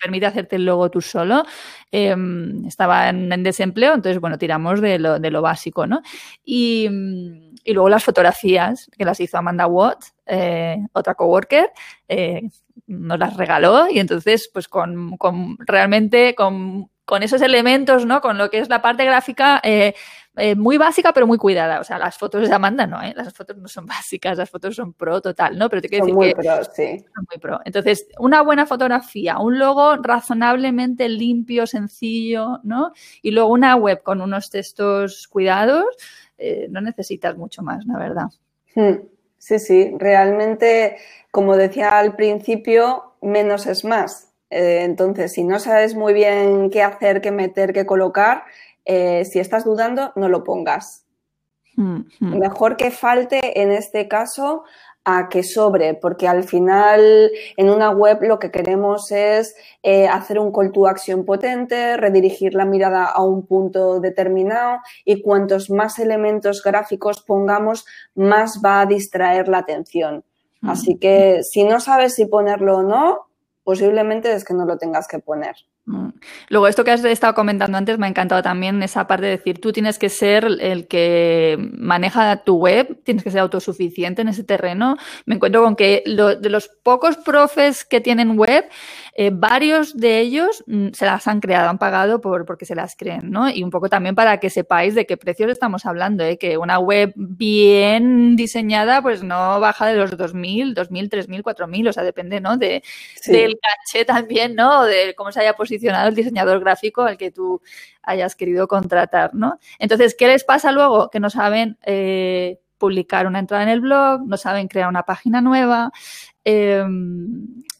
permite 0.00 0.26
hacerte 0.26 0.56
el 0.56 0.64
logo 0.64 0.90
tú 0.90 1.00
solo. 1.00 1.44
Em, 1.90 2.64
estaba 2.66 3.10
en, 3.10 3.42
desempleo, 3.42 3.94
entonces, 3.94 4.20
bueno, 4.20 4.38
tiramos 4.38 4.80
de 4.80 4.98
lo, 4.98 5.18
de 5.18 5.30
lo 5.30 5.42
básico, 5.42 5.86
¿no? 5.86 6.00
Y, 6.44 6.88
y, 7.62 7.72
luego 7.72 7.88
las 7.88 8.04
fotografías, 8.04 8.88
que 8.96 9.04
las 9.04 9.20
hizo 9.20 9.36
Amanda 9.36 9.66
Watt, 9.66 10.04
eh, 10.26 10.78
otra 10.92 11.14
coworker, 11.14 11.70
eh, 12.08 12.42
nos 12.86 13.18
las 13.18 13.36
regaló 13.36 13.88
y 13.90 13.98
entonces, 13.98 14.48
pues 14.52 14.68
con, 14.68 15.16
con 15.16 15.56
realmente 15.58 16.34
con, 16.34 16.90
con, 17.04 17.22
esos 17.22 17.42
elementos, 17.42 18.06
¿no? 18.06 18.20
Con 18.20 18.38
lo 18.38 18.48
que 18.48 18.58
es 18.58 18.68
la 18.68 18.80
parte 18.80 19.04
gráfica, 19.04 19.60
eh, 20.36 20.54
muy 20.54 20.76
básica, 20.76 21.12
pero 21.12 21.26
muy 21.26 21.38
cuidada. 21.38 21.80
O 21.80 21.84
sea, 21.84 21.98
las 21.98 22.18
fotos 22.18 22.48
de 22.48 22.54
Amanda 22.54 22.86
no, 22.86 23.02
¿eh? 23.02 23.12
Las 23.16 23.32
fotos 23.32 23.56
no 23.56 23.68
son 23.68 23.86
básicas, 23.86 24.36
las 24.38 24.50
fotos 24.50 24.76
son 24.76 24.92
pro 24.92 25.20
total, 25.20 25.58
¿no? 25.58 25.68
Pero 25.68 25.82
te 25.82 25.88
quiero 25.88 26.04
decir 26.04 26.14
muy 26.14 26.28
que 26.28 26.34
pro, 26.34 26.64
sí. 26.74 26.98
son 27.14 27.26
muy 27.30 27.40
pro. 27.40 27.60
Entonces, 27.64 28.06
una 28.18 28.42
buena 28.42 28.66
fotografía, 28.66 29.38
un 29.38 29.58
logo 29.58 29.96
razonablemente 29.96 31.08
limpio, 31.08 31.66
sencillo, 31.66 32.60
¿no? 32.62 32.92
Y 33.22 33.30
luego 33.30 33.50
una 33.50 33.76
web 33.76 34.02
con 34.02 34.20
unos 34.20 34.50
textos 34.50 35.26
cuidados, 35.28 35.86
eh, 36.38 36.66
no 36.70 36.80
necesitas 36.80 37.36
mucho 37.36 37.62
más, 37.62 37.84
la 37.86 37.98
verdad. 37.98 38.26
Hmm. 38.74 39.06
Sí, 39.38 39.58
sí, 39.58 39.94
realmente, 39.98 40.96
como 41.30 41.56
decía 41.56 41.98
al 41.98 42.16
principio, 42.16 43.14
menos 43.20 43.66
es 43.66 43.84
más. 43.84 44.32
Eh, 44.50 44.82
entonces, 44.82 45.32
si 45.32 45.44
no 45.44 45.58
sabes 45.58 45.94
muy 45.94 46.12
bien 46.12 46.70
qué 46.70 46.82
hacer, 46.82 47.20
qué 47.20 47.30
meter, 47.30 47.72
qué 47.72 47.84
colocar, 47.84 48.44
eh, 48.86 49.24
si 49.24 49.38
estás 49.38 49.64
dudando, 49.64 50.12
no 50.16 50.28
lo 50.28 50.44
pongas. 50.44 51.04
Mm, 51.76 52.00
mm. 52.20 52.38
Mejor 52.38 52.76
que 52.76 52.90
falte 52.90 53.60
en 53.60 53.70
este 53.70 54.08
caso 54.08 54.64
a 55.04 55.28
que 55.28 55.44
sobre, 55.44 55.94
porque 55.94 56.26
al 56.26 56.42
final 56.42 57.30
en 57.56 57.70
una 57.70 57.90
web 57.90 58.22
lo 58.22 58.40
que 58.40 58.50
queremos 58.50 59.12
es 59.12 59.54
eh, 59.84 60.08
hacer 60.08 60.40
un 60.40 60.50
call 60.50 60.72
to 60.72 60.88
action 60.88 61.24
potente, 61.24 61.96
redirigir 61.96 62.54
la 62.54 62.64
mirada 62.64 63.04
a 63.04 63.22
un 63.22 63.46
punto 63.46 64.00
determinado 64.00 64.78
y 65.04 65.22
cuantos 65.22 65.70
más 65.70 66.00
elementos 66.00 66.60
gráficos 66.62 67.22
pongamos, 67.22 67.86
más 68.16 68.60
va 68.64 68.80
a 68.80 68.86
distraer 68.86 69.46
la 69.46 69.58
atención. 69.58 70.24
Mm. 70.60 70.70
Así 70.70 70.98
que 70.98 71.42
si 71.44 71.62
no 71.62 71.78
sabes 71.78 72.16
si 72.16 72.26
ponerlo 72.26 72.78
o 72.78 72.82
no, 72.82 73.28
posiblemente 73.62 74.32
es 74.32 74.44
que 74.44 74.54
no 74.54 74.64
lo 74.64 74.76
tengas 74.76 75.06
que 75.06 75.20
poner. 75.20 75.54
Luego, 76.48 76.66
esto 76.66 76.82
que 76.82 76.90
has 76.90 77.04
estado 77.04 77.34
comentando 77.34 77.78
antes 77.78 77.96
me 77.96 78.06
ha 78.06 78.08
encantado 78.08 78.42
también 78.42 78.82
esa 78.82 79.06
parte 79.06 79.26
de 79.26 79.32
decir, 79.32 79.60
tú 79.60 79.72
tienes 79.72 80.00
que 80.00 80.08
ser 80.08 80.44
el 80.60 80.88
que 80.88 81.56
maneja 81.78 82.42
tu 82.42 82.56
web, 82.56 82.98
tienes 83.04 83.22
que 83.22 83.30
ser 83.30 83.40
autosuficiente 83.40 84.22
en 84.22 84.28
ese 84.28 84.42
terreno. 84.42 84.96
Me 85.26 85.36
encuentro 85.36 85.62
con 85.62 85.76
que 85.76 86.02
de 86.04 86.50
los 86.50 86.68
pocos 86.82 87.16
profes 87.18 87.84
que 87.84 88.00
tienen 88.00 88.36
web, 88.36 88.64
eh, 89.18 89.30
varios 89.32 89.96
de 89.96 90.20
ellos 90.20 90.62
mm, 90.66 90.88
se 90.92 91.06
las 91.06 91.26
han 91.26 91.40
creado, 91.40 91.70
han 91.70 91.78
pagado 91.78 92.20
por, 92.20 92.44
porque 92.44 92.66
se 92.66 92.74
las 92.74 92.96
creen, 92.96 93.30
¿no? 93.30 93.48
Y 93.48 93.62
un 93.62 93.70
poco 93.70 93.88
también 93.88 94.14
para 94.14 94.38
que 94.40 94.50
sepáis 94.50 94.94
de 94.94 95.06
qué 95.06 95.16
precios 95.16 95.50
estamos 95.50 95.86
hablando, 95.86 96.22
¿eh? 96.22 96.36
que 96.36 96.58
una 96.58 96.78
web 96.78 97.14
bien 97.16 98.36
diseñada 98.36 99.00
pues 99.00 99.22
no 99.22 99.58
baja 99.58 99.86
de 99.86 99.96
los 99.96 100.18
2.000, 100.18 100.74
2.000, 100.74 101.08
3.000, 101.08 101.42
4.000, 101.42 101.88
o 101.88 101.92
sea, 101.94 102.02
depende, 102.02 102.42
¿no? 102.42 102.58
De, 102.58 102.82
Del 103.26 103.58
caché 103.58 104.04
también, 104.04 104.54
¿no? 104.54 104.84
de 104.84 105.14
cómo 105.14 105.32
se 105.32 105.40
haya 105.40 105.54
posicionado 105.54 106.10
el 106.10 106.14
diseñador 106.14 106.60
gráfico 106.60 107.00
al 107.00 107.16
que 107.16 107.30
tú 107.30 107.62
hayas 108.02 108.36
querido 108.36 108.68
contratar, 108.68 109.34
¿no? 109.34 109.58
Entonces, 109.78 110.14
¿qué 110.14 110.26
les 110.26 110.44
pasa 110.44 110.72
luego? 110.72 111.08
Que 111.08 111.20
no 111.20 111.30
saben... 111.30 111.78
Eh, 111.86 112.58
publicar 112.78 113.26
una 113.26 113.38
entrada 113.38 113.62
en 113.62 113.70
el 113.70 113.80
blog, 113.80 114.26
no 114.26 114.36
saben 114.36 114.68
crear 114.68 114.86
una 114.90 115.04
página 115.04 115.40
nueva, 115.40 115.90
eh, 116.44 116.84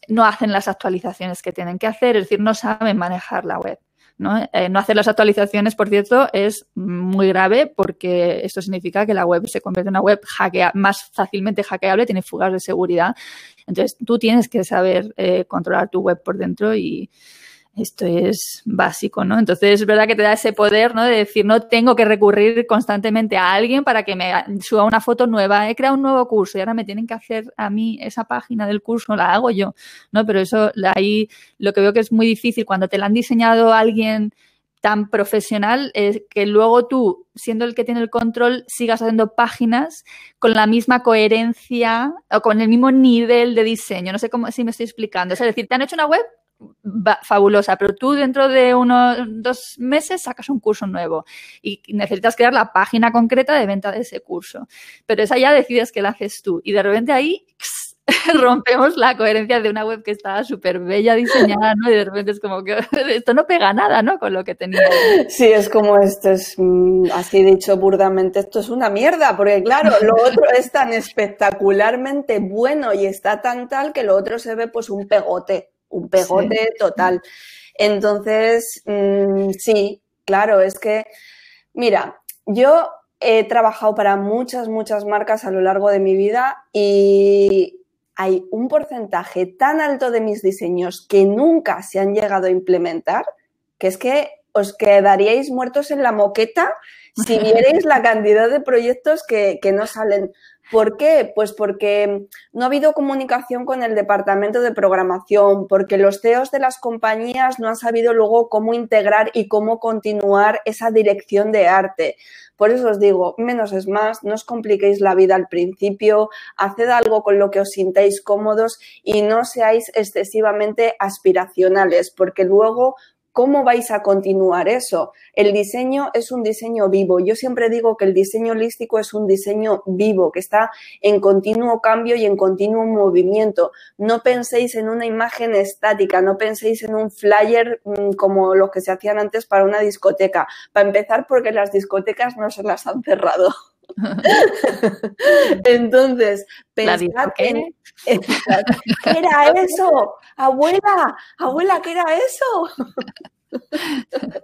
no 0.07 0.25
hacen 0.25 0.51
las 0.51 0.67
actualizaciones 0.67 1.41
que 1.41 1.53
tienen 1.53 1.79
que 1.79 1.87
hacer, 1.87 2.15
es 2.17 2.23
decir, 2.23 2.39
no 2.39 2.53
saben 2.53 2.97
manejar 2.97 3.45
la 3.45 3.59
web. 3.59 3.79
¿no? 4.17 4.49
Eh, 4.51 4.67
no 4.69 4.79
hacer 4.79 4.95
las 4.95 5.07
actualizaciones, 5.07 5.75
por 5.75 5.89
cierto, 5.89 6.27
es 6.33 6.65
muy 6.73 7.27
grave 7.27 7.71
porque 7.75 8.41
esto 8.43 8.61
significa 8.61 9.05
que 9.05 9.13
la 9.13 9.25
web 9.25 9.47
se 9.47 9.61
convierte 9.61 9.89
en 9.89 9.93
una 9.93 10.01
web 10.01 10.19
más 10.73 11.11
fácilmente 11.13 11.63
hackeable, 11.63 12.05
tiene 12.05 12.23
fugas 12.23 12.51
de 12.51 12.59
seguridad. 12.59 13.15
Entonces, 13.67 13.95
tú 14.03 14.17
tienes 14.17 14.49
que 14.49 14.63
saber 14.63 15.13
eh, 15.17 15.45
controlar 15.45 15.89
tu 15.89 16.01
web 16.01 16.21
por 16.23 16.37
dentro 16.37 16.73
y, 16.75 17.11
esto 17.77 18.05
es 18.05 18.63
básico, 18.65 19.23
¿no? 19.23 19.37
Entonces 19.37 19.81
es 19.81 19.85
verdad 19.85 20.07
que 20.07 20.15
te 20.15 20.23
da 20.23 20.33
ese 20.33 20.53
poder, 20.53 20.95
¿no? 20.95 21.03
De 21.03 21.17
decir, 21.17 21.45
no 21.45 21.61
tengo 21.61 21.95
que 21.95 22.05
recurrir 22.05 22.65
constantemente 22.67 23.37
a 23.37 23.53
alguien 23.53 23.83
para 23.83 24.03
que 24.03 24.15
me 24.15 24.33
suba 24.61 24.83
una 24.83 24.99
foto 24.99 25.27
nueva, 25.27 25.69
he 25.69 25.75
creado 25.75 25.95
un 25.95 26.01
nuevo 26.01 26.27
curso 26.27 26.57
y 26.57 26.61
ahora 26.61 26.73
me 26.73 26.85
tienen 26.85 27.05
que 27.05 27.13
hacer 27.13 27.53
a 27.55 27.69
mí 27.69 27.99
esa 28.01 28.23
página 28.23 28.65
del 28.67 28.81
curso, 28.81 29.15
la 29.15 29.33
hago 29.33 29.51
yo, 29.51 29.75
¿no? 30.11 30.25
Pero 30.25 30.39
eso 30.39 30.71
ahí 30.95 31.29
lo 31.59 31.71
que 31.73 31.81
veo 31.81 31.93
que 31.93 31.99
es 31.99 32.11
muy 32.11 32.25
difícil 32.25 32.65
cuando 32.65 32.87
te 32.87 32.97
la 32.97 33.05
han 33.05 33.13
diseñado 33.13 33.73
alguien 33.73 34.33
tan 34.81 35.09
profesional 35.09 35.91
es 35.93 36.21
que 36.29 36.45
luego 36.45 36.87
tú, 36.87 37.27
siendo 37.35 37.65
el 37.65 37.75
que 37.75 37.83
tiene 37.83 38.01
el 38.01 38.09
control, 38.09 38.63
sigas 38.67 39.01
haciendo 39.01 39.35
páginas 39.35 40.05
con 40.39 40.53
la 40.53 40.67
misma 40.67 41.03
coherencia 41.03 42.13
o 42.31 42.41
con 42.41 42.61
el 42.61 42.69
mismo 42.69 42.91
nivel 42.91 43.55
de 43.55 43.63
diseño. 43.63 44.11
No 44.11 44.19
sé 44.19 44.29
cómo 44.29 44.51
si 44.51 44.63
me 44.63 44.71
estoy 44.71 44.85
explicando. 44.85 45.33
Es 45.33 45.39
decir, 45.39 45.67
te 45.67 45.75
han 45.75 45.81
hecho 45.81 45.95
una 45.95 46.05
web, 46.05 46.21
fabulosa, 47.23 47.75
pero 47.75 47.95
tú 47.95 48.13
dentro 48.13 48.47
de 48.47 48.73
unos 48.73 49.17
dos 49.27 49.75
meses 49.77 50.23
sacas 50.23 50.49
un 50.49 50.59
curso 50.59 50.87
nuevo 50.87 51.25
y 51.61 51.81
necesitas 51.89 52.35
crear 52.35 52.53
la 52.53 52.71
página 52.73 53.11
concreta 53.11 53.57
de 53.57 53.65
venta 53.65 53.91
de 53.91 53.99
ese 53.99 54.21
curso. 54.21 54.67
Pero 55.05 55.23
esa 55.23 55.37
ya 55.37 55.51
decides 55.51 55.91
que 55.91 56.01
la 56.01 56.09
haces 56.09 56.41
tú 56.41 56.61
y 56.63 56.71
de 56.71 56.83
repente 56.83 57.11
ahí 57.11 57.45
rompemos 58.41 58.95
la 58.95 59.17
coherencia 59.17 59.59
de 59.59 59.69
una 59.69 59.85
web 59.85 60.01
que 60.01 60.11
estaba 60.11 60.43
súper 60.43 60.79
bella 60.79 61.15
diseñada, 61.15 61.73
¿no? 61.75 61.91
Y 61.91 61.95
de 61.95 62.05
repente 62.05 62.31
es 62.31 62.39
como 62.39 62.63
que 62.63 62.77
esto 63.09 63.33
no 63.33 63.45
pega 63.45 63.73
nada, 63.73 64.01
¿no? 64.01 64.17
Con 64.17 64.33
lo 64.33 64.43
que 64.43 64.55
tenía. 64.55 64.81
Sí, 65.27 65.47
es 65.47 65.69
como 65.69 65.97
esto 65.97 66.31
es, 66.31 66.55
mm, 66.57 67.11
así 67.13 67.43
dicho 67.43 67.75
burdamente, 67.77 68.39
esto 68.39 68.61
es 68.61 68.69
una 68.69 68.89
mierda, 68.89 69.35
porque 69.35 69.61
claro, 69.61 69.91
lo 70.01 70.15
otro 70.15 70.43
es 70.57 70.71
tan 70.71 70.93
espectacularmente 70.93 72.39
bueno 72.39 72.93
y 72.93 73.05
está 73.05 73.41
tan 73.41 73.67
tal 73.67 73.91
que 73.91 74.03
lo 74.03 74.15
otro 74.15 74.39
se 74.39 74.55
ve 74.55 74.67
pues 74.67 74.89
un 74.89 75.07
pegote 75.07 75.71
un 75.89 76.09
pegote 76.09 76.73
total. 76.77 77.21
Entonces, 77.75 78.81
mm, 78.85 79.51
sí, 79.51 80.01
claro, 80.25 80.61
es 80.61 80.79
que, 80.79 81.05
mira, 81.73 82.19
yo 82.45 82.89
he 83.19 83.43
trabajado 83.45 83.95
para 83.95 84.15
muchas, 84.15 84.67
muchas 84.67 85.05
marcas 85.05 85.45
a 85.45 85.51
lo 85.51 85.61
largo 85.61 85.89
de 85.89 85.99
mi 85.99 86.15
vida 86.15 86.65
y 86.71 87.81
hay 88.15 88.45
un 88.51 88.67
porcentaje 88.67 89.45
tan 89.45 89.79
alto 89.79 90.11
de 90.11 90.21
mis 90.21 90.41
diseños 90.41 91.05
que 91.07 91.25
nunca 91.25 91.83
se 91.83 91.99
han 91.99 92.13
llegado 92.13 92.47
a 92.47 92.51
implementar, 92.51 93.25
que 93.77 93.87
es 93.87 93.97
que 93.97 94.31
os 94.53 94.75
quedaríais 94.75 95.51
muertos 95.51 95.91
en 95.91 96.01
la 96.01 96.11
moqueta 96.11 96.73
si 97.15 97.37
vierais 97.39 97.85
la 97.85 98.01
cantidad 98.01 98.49
de 98.49 98.59
proyectos 98.59 99.23
que, 99.23 99.59
que 99.61 99.71
no 99.71 99.85
salen. 99.85 100.31
¿Por 100.71 100.97
qué? 100.97 101.31
Pues 101.33 101.53
porque 101.53 102.27
no 102.51 102.63
ha 102.63 102.65
habido 102.65 102.91
comunicación 102.93 103.65
con 103.65 103.83
el 103.83 103.95
departamento 103.95 104.59
de 104.59 104.73
programación, 104.73 105.67
porque 105.67 105.97
los 105.97 106.19
CEOs 106.19 106.51
de 106.51 106.59
las 106.59 106.77
compañías 106.77 107.57
no 107.59 107.69
han 107.69 107.77
sabido 107.77 108.13
luego 108.13 108.49
cómo 108.49 108.73
integrar 108.73 109.31
y 109.33 109.47
cómo 109.47 109.79
continuar 109.79 110.61
esa 110.65 110.91
dirección 110.91 111.53
de 111.53 111.67
arte. 111.67 112.17
Por 112.57 112.71
eso 112.71 112.89
os 112.89 112.99
digo, 112.99 113.35
menos 113.37 113.71
es 113.71 113.87
más, 113.87 114.23
no 114.23 114.33
os 114.33 114.43
compliquéis 114.43 114.99
la 114.99 115.15
vida 115.15 115.35
al 115.35 115.47
principio, 115.47 116.29
haced 116.57 116.89
algo 116.89 117.23
con 117.23 117.39
lo 117.39 117.49
que 117.51 117.61
os 117.61 117.69
sintáis 117.69 118.21
cómodos 118.21 118.79
y 119.03 119.21
no 119.21 119.45
seáis 119.45 119.91
excesivamente 119.93 120.95
aspiracionales, 120.99 122.11
porque 122.11 122.43
luego 122.43 122.95
¿cómo 123.37 123.63
vais 123.63 123.91
a 123.91 124.01
continuar 124.01 124.67
eso? 124.67 125.13
El 125.31 125.53
diseño 125.53 126.09
es 126.15 126.31
un 126.31 126.41
diseño 126.41 126.89
vivo. 126.89 127.19
Yo 127.19 127.35
siempre 127.35 127.69
digo 127.69 127.95
que 127.95 128.05
el 128.05 128.15
diseño 128.15 128.53
holístico 128.53 128.97
es 128.97 129.13
un 129.13 129.27
diseño 129.27 129.83
vivo, 129.85 130.31
que 130.31 130.39
está 130.39 130.71
en 131.01 131.19
continuo 131.19 131.79
cambio 131.79 132.15
y 132.15 132.25
en 132.25 132.35
continuo 132.35 132.83
movimiento. 132.83 133.73
No 133.99 134.23
penséis 134.23 134.73
en 134.73 134.89
una 134.89 135.05
imagen 135.05 135.53
estática, 135.53 136.19
no 136.19 136.39
penséis 136.39 136.81
en 136.81 136.95
un 136.95 137.11
flyer 137.11 137.79
mm, 137.83 138.13
como 138.13 138.55
los 138.55 138.71
que 138.71 138.81
se 138.81 138.89
hacían 138.91 139.19
antes 139.19 139.45
para 139.45 139.65
una 139.65 139.81
discoteca. 139.81 140.47
Para 140.73 140.87
empezar, 140.87 141.27
porque 141.29 141.51
las 141.51 141.71
discotecas 141.71 142.37
no 142.37 142.49
se 142.49 142.63
las 142.63 142.87
han 142.87 143.03
cerrado. 143.03 143.53
Entonces, 145.65 146.45
pensad 146.73 147.33
en, 147.37 147.73
¿Qué 148.05 148.19
era 149.05 149.49
eso? 149.55 150.15
Abuela, 150.35 151.17
abuela, 151.37 151.81
¿qué 151.81 151.91
era 151.91 152.05
eso? 152.15 152.69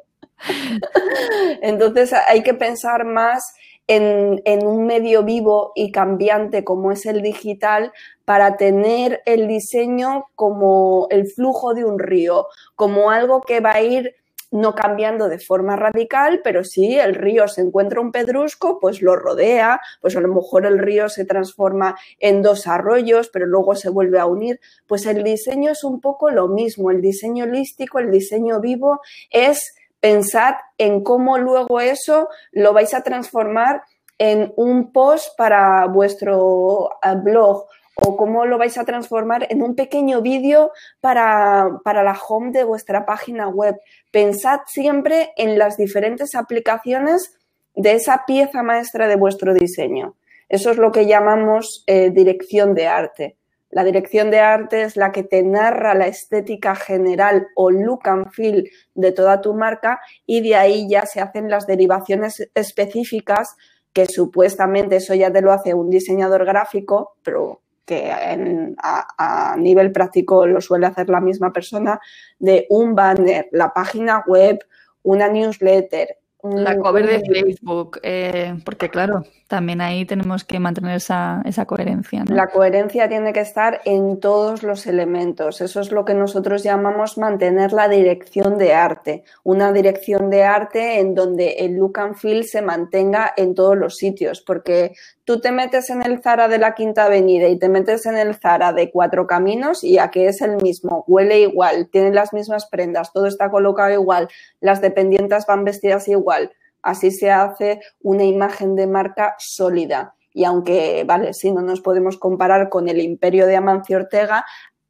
Entonces 1.62 2.14
hay 2.28 2.44
que 2.44 2.54
pensar 2.54 3.06
más 3.06 3.54
en, 3.88 4.42
en, 4.46 4.66
un 4.66 4.86
medio 4.86 5.24
vivo 5.24 5.72
y 5.76 5.92
cambiante 5.92 6.64
como 6.64 6.92
es 6.92 7.06
el 7.06 7.22
digital 7.22 7.92
para 8.26 8.58
tener 8.58 9.22
el 9.26 9.48
diseño 9.48 10.26
como 10.36 11.08
el 11.10 11.28
flujo 11.28 11.74
de 11.74 11.86
un 11.86 12.00
río, 12.00 12.48
como 12.76 13.12
algo 13.12 13.42
que 13.42 13.60
va 13.60 13.74
a 13.74 13.82
ir 13.82 14.16
no 14.54 14.76
cambiando 14.76 15.30
de 15.30 15.40
forma 15.40 15.76
radical, 15.76 16.42
pero 16.44 16.64
si 16.64 17.00
el 17.00 17.16
río 17.16 17.48
se 17.48 17.62
encuentra 17.62 18.00
un 18.00 18.12
pedrusco, 18.12 18.80
pues 18.80 19.02
lo 19.02 19.16
rodea, 19.16 19.82
pues 20.00 20.16
a 20.16 20.22
lo 20.22 20.28
mejor 20.28 20.68
el 20.68 20.78
río 20.78 21.10
se 21.10 21.26
transforma 21.26 21.96
en 22.20 22.44
dos 22.44 22.68
arroyos, 22.68 23.30
pero 23.34 23.48
luego 23.48 23.74
se 23.74 23.90
vuelve 23.90 24.20
a 24.20 24.28
unir. 24.28 24.60
Pues 24.86 25.08
el 25.08 25.24
diseño 25.24 25.72
es 25.72 25.84
un 25.84 26.00
poco 26.00 26.30
lo 26.30 26.48
mismo, 26.48 26.92
el 26.92 27.02
diseño 27.02 27.46
holístico, 27.46 27.98
el 27.98 28.12
diseño 28.12 28.62
vivo 28.62 29.02
es 29.32 29.76
pensar 30.00 30.58
en 30.78 31.04
cómo 31.04 31.40
luego 31.40 31.80
eso 31.80 32.28
lo 32.52 32.74
vais 32.74 32.94
a 32.94 33.02
transformar 33.02 33.82
en 34.20 34.54
un 34.56 34.92
post 34.92 35.36
para 35.36 35.88
vuestro 35.88 36.92
eh, 37.02 37.16
blog 37.16 37.66
o 37.96 38.18
cómo 38.18 38.46
lo 38.46 38.58
vais 38.58 38.78
a 38.78 38.86
transformar 38.86 39.48
en 39.50 39.62
un 39.62 39.76
pequeño 39.76 40.22
vídeo 40.22 40.72
para, 41.00 41.80
para, 41.84 42.04
la 42.04 42.18
home 42.18 42.52
de 42.52 42.64
vuestra 42.64 43.06
página 43.06 43.48
web. 43.48 43.76
Pensad 44.12 44.62
siempre 44.68 45.32
en 45.38 45.58
las 45.58 45.78
diferentes 45.78 46.36
aplicaciones 46.36 47.38
de 47.76 47.94
esa 47.94 48.24
pieza 48.26 48.64
maestra 48.64 49.08
de 49.08 49.16
vuestro 49.16 49.54
diseño. 49.54 50.16
Eso 50.50 50.72
es 50.72 50.78
lo 50.78 50.92
que 50.92 51.06
llamamos 51.06 51.84
eh, 51.88 52.12
dirección 52.12 52.76
de 52.76 52.88
arte. 52.88 53.38
La 53.72 53.84
dirección 53.84 54.30
de 54.30 54.40
arte 54.40 54.84
es 54.84 54.96
la 54.96 55.12
que 55.12 55.24
te 55.24 55.42
narra 55.42 55.96
la 55.96 56.06
estética 56.06 56.76
general 56.76 57.48
o 57.56 57.72
look 57.72 58.02
and 58.08 58.32
feel 58.32 58.70
de 58.94 59.12
toda 59.12 59.42
tu 59.42 59.56
marca 59.56 60.00
y 60.28 60.42
de 60.42 60.56
ahí 60.56 60.88
ya 60.88 61.08
se 61.08 61.22
hacen 61.22 61.50
las 61.50 61.66
derivaciones 61.66 62.52
específicas 62.54 63.56
que 63.92 64.06
supuestamente 64.06 64.98
eso 64.98 65.16
ya 65.16 65.32
te 65.32 65.42
lo 65.42 65.52
hace 65.52 65.74
un 65.74 65.90
diseñador 65.90 66.46
gráfico, 66.46 67.16
pero 67.24 67.63
que 67.86 68.12
a, 68.12 69.56
nivel 69.58 69.92
práctico 69.92 70.46
lo 70.48 70.62
suele 70.62 70.88
hacer 70.88 71.10
la 71.10 71.20
misma 71.20 71.52
persona, 71.52 72.00
de 72.40 72.66
un 72.70 72.96
banner, 72.96 73.48
la 73.52 73.74
página 73.74 74.24
web, 74.26 74.60
una 75.04 75.28
newsletter. 75.28 76.18
La 76.44 76.78
cover 76.78 77.08
de 77.08 77.22
Facebook, 77.22 78.00
eh, 78.04 78.54
porque 78.66 78.90
claro, 78.90 79.24
también 79.48 79.80
ahí 79.80 80.04
tenemos 80.04 80.44
que 80.44 80.60
mantener 80.60 80.98
esa, 80.98 81.42
esa 81.46 81.66
coherencia. 81.66 82.26
La 82.28 82.48
coherencia 82.48 83.08
tiene 83.08 83.32
que 83.32 83.40
estar 83.40 83.80
en 83.86 84.20
todos 84.20 84.62
los 84.62 84.86
elementos. 84.88 85.62
Eso 85.62 85.80
es 85.80 85.92
lo 85.92 86.04
que 86.04 86.16
nosotros 86.16 86.64
llamamos 86.64 87.18
mantener 87.18 87.72
la 87.72 87.88
dirección 87.88 88.58
de 88.58 88.74
arte. 88.74 89.24
Una 89.44 89.72
dirección 89.72 90.30
de 90.30 90.44
arte 90.44 91.00
en 91.00 91.16
donde 91.16 91.52
el 91.60 91.76
look 91.76 92.00
and 92.00 92.16
feel 92.16 92.44
se 92.44 92.62
mantenga 92.62 93.32
en 93.38 93.56
todos 93.56 93.78
los 93.78 93.96
sitios, 93.96 94.42
porque 94.42 94.96
tú 95.26 95.40
te 95.40 95.52
metes 95.52 95.90
en 95.90 96.04
el 96.04 96.22
Zara 96.22 96.48
de 96.48 96.58
la 96.58 96.76
Quinta 96.76 97.06
Avenida 97.06 97.48
y 97.48 97.58
te 97.58 97.70
metes 97.70 98.06
en 98.06 98.18
el 98.18 98.36
Zara 98.36 98.74
de 98.74 98.92
Cuatro 98.92 99.28
Caminos 99.28 99.84
y 99.84 99.98
aquí 99.98 100.24
es 100.24 100.42
el 100.42 100.58
mismo, 100.58 101.04
huele 101.08 101.40
igual, 101.40 101.90
tienen 101.90 102.16
las 102.16 102.34
mismas 102.34 102.68
prendas, 102.68 103.14
todo 103.14 103.28
está 103.28 103.50
colocado 103.50 103.92
igual, 103.92 104.28
las 104.60 104.82
dependientes 104.82 105.46
van 105.46 105.64
vestidas 105.64 106.08
igual. 106.08 106.52
Así 106.82 107.12
se 107.12 107.32
hace 107.32 107.80
una 108.02 108.26
imagen 108.26 108.76
de 108.76 108.88
marca 108.88 109.36
sólida. 109.40 110.16
Y 110.34 110.44
aunque, 110.44 111.06
vale, 111.06 111.34
si 111.34 111.52
no 111.52 111.62
nos 111.62 111.80
podemos 111.80 112.18
comparar 112.18 112.68
con 112.68 112.90
el 112.90 113.00
imperio 113.00 113.48
de 113.48 113.56
Amancio 113.56 113.98
Ortega, 113.98 114.44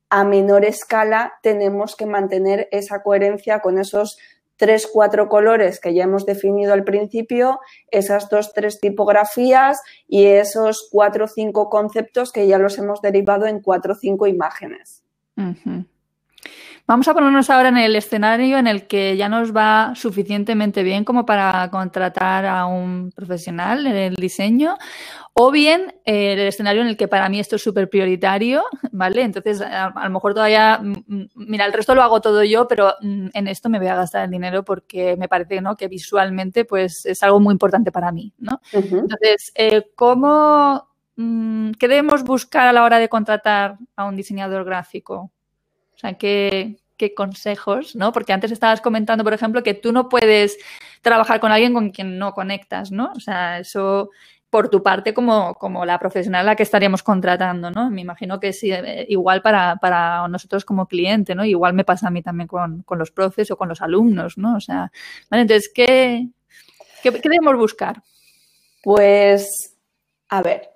a 0.10 0.24
menor 0.24 0.66
escala 0.66 1.34
tenemos 1.44 1.96
que 1.96 2.06
mantener 2.06 2.68
esa 2.72 3.04
coherencia 3.04 3.60
con 3.60 3.78
esos 3.78 4.18
tres, 4.58 4.88
cuatro 4.92 5.28
colores 5.30 5.80
que 5.80 5.94
ya 5.94 6.04
hemos 6.04 6.26
definido 6.26 6.74
al 6.74 6.84
principio, 6.84 7.60
esas 7.92 8.30
dos, 8.30 8.54
tres 8.54 8.80
tipografías 8.80 9.82
y 10.08 10.26
esos 10.26 10.88
cuatro 10.92 11.28
cinco 11.28 11.70
conceptos 11.70 12.32
que 12.32 12.48
ya 12.48 12.58
los 12.58 12.78
hemos 12.78 13.02
derivado 13.02 13.46
en 13.46 13.62
cuatro 13.62 13.96
cinco 13.96 14.28
imágenes. 14.28 15.04
Vamos 16.86 17.08
a 17.08 17.14
ponernos 17.14 17.50
ahora 17.50 17.70
en 17.70 17.78
el 17.78 17.96
escenario 17.96 18.58
en 18.58 18.68
el 18.68 18.88
que 18.88 19.16
ya 19.16 19.30
nos 19.30 19.56
va 19.56 19.94
suficientemente 19.96 20.84
bien 20.84 21.06
como 21.06 21.26
para 21.26 21.70
contratar 21.72 22.46
a 22.46 22.66
un 22.66 23.10
profesional 23.16 23.88
en 23.88 23.96
el 23.96 24.16
diseño, 24.16 24.76
o 25.34 25.50
bien 25.50 25.96
eh, 26.04 26.34
el 26.34 26.40
escenario 26.42 26.82
en 26.82 26.90
el 26.90 26.98
que 26.98 27.08
para 27.08 27.30
mí 27.30 27.40
esto 27.40 27.56
es 27.56 27.64
súper 27.64 27.90
prioritario, 27.90 28.64
¿vale? 28.92 29.22
Entonces, 29.22 29.62
a, 29.62 29.94
lo 30.04 30.10
mejor 30.10 30.34
todavía, 30.34 30.80
mm, 30.84 30.92
mm, 31.08 31.30
mira, 31.36 31.66
el 31.66 31.72
resto 31.72 31.96
lo 31.96 32.04
hago 32.04 32.20
todo 32.20 32.44
yo, 32.44 32.68
pero 32.68 32.96
mm, 33.02 33.30
en 33.34 33.48
esto 33.48 33.70
me 33.70 33.80
voy 33.80 33.88
a 33.88 33.96
gastar 33.96 34.26
el 34.26 34.32
dinero 34.32 34.64
porque 34.64 35.16
me 35.18 35.30
parece 35.30 35.62
¿no? 35.62 35.78
que 35.78 35.88
visualmente 35.88 36.66
pues 36.66 37.06
es 37.06 37.24
algo 37.24 37.40
muy 37.40 37.54
importante 37.54 37.94
para 37.94 38.12
mí, 38.12 38.34
¿no? 38.38 38.62
Entonces, 38.74 39.54
eh, 39.56 39.92
¿cómo, 39.96 40.90
¿qué 41.16 41.88
debemos 41.88 42.24
buscar 42.24 42.68
a 42.68 42.74
la 42.74 42.84
hora 42.84 43.00
de 43.00 43.08
contratar 43.08 43.78
a 43.96 44.04
un 44.04 44.18
diseñador 44.18 44.66
gráfico? 44.66 45.32
Sea, 45.98 46.14
¿qué, 46.14 46.78
consejos, 47.18 47.98
¿no? 47.98 48.14
Porque 48.14 48.32
antes 48.32 48.52
estabas 48.52 48.80
comentando, 48.80 49.26
por 49.26 49.34
ejemplo, 49.34 49.62
que 49.62 49.74
tú 49.74 49.92
no 49.92 50.08
puedes 50.08 50.58
trabajar 51.02 51.42
con 51.42 51.52
alguien 51.52 51.74
con 51.74 51.90
quien 51.90 52.18
no 52.18 52.34
conectas, 52.34 52.92
¿no? 52.92 53.12
O 53.14 53.20
sea, 53.20 53.60
eso 53.60 54.10
por 54.50 54.70
tu 54.70 54.82
parte 54.82 55.14
como, 55.14 55.56
como 55.56 55.86
la 55.86 56.00
profesional 56.00 56.42
a 56.42 56.52
la 56.52 56.56
que 56.56 56.64
estaríamos 56.64 57.04
contratando, 57.04 57.72
¿no? 57.72 57.90
Me 57.90 58.02
imagino 58.02 58.40
que 58.40 58.50
es 58.50 58.64
eh, 58.64 59.06
igual 59.10 59.42
para, 59.42 59.76
para 59.78 60.26
nosotros 60.30 60.64
como 60.64 60.88
cliente, 60.88 61.36
¿no? 61.36 61.44
Igual 61.44 61.74
me 61.74 61.84
pasa 61.84 62.08
a 62.08 62.12
mí 62.12 62.22
también 62.22 62.48
con, 62.48 62.86
los 62.88 63.12
profes 63.12 63.52
o 63.52 63.58
con 63.58 63.68
los 63.68 63.82
alumnos, 63.82 64.38
¿no? 64.38 64.56
O 64.56 64.62
sea, 64.62 64.92
¿vale? 65.30 65.42
Entonces, 65.42 65.72
¿qué, 65.74 66.30
qué, 67.02 67.12
qué 67.12 67.30
debemos 67.30 67.58
buscar? 67.58 68.02
Pues, 68.82 69.76
a 70.30 70.42
ver, 70.42 70.73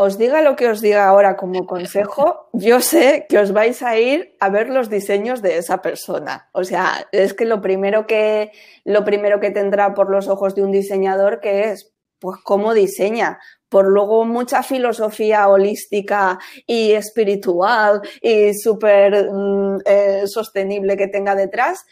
os 0.00 0.16
diga 0.16 0.42
lo 0.42 0.54
que 0.54 0.68
os 0.68 0.80
diga 0.80 1.08
ahora 1.08 1.36
como 1.36 1.66
consejo, 1.66 2.48
yo 2.52 2.80
sé 2.80 3.26
que 3.28 3.36
os 3.36 3.50
vais 3.52 3.82
a 3.82 3.98
ir 3.98 4.36
a 4.38 4.48
ver 4.48 4.70
los 4.70 4.88
diseños 4.88 5.42
de 5.42 5.58
esa 5.58 5.82
persona. 5.82 6.48
O 6.52 6.62
sea, 6.62 7.08
es 7.10 7.34
que 7.34 7.44
lo 7.44 7.60
primero 7.60 8.06
que, 8.06 8.52
lo 8.84 9.04
primero 9.04 9.40
que 9.40 9.50
tendrá 9.50 9.94
por 9.94 10.08
los 10.08 10.28
ojos 10.28 10.54
de 10.54 10.62
un 10.62 10.70
diseñador 10.70 11.40
que 11.40 11.70
es, 11.70 11.92
pues, 12.20 12.38
cómo 12.44 12.74
diseña. 12.74 13.40
Por 13.68 13.86
luego 13.86 14.24
mucha 14.24 14.62
filosofía 14.62 15.48
holística 15.48 16.38
y 16.64 16.92
espiritual 16.92 18.00
y 18.22 18.54
súper 18.54 19.32
mm, 19.32 19.78
eh, 19.84 20.22
sostenible 20.26 20.96
que 20.96 21.08
tenga 21.08 21.34
detrás, 21.34 21.84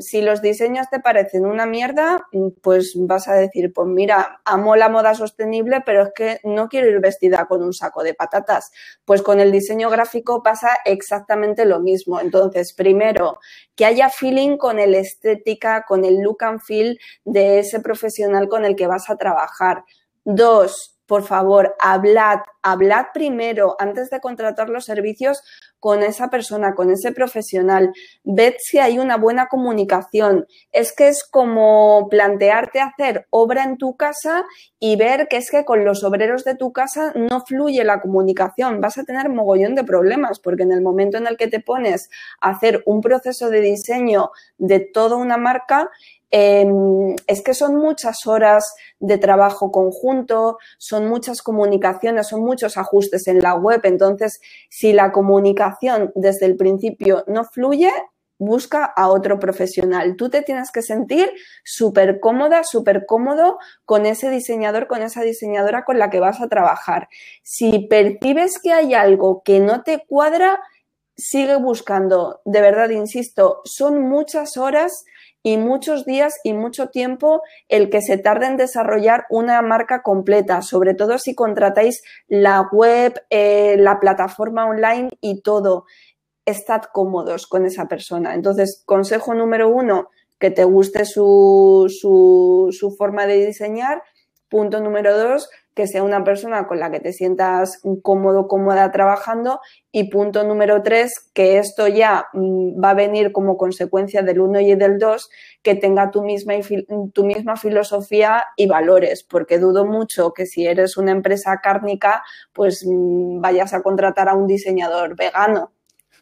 si 0.00 0.22
los 0.22 0.40
diseños 0.40 0.88
te 0.90 0.98
parecen 0.98 1.44
una 1.44 1.66
mierda, 1.66 2.26
mm, 2.32 2.48
pues 2.62 2.94
vas 2.96 3.28
a 3.28 3.34
decir, 3.34 3.72
pues 3.72 3.86
mira, 3.86 4.40
amo 4.46 4.76
la 4.76 4.88
moda 4.88 5.14
sostenible, 5.14 5.82
pero 5.84 6.04
es 6.04 6.10
que 6.14 6.40
no 6.44 6.68
quiero 6.68 6.88
ir 6.88 7.00
vestida 7.00 7.44
con 7.46 7.62
un 7.62 7.74
saco 7.74 8.02
de 8.02 8.14
patatas. 8.14 8.72
Pues 9.04 9.20
con 9.20 9.40
el 9.40 9.52
diseño 9.52 9.90
gráfico 9.90 10.42
pasa 10.42 10.70
exactamente 10.86 11.66
lo 11.66 11.80
mismo. 11.80 12.18
Entonces, 12.18 12.72
primero, 12.72 13.40
que 13.76 13.84
haya 13.84 14.08
feeling 14.08 14.56
con 14.56 14.78
el 14.78 14.94
estética, 14.94 15.84
con 15.86 16.04
el 16.06 16.20
look 16.20 16.44
and 16.44 16.60
feel 16.60 16.98
de 17.24 17.58
ese 17.58 17.80
profesional 17.80 18.48
con 18.48 18.64
el 18.64 18.74
que 18.74 18.86
vas 18.86 19.10
a 19.10 19.16
trabajar. 19.16 19.84
Dos, 20.24 20.91
por 21.06 21.24
favor, 21.24 21.74
hablad, 21.80 22.38
hablad 22.62 23.06
primero 23.12 23.76
antes 23.78 24.08
de 24.10 24.20
contratar 24.20 24.68
los 24.68 24.84
servicios 24.84 25.42
con 25.80 26.02
esa 26.02 26.28
persona, 26.28 26.74
con 26.74 26.90
ese 26.90 27.10
profesional. 27.12 27.92
Ved 28.22 28.54
si 28.58 28.78
hay 28.78 29.00
una 29.00 29.16
buena 29.16 29.48
comunicación. 29.48 30.46
Es 30.70 30.94
que 30.94 31.08
es 31.08 31.24
como 31.28 32.06
plantearte 32.08 32.80
hacer 32.80 33.26
obra 33.30 33.64
en 33.64 33.78
tu 33.78 33.96
casa 33.96 34.44
y 34.78 34.94
ver 34.96 35.26
que 35.28 35.38
es 35.38 35.50
que 35.50 35.64
con 35.64 35.84
los 35.84 36.04
obreros 36.04 36.44
de 36.44 36.54
tu 36.54 36.72
casa 36.72 37.12
no 37.16 37.44
fluye 37.44 37.82
la 37.82 38.00
comunicación. 38.00 38.80
Vas 38.80 38.96
a 38.96 39.04
tener 39.04 39.28
mogollón 39.28 39.74
de 39.74 39.82
problemas 39.84 40.38
porque 40.38 40.62
en 40.62 40.72
el 40.72 40.82
momento 40.82 41.18
en 41.18 41.26
el 41.26 41.36
que 41.36 41.48
te 41.48 41.58
pones 41.60 42.10
a 42.40 42.50
hacer 42.50 42.82
un 42.86 43.00
proceso 43.00 43.50
de 43.50 43.60
diseño 43.60 44.30
de 44.58 44.78
toda 44.78 45.16
una 45.16 45.36
marca, 45.36 45.90
Em, 46.34 47.14
es 47.26 47.42
que 47.42 47.52
son 47.52 47.76
muchas 47.76 48.26
horas 48.26 48.74
de 48.98 49.18
trabajo 49.18 49.70
conjunto, 49.70 50.56
son 50.78 51.06
muchas 51.06 51.42
comunicaciones, 51.42 52.28
son 52.28 52.40
muchos 52.40 52.78
ajustes 52.78 53.28
en 53.28 53.40
la 53.40 53.54
web. 53.54 53.82
Entonces, 53.84 54.40
si 54.70 54.94
la 54.94 55.12
comunicación 55.12 56.10
desde 56.14 56.46
el 56.46 56.56
principio 56.56 57.22
no 57.26 57.44
fluye, 57.44 57.92
busca 58.38 58.84
a 58.84 59.08
otro 59.08 59.38
profesional. 59.38 60.16
Tú 60.16 60.30
te 60.30 60.40
tienes 60.40 60.72
que 60.72 60.80
sentir 60.80 61.30
súper 61.64 62.18
cómoda, 62.18 62.64
súper 62.64 63.04
cómodo 63.06 63.58
con 63.84 64.06
ese 64.06 64.30
diseñador, 64.30 64.86
con 64.88 65.02
esa 65.02 65.20
diseñadora 65.22 65.84
con 65.84 65.98
la 65.98 66.08
que 66.08 66.18
vas 66.18 66.40
a 66.40 66.48
trabajar. 66.48 67.08
Si 67.42 67.86
percibes 67.88 68.58
que 68.58 68.72
hay 68.72 68.94
algo 68.94 69.42
que 69.44 69.60
no 69.60 69.82
te 69.82 70.02
cuadra, 70.08 70.60
sigue 71.14 71.56
buscando. 71.56 72.40
De 72.46 72.62
verdad, 72.62 72.88
insisto, 72.88 73.60
son 73.64 74.00
muchas 74.00 74.56
horas 74.56 75.04
y 75.42 75.56
muchos 75.56 76.04
días 76.04 76.34
y 76.44 76.52
mucho 76.52 76.88
tiempo 76.88 77.42
el 77.68 77.90
que 77.90 78.00
se 78.00 78.18
tarde 78.18 78.46
en 78.46 78.56
desarrollar 78.56 79.26
una 79.30 79.60
marca 79.62 80.02
completa, 80.02 80.62
sobre 80.62 80.94
todo 80.94 81.18
si 81.18 81.34
contratáis 81.34 82.02
la 82.28 82.68
web, 82.72 83.14
eh, 83.30 83.76
la 83.78 83.98
plataforma 84.00 84.66
online 84.66 85.10
y 85.20 85.42
todo. 85.42 85.84
Estad 86.44 86.82
cómodos 86.92 87.46
con 87.46 87.66
esa 87.66 87.86
persona. 87.86 88.34
Entonces, 88.34 88.82
consejo 88.84 89.34
número 89.34 89.68
uno, 89.68 90.08
que 90.38 90.50
te 90.50 90.64
guste 90.64 91.04
su, 91.04 91.86
su, 91.88 92.68
su 92.72 92.90
forma 92.96 93.26
de 93.26 93.46
diseñar. 93.46 94.02
Punto 94.48 94.80
número 94.80 95.16
dos, 95.16 95.48
que 95.74 95.86
sea 95.86 96.02
una 96.02 96.24
persona 96.24 96.66
con 96.66 96.78
la 96.78 96.90
que 96.90 97.00
te 97.00 97.12
sientas 97.12 97.80
cómodo, 98.02 98.48
cómoda 98.48 98.90
trabajando. 98.90 99.60
Y 99.90 100.10
punto 100.10 100.44
número 100.44 100.82
tres, 100.82 101.30
que 101.34 101.58
esto 101.58 101.88
ya 101.88 102.26
mm, 102.32 102.82
va 102.82 102.90
a 102.90 102.94
venir 102.94 103.32
como 103.32 103.56
consecuencia 103.56 104.22
del 104.22 104.40
uno 104.40 104.60
y 104.60 104.74
del 104.74 104.98
dos, 104.98 105.30
que 105.62 105.74
tenga 105.74 106.10
tu 106.10 106.22
misma, 106.22 106.54
tu 107.12 107.24
misma 107.24 107.56
filosofía 107.56 108.44
y 108.56 108.66
valores, 108.66 109.22
porque 109.24 109.58
dudo 109.58 109.84
mucho 109.84 110.32
que 110.32 110.46
si 110.46 110.66
eres 110.66 110.96
una 110.96 111.12
empresa 111.12 111.58
cárnica, 111.62 112.22
pues 112.52 112.84
mm, 112.86 113.40
vayas 113.40 113.74
a 113.74 113.82
contratar 113.82 114.28
a 114.28 114.34
un 114.34 114.46
diseñador 114.46 115.16
vegano. 115.16 115.72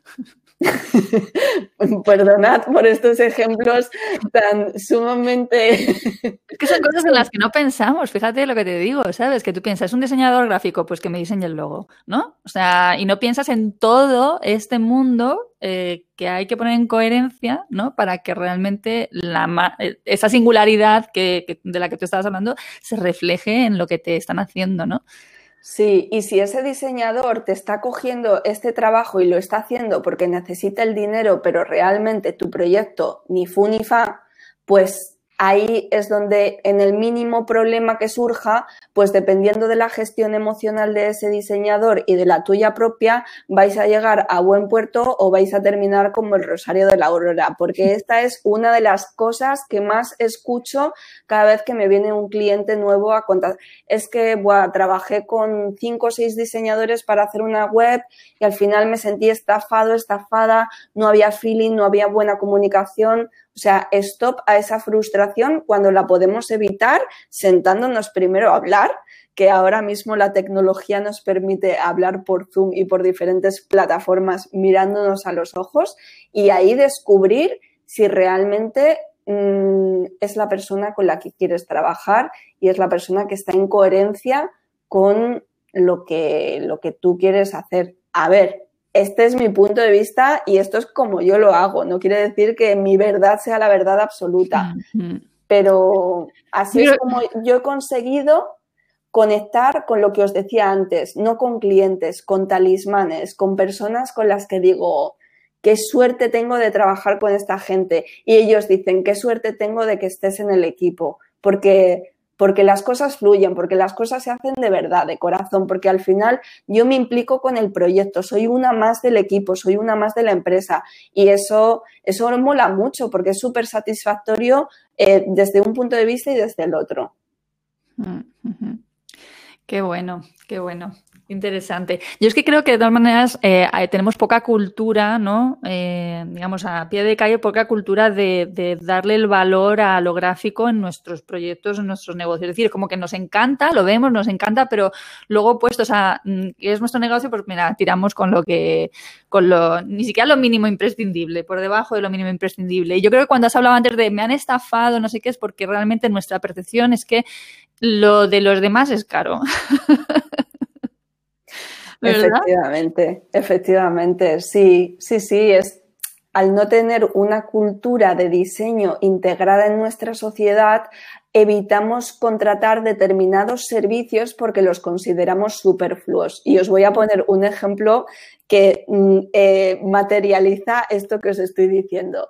Perdonad 2.05 2.65
por 2.65 2.87
estos 2.87 3.19
ejemplos 3.21 3.91
tan 4.33 4.79
sumamente... 4.79 5.91
Es 5.91 6.59
que 6.59 6.67
son 6.67 6.81
cosas 6.81 7.05
en 7.07 7.15
las 7.15 7.31
que 7.31 7.39
no 7.39 7.51
pensamos, 7.51 8.11
fíjate 8.11 8.47
lo 8.47 8.55
que 8.55 8.65
te 8.65 8.79
digo, 8.79 9.03
¿sabes? 9.13 9.43
Que 9.43 9.53
tú 9.53 9.63
piensas, 9.63 9.93
un 9.93 10.01
diseñador 10.01 10.47
gráfico, 10.47 10.85
pues 10.85 11.01
que 11.01 11.09
me 11.09 11.19
diseñe 11.19 11.45
el 11.45 11.55
logo, 11.55 11.89
¿no? 12.07 12.37
O 12.45 12.49
sea, 12.49 12.97
y 12.99 13.07
no 13.07 13.19
piensas 13.19 13.49
en 13.49 13.73
todo 13.73 14.41
este 14.43 14.79
mundo 14.79 15.55
eh, 15.63 16.05
que 16.17 16.29
hay 16.29 16.47
que 16.47 16.57
poner 16.57 16.75
en 16.75 16.87
coherencia, 16.87 17.65
¿no? 17.71 17.95
Para 17.95 18.19
que 18.19 18.35
realmente 18.35 19.09
la, 19.13 19.77
esa 20.05 20.29
singularidad 20.29 21.11
que, 21.13 21.61
de 21.65 21.79
la 21.79 21.89
que 21.89 21.97
tú 21.97 22.05
estabas 22.05 22.27
hablando 22.27 22.55
se 22.83 22.97
refleje 22.97 23.65
en 23.65 23.79
lo 23.79 23.87
que 23.87 23.99
te 23.99 24.17
están 24.17 24.39
haciendo, 24.39 24.85
¿no? 24.85 25.05
Sí, 25.63 26.09
y 26.11 26.23
si 26.23 26.41
ese 26.41 26.63
diseñador 26.63 27.45
te 27.45 27.53
está 27.53 27.83
cogiendo 27.83 28.43
este 28.45 28.73
trabajo 28.73 29.21
y 29.21 29.27
lo 29.27 29.37
está 29.37 29.59
haciendo 29.59 30.01
porque 30.01 30.27
necesita 30.27 30.83
el 30.83 30.95
dinero, 30.95 31.43
pero 31.43 31.65
realmente 31.65 32.33
tu 32.33 32.51
proyecto 32.51 33.25
ni 33.29 33.47
fu 33.47 33.69
ni 33.69 33.85
fa, 33.85 34.23
pues 34.65 35.19
ahí 35.43 35.89
es 35.91 36.11
donde 36.11 36.61
en 36.65 36.83
el 36.83 36.93
mínimo 36.93 37.47
problema 37.47 37.97
que 37.97 38.11
surja, 38.11 38.67
pues 38.93 39.11
dependiendo 39.11 39.69
de 39.69 39.75
la 39.75 39.89
gestión 39.89 40.35
emocional 40.35 40.93
de 40.93 41.09
ese 41.09 41.31
diseñador 41.31 42.05
y 42.07 42.17
de 42.17 42.27
la 42.27 42.45
tuya 42.45 42.75
propia, 42.75 43.25
vais 43.49 43.79
a 43.79 43.87
llegar 43.87 44.27
a 44.29 44.41
buen 44.41 44.69
puerto 44.69 45.17
o 45.19 45.31
vais 45.31 45.55
a 45.55 45.63
terminar 45.63 46.13
como 46.13 46.37
el 46.37 46.45
Rosario 46.45 46.89
de 46.89 46.99
la 46.99 47.07
Aurora, 47.07 47.57
porque 47.59 47.95
esta 47.95 48.21
es 48.21 48.43
una 48.45 48.71
de 48.71 48.83
las 48.83 49.15
cosas 49.15 49.65
que 49.67 49.81
más 49.81 50.15
escucho 50.19 50.93
cada 51.25 51.45
vez 51.45 51.63
que 51.63 51.73
me 51.73 51.89
viene 51.89 52.13
un 52.13 52.29
cliente 52.29 52.77
nuevo 52.77 53.15
a 53.15 53.23
contar. 53.23 53.57
Es 53.87 54.09
que 54.09 54.35
bueno, 54.35 54.71
trabajé 54.73 55.25
con 55.25 55.75
cinco 55.79 56.09
o 56.09 56.11
seis 56.11 56.37
diseñadores 56.37 57.03
para 57.03 57.23
hacer 57.23 57.41
una 57.41 57.65
web 57.65 58.03
y 58.39 58.45
al 58.45 58.53
final 58.53 58.91
me 58.91 58.99
sentí 58.99 59.31
estafado, 59.31 59.95
estafada, 59.95 60.69
no 60.93 61.09
había 61.09 61.33
feeling, 61.33 61.77
no 61.77 61.87
había 61.87 62.09
buena 62.09 62.37
comunicación. 62.37 63.31
O 63.55 63.59
sea, 63.59 63.89
stop 63.93 64.41
a 64.47 64.57
esa 64.57 64.81
frustración 64.81 65.63
cuando 65.67 65.91
la 65.91 66.07
podemos 66.07 66.51
evitar 66.51 67.03
sentándonos 67.29 68.11
primero 68.11 68.51
a 68.51 68.57
hablar, 68.57 68.91
que 69.35 69.51
ahora 69.51 69.83
mismo 69.83 70.17
la 70.17 70.33
tecnología 70.33 71.01
nos 71.01 71.21
permite 71.21 71.79
hablar 71.79 72.25
por 72.25 72.49
Zoom 72.53 72.73
y 72.75 72.85
por 72.85 73.03
diferentes 73.03 73.61
plataformas 73.61 74.49
mirándonos 74.53 75.27
a 75.27 75.33
los 75.33 75.57
ojos 75.57 75.97
y 76.33 76.51
ahí 76.51 76.75
descubrir 76.75 77.59
si 77.87 78.07
realmente 78.07 78.99
mm, 79.27 80.05
es 80.21 80.37
la 80.37 80.49
persona 80.49 80.95
con 80.95 81.07
la 81.07 81.19
que 81.19 81.33
quieres 81.33 81.67
trabajar 81.67 82.31
y 82.61 82.69
es 82.69 82.79
la 82.79 82.89
persona 82.89 83.27
que 83.27 83.35
está 83.35 83.53
en 83.53 83.67
coherencia 83.67 84.51
con 84.89 85.45
lo 85.73 86.05
que, 86.05 86.61
lo 86.63 86.81
que 86.81 86.93
tú 86.93 87.17
quieres 87.19 87.55
hacer. 87.55 87.97
A 88.13 88.29
ver, 88.29 88.69
este 88.93 89.25
es 89.25 89.35
mi 89.35 89.49
punto 89.49 89.81
de 89.81 89.91
vista 89.91 90.43
y 90.47 90.59
esto 90.59 90.79
es 90.79 90.87
como 90.87 91.21
yo 91.21 91.39
lo 91.39 91.55
hago. 91.55 91.85
No 91.85 91.99
quiere 92.01 92.29
decir 92.29 92.57
que 92.57 92.75
mi 92.77 92.97
verdad 92.97 93.39
sea 93.39 93.59
la 93.59 93.69
verdad 93.69 94.01
absoluta, 94.01 94.75
pero 95.47 96.29
así 96.53 96.83
es 96.83 96.97
como 96.99 97.21
yo 97.45 97.57
he 97.57 97.63
conseguido 97.63 98.57
conectar 99.11 99.87
con 99.87 100.01
lo 100.01 100.13
que 100.13 100.23
os 100.23 100.33
decía 100.33 100.71
antes, 100.71 101.17
no 101.17 101.37
con 101.37 101.59
clientes, 101.59 102.23
con 102.23 102.47
talismanes, 102.47 103.35
con 103.35 103.57
personas 103.57 104.13
con 104.13 104.29
las 104.29 104.47
que 104.47 104.61
digo, 104.61 105.17
qué 105.63 105.77
suerte 105.77 106.29
tengo 106.29 106.57
de 106.57 106.71
trabajar 106.71 107.19
con 107.19 107.33
esta 107.33 107.59
gente. 107.59 108.07
Y 108.25 108.37
ellos 108.37 108.69
dicen, 108.69 109.03
qué 109.03 109.15
suerte 109.15 109.53
tengo 109.53 109.85
de 109.85 109.99
que 109.99 110.07
estés 110.07 110.39
en 110.41 110.51
el 110.51 110.65
equipo, 110.65 111.19
porque 111.41 112.13
porque 112.41 112.65
las 112.65 112.83
cosas 112.83 113.19
fluyen, 113.19 113.55
porque 113.55 113.75
las 113.75 113.93
cosas 113.93 114.23
se 114.23 114.31
hacen 114.31 114.55
de 114.55 114.71
verdad, 114.71 115.07
de 115.07 115.19
corazón, 115.19 115.67
porque 115.67 115.91
al 115.91 116.01
final 116.01 116.41
yo 116.67 116.87
me 116.87 116.95
implico 116.95 117.43
con 117.43 117.59
el 117.59 117.71
proyecto, 117.71 118.23
soy 118.23 118.47
una 118.47 118.73
más 118.73 119.03
del 119.03 119.19
equipo, 119.19 119.57
soy 119.57 119.77
una 119.77 119.95
más 119.95 120.15
de 120.15 120.23
la 120.23 120.33
empresa 120.33 120.83
y 121.13 121.29
eso, 121.29 121.83
eso 122.03 122.31
mola 122.39 122.71
mucho 122.71 123.11
porque 123.11 123.31
es 123.31 123.39
súper 123.39 123.67
satisfactorio 123.67 124.71
eh, 124.97 125.23
desde 125.27 125.61
un 125.61 125.75
punto 125.75 125.97
de 125.97 126.07
vista 126.07 126.31
y 126.31 126.37
desde 126.37 126.65
el 126.65 126.75
otro. 126.75 127.13
Mm, 127.99 128.21
qué 129.71 129.83
bueno, 129.83 130.23
qué 130.49 130.59
bueno. 130.59 130.97
Interesante. 131.29 132.01
Yo 132.19 132.27
es 132.27 132.35
que 132.35 132.43
creo 132.43 132.65
que 132.65 132.73
de 132.73 132.79
todas 132.79 132.93
maneras 132.93 133.39
eh, 133.43 133.69
tenemos 133.89 134.17
poca 134.17 134.41
cultura, 134.41 135.17
¿no? 135.21 135.61
Eh, 135.65 136.25
digamos, 136.27 136.65
a 136.65 136.89
pie 136.89 137.05
de 137.05 137.17
calle, 137.17 137.39
poca 137.39 137.69
cultura 137.69 138.11
de, 138.11 138.77
darle 138.83 139.15
el 139.15 139.29
valor 139.29 139.81
a 139.81 140.01
lo 140.01 140.13
gráfico 140.13 140.69
en 140.69 140.81
nuestros 140.81 141.23
proyectos, 141.23 141.79
en 141.79 141.87
nuestros 141.87 142.17
negocios. 142.17 142.51
Es 142.51 142.57
decir, 142.57 142.69
como 142.69 142.89
que 142.89 142.97
nos 142.97 143.13
encanta, 143.13 143.71
lo 143.71 143.85
vemos, 143.85 144.11
nos 144.11 144.27
encanta, 144.27 144.67
pero 144.67 144.91
luego 145.29 145.61
puestos 145.61 145.93
a 145.93 146.21
qué 146.25 146.53
es 146.59 146.81
nuestro 146.81 146.99
negocio, 146.99 147.31
pues 147.31 147.45
mira, 147.47 147.77
tiramos 147.79 148.13
con 148.13 148.33
lo 148.33 148.43
que, 148.43 148.91
con 149.29 149.49
lo, 149.49 149.83
ni 149.83 150.03
siquiera 150.03 150.27
lo 150.27 150.37
mínimo 150.37 150.67
imprescindible, 150.67 151.45
por 151.45 151.61
debajo 151.61 151.95
de 151.95 152.01
lo 152.01 152.11
mínimo 152.11 152.29
imprescindible. 152.29 152.97
Y 152.97 153.03
yo 153.03 153.11
creo 153.11 153.23
que 153.23 153.29
cuando 153.29 153.47
has 153.47 153.55
hablado 153.55 153.77
antes 153.77 153.97
de 153.97 154.11
me 154.11 154.23
han 154.23 154.33
estafado, 154.33 154.99
no 154.99 155.09
sé 155.09 155.21
qué, 155.21 155.29
es 155.29 155.39
porque 155.39 155.65
realmente 155.65 156.09
nuestra 156.09 156.41
percepción 156.41 156.93
es 156.93 157.05
que 157.05 157.25
lo 157.81 158.29
de 158.29 158.41
los 158.41 158.61
demás 158.61 158.91
es 158.91 159.05
caro. 159.05 159.41
Efectivamente, 162.03 163.25
efectivamente, 163.31 164.41
sí, 164.41 164.97
sí, 165.01 165.21
sí, 165.21 165.53
es 165.53 165.83
al 166.33 166.55
no 166.55 166.69
tener 166.69 167.11
una 167.15 167.47
cultura 167.47 168.15
de 168.15 168.29
diseño 168.29 168.99
integrada 169.01 169.67
en 169.67 169.79
nuestra 169.79 170.15
sociedad, 170.15 170.85
evitamos 171.33 172.13
contratar 172.13 172.83
determinados 172.85 173.67
servicios 173.67 174.33
porque 174.35 174.63
los 174.63 174.81
consideramos 174.81 175.59
superfluos. 175.59 176.41
Y 176.45 176.59
os 176.59 176.69
voy 176.69 176.85
a 176.85 176.93
poner 176.93 177.25
un 177.29 177.45
ejemplo 177.45 178.07
que 178.47 178.85
mm, 178.89 179.19
eh, 179.33 179.81
materializa 179.83 180.85
esto 180.89 181.21
que 181.21 181.31
os 181.31 181.39
estoy 181.39 181.67
diciendo 181.67 182.29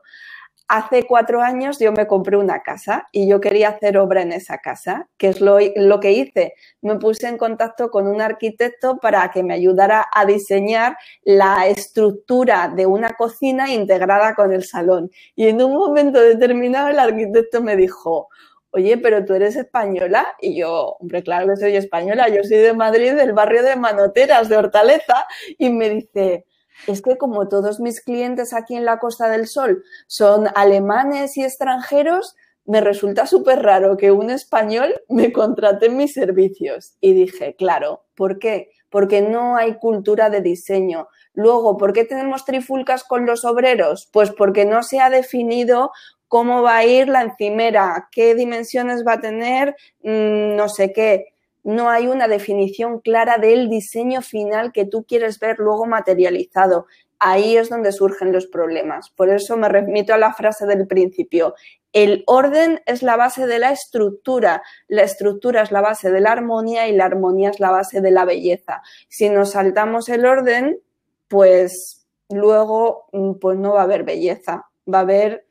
hace 0.70 1.04
cuatro 1.04 1.42
años 1.42 1.80
yo 1.80 1.90
me 1.90 2.06
compré 2.06 2.36
una 2.36 2.62
casa 2.62 3.08
y 3.10 3.28
yo 3.28 3.40
quería 3.40 3.70
hacer 3.70 3.98
obra 3.98 4.22
en 4.22 4.30
esa 4.30 4.58
casa, 4.58 5.08
que 5.18 5.28
es 5.28 5.40
lo, 5.40 5.58
que 6.00 6.12
hice. 6.12 6.54
Me 6.80 6.94
puse 6.94 7.26
en 7.26 7.38
contacto 7.38 7.90
con 7.90 8.06
un 8.06 8.20
arquitecto 8.20 8.98
para 8.98 9.28
que 9.32 9.42
me 9.42 9.52
ayudara 9.52 10.06
a 10.14 10.24
diseñar 10.24 10.96
la 11.24 11.66
estructura 11.66 12.68
de 12.68 12.86
una 12.86 13.10
cocina 13.14 13.68
integrada 13.74 14.36
con 14.36 14.52
el 14.52 14.62
salón. 14.62 15.10
Y 15.34 15.48
en 15.48 15.60
un 15.60 15.74
momento 15.74 16.20
determinado 16.20 16.88
el 16.88 17.00
arquitecto 17.00 17.60
me 17.60 17.74
dijo, 17.74 18.28
oye, 18.70 18.96
pero 18.96 19.24
tú 19.24 19.34
eres 19.34 19.56
española. 19.56 20.36
Y 20.40 20.56
yo, 20.56 20.96
hombre, 21.00 21.24
claro 21.24 21.48
que 21.48 21.56
soy 21.56 21.74
española, 21.74 22.28
yo 22.28 22.44
soy 22.44 22.58
de 22.58 22.74
Madrid, 22.74 23.14
del 23.14 23.32
barrio 23.32 23.64
de 23.64 23.74
Manoteras, 23.74 24.48
de 24.48 24.56
Hortaleza. 24.56 25.26
Y 25.58 25.70
me 25.70 25.90
dice, 25.90 26.46
es 26.86 27.02
que 27.02 27.16
como 27.16 27.48
todos 27.48 27.80
mis 27.80 28.00
clientes 28.00 28.52
aquí 28.52 28.76
en 28.76 28.84
la 28.84 28.98
Costa 28.98 29.28
del 29.28 29.46
Sol 29.46 29.84
son 30.06 30.48
alemanes 30.54 31.36
y 31.36 31.44
extranjeros, 31.44 32.36
me 32.64 32.80
resulta 32.80 33.26
súper 33.26 33.62
raro 33.62 33.96
que 33.96 34.12
un 34.12 34.30
español 34.30 35.02
me 35.08 35.32
contrate 35.32 35.88
mis 35.88 36.12
servicios. 36.12 36.94
Y 37.00 37.14
dije, 37.14 37.56
claro, 37.56 38.04
¿por 38.14 38.38
qué? 38.38 38.70
Porque 38.90 39.22
no 39.22 39.56
hay 39.56 39.74
cultura 39.74 40.30
de 40.30 40.40
diseño. 40.40 41.08
Luego, 41.32 41.76
¿por 41.76 41.92
qué 41.92 42.04
tenemos 42.04 42.44
trifulcas 42.44 43.04
con 43.04 43.26
los 43.26 43.44
obreros? 43.44 44.08
Pues 44.12 44.30
porque 44.30 44.64
no 44.64 44.82
se 44.82 45.00
ha 45.00 45.10
definido 45.10 45.90
cómo 46.28 46.62
va 46.62 46.76
a 46.76 46.84
ir 46.84 47.08
la 47.08 47.22
encimera, 47.22 48.08
qué 48.12 48.34
dimensiones 48.36 49.04
va 49.04 49.14
a 49.14 49.20
tener, 49.20 49.74
mm, 50.02 50.54
no 50.54 50.68
sé 50.68 50.92
qué 50.92 51.34
no 51.62 51.90
hay 51.90 52.06
una 52.06 52.28
definición 52.28 53.00
clara 53.00 53.38
del 53.38 53.68
diseño 53.68 54.22
final 54.22 54.72
que 54.72 54.84
tú 54.84 55.04
quieres 55.04 55.38
ver 55.38 55.58
luego 55.58 55.86
materializado. 55.86 56.86
ahí 57.22 57.58
es 57.58 57.68
donde 57.68 57.92
surgen 57.92 58.32
los 58.32 58.46
problemas. 58.46 59.10
Por 59.10 59.28
eso 59.28 59.58
me 59.58 59.68
remito 59.68 60.14
a 60.14 60.18
la 60.18 60.32
frase 60.32 60.64
del 60.64 60.86
principio. 60.86 61.54
El 61.92 62.24
orden 62.26 62.80
es 62.86 63.02
la 63.02 63.16
base 63.16 63.46
de 63.46 63.58
la 63.58 63.72
estructura, 63.72 64.62
la 64.88 65.02
estructura 65.02 65.60
es 65.60 65.70
la 65.70 65.82
base 65.82 66.10
de 66.10 66.20
la 66.20 66.32
armonía 66.32 66.88
y 66.88 66.96
la 66.96 67.04
armonía 67.04 67.50
es 67.50 67.60
la 67.60 67.70
base 67.70 68.00
de 68.00 68.10
la 68.10 68.24
belleza. 68.24 68.80
Si 69.08 69.28
nos 69.28 69.50
saltamos 69.50 70.08
el 70.08 70.24
orden, 70.24 70.80
pues 71.28 72.06
luego 72.30 73.06
mm, 73.12 73.34
pues 73.34 73.58
no 73.58 73.74
va 73.74 73.80
a 73.80 73.84
haber 73.84 74.04
belleza, 74.04 74.70
va 74.92 74.98
a 74.98 75.02
haber 75.02 75.46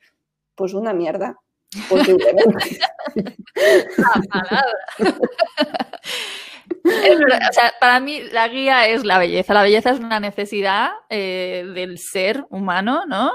pues 0.56 0.74
una 0.74 0.94
mierda, 0.94 1.38
para 7.80 8.00
mí 8.00 8.22
la 8.32 8.48
guía 8.48 8.88
es 8.88 9.04
la 9.04 9.20
belleza. 9.20 9.54
La 9.54 9.62
belleza 9.64 9.90
es 9.92 10.00
una 10.00 10.20
necesidad 10.20 10.90
eh, 11.10 11.70
del 11.74 12.00
ser 12.00 12.46
humano, 12.50 13.06
¿no? 13.08 13.32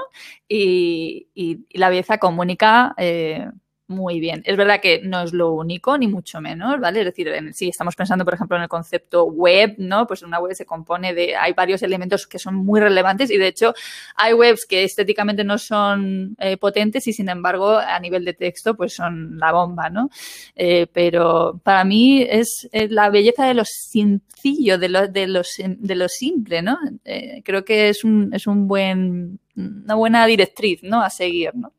Y, 0.47 1.27
la 1.73 1.89
belleza 1.89 2.17
comunica 2.17 2.93
eh, 2.97 3.47
muy 3.87 4.19
bien. 4.19 4.41
Es 4.45 4.57
verdad 4.57 4.81
que 4.81 5.01
no 5.03 5.21
es 5.21 5.31
lo 5.31 5.51
único, 5.51 5.97
ni 5.97 6.07
mucho 6.07 6.41
menos, 6.41 6.79
¿vale? 6.79 7.01
Es 7.01 7.05
decir, 7.05 7.31
si 7.53 7.69
estamos 7.69 7.95
pensando, 7.95 8.25
por 8.25 8.33
ejemplo, 8.33 8.57
en 8.57 8.63
el 8.63 8.69
concepto 8.69 9.25
web, 9.25 9.75
¿no? 9.77 10.07
Pues 10.07 10.23
una 10.23 10.39
web 10.39 10.55
se 10.55 10.65
compone 10.65 11.13
de, 11.13 11.35
hay 11.35 11.53
varios 11.53 11.83
elementos 11.83 12.25
que 12.25 12.39
son 12.39 12.55
muy 12.55 12.79
relevantes 12.79 13.29
y 13.29 13.37
de 13.37 13.47
hecho 13.47 13.73
hay 14.15 14.33
webs 14.33 14.65
que 14.65 14.83
estéticamente 14.83 15.43
no 15.43 15.59
son 15.59 16.35
eh, 16.39 16.57
potentes 16.57 17.07
y 17.07 17.13
sin 17.13 17.29
embargo 17.29 17.77
a 17.77 17.99
nivel 17.99 18.25
de 18.25 18.33
texto 18.33 18.75
pues 18.75 18.93
son 18.93 19.37
la 19.37 19.51
bomba, 19.51 19.89
¿no? 19.89 20.09
Eh, 20.55 20.87
pero 20.91 21.59
para 21.63 21.83
mí 21.83 22.23
es 22.27 22.67
la 22.71 23.09
belleza 23.09 23.45
de 23.45 23.53
lo 23.53 23.65
sencillo, 23.65 24.79
de 24.79 24.89
lo, 24.89 25.07
de 25.07 25.43
de 25.57 25.95
lo 25.95 26.09
simple, 26.09 26.61
¿no? 26.61 26.77
Eh, 27.03 27.41
creo 27.43 27.63
que 27.63 27.89
es 27.89 28.03
un, 28.03 28.33
es 28.33 28.47
un 28.47 28.67
buen, 28.67 29.39
una 29.55 29.95
buena 29.95 30.25
directriz, 30.25 30.81
¿no? 30.83 31.01
A 31.01 31.09
seguir, 31.09 31.51
¿no? 31.55 31.71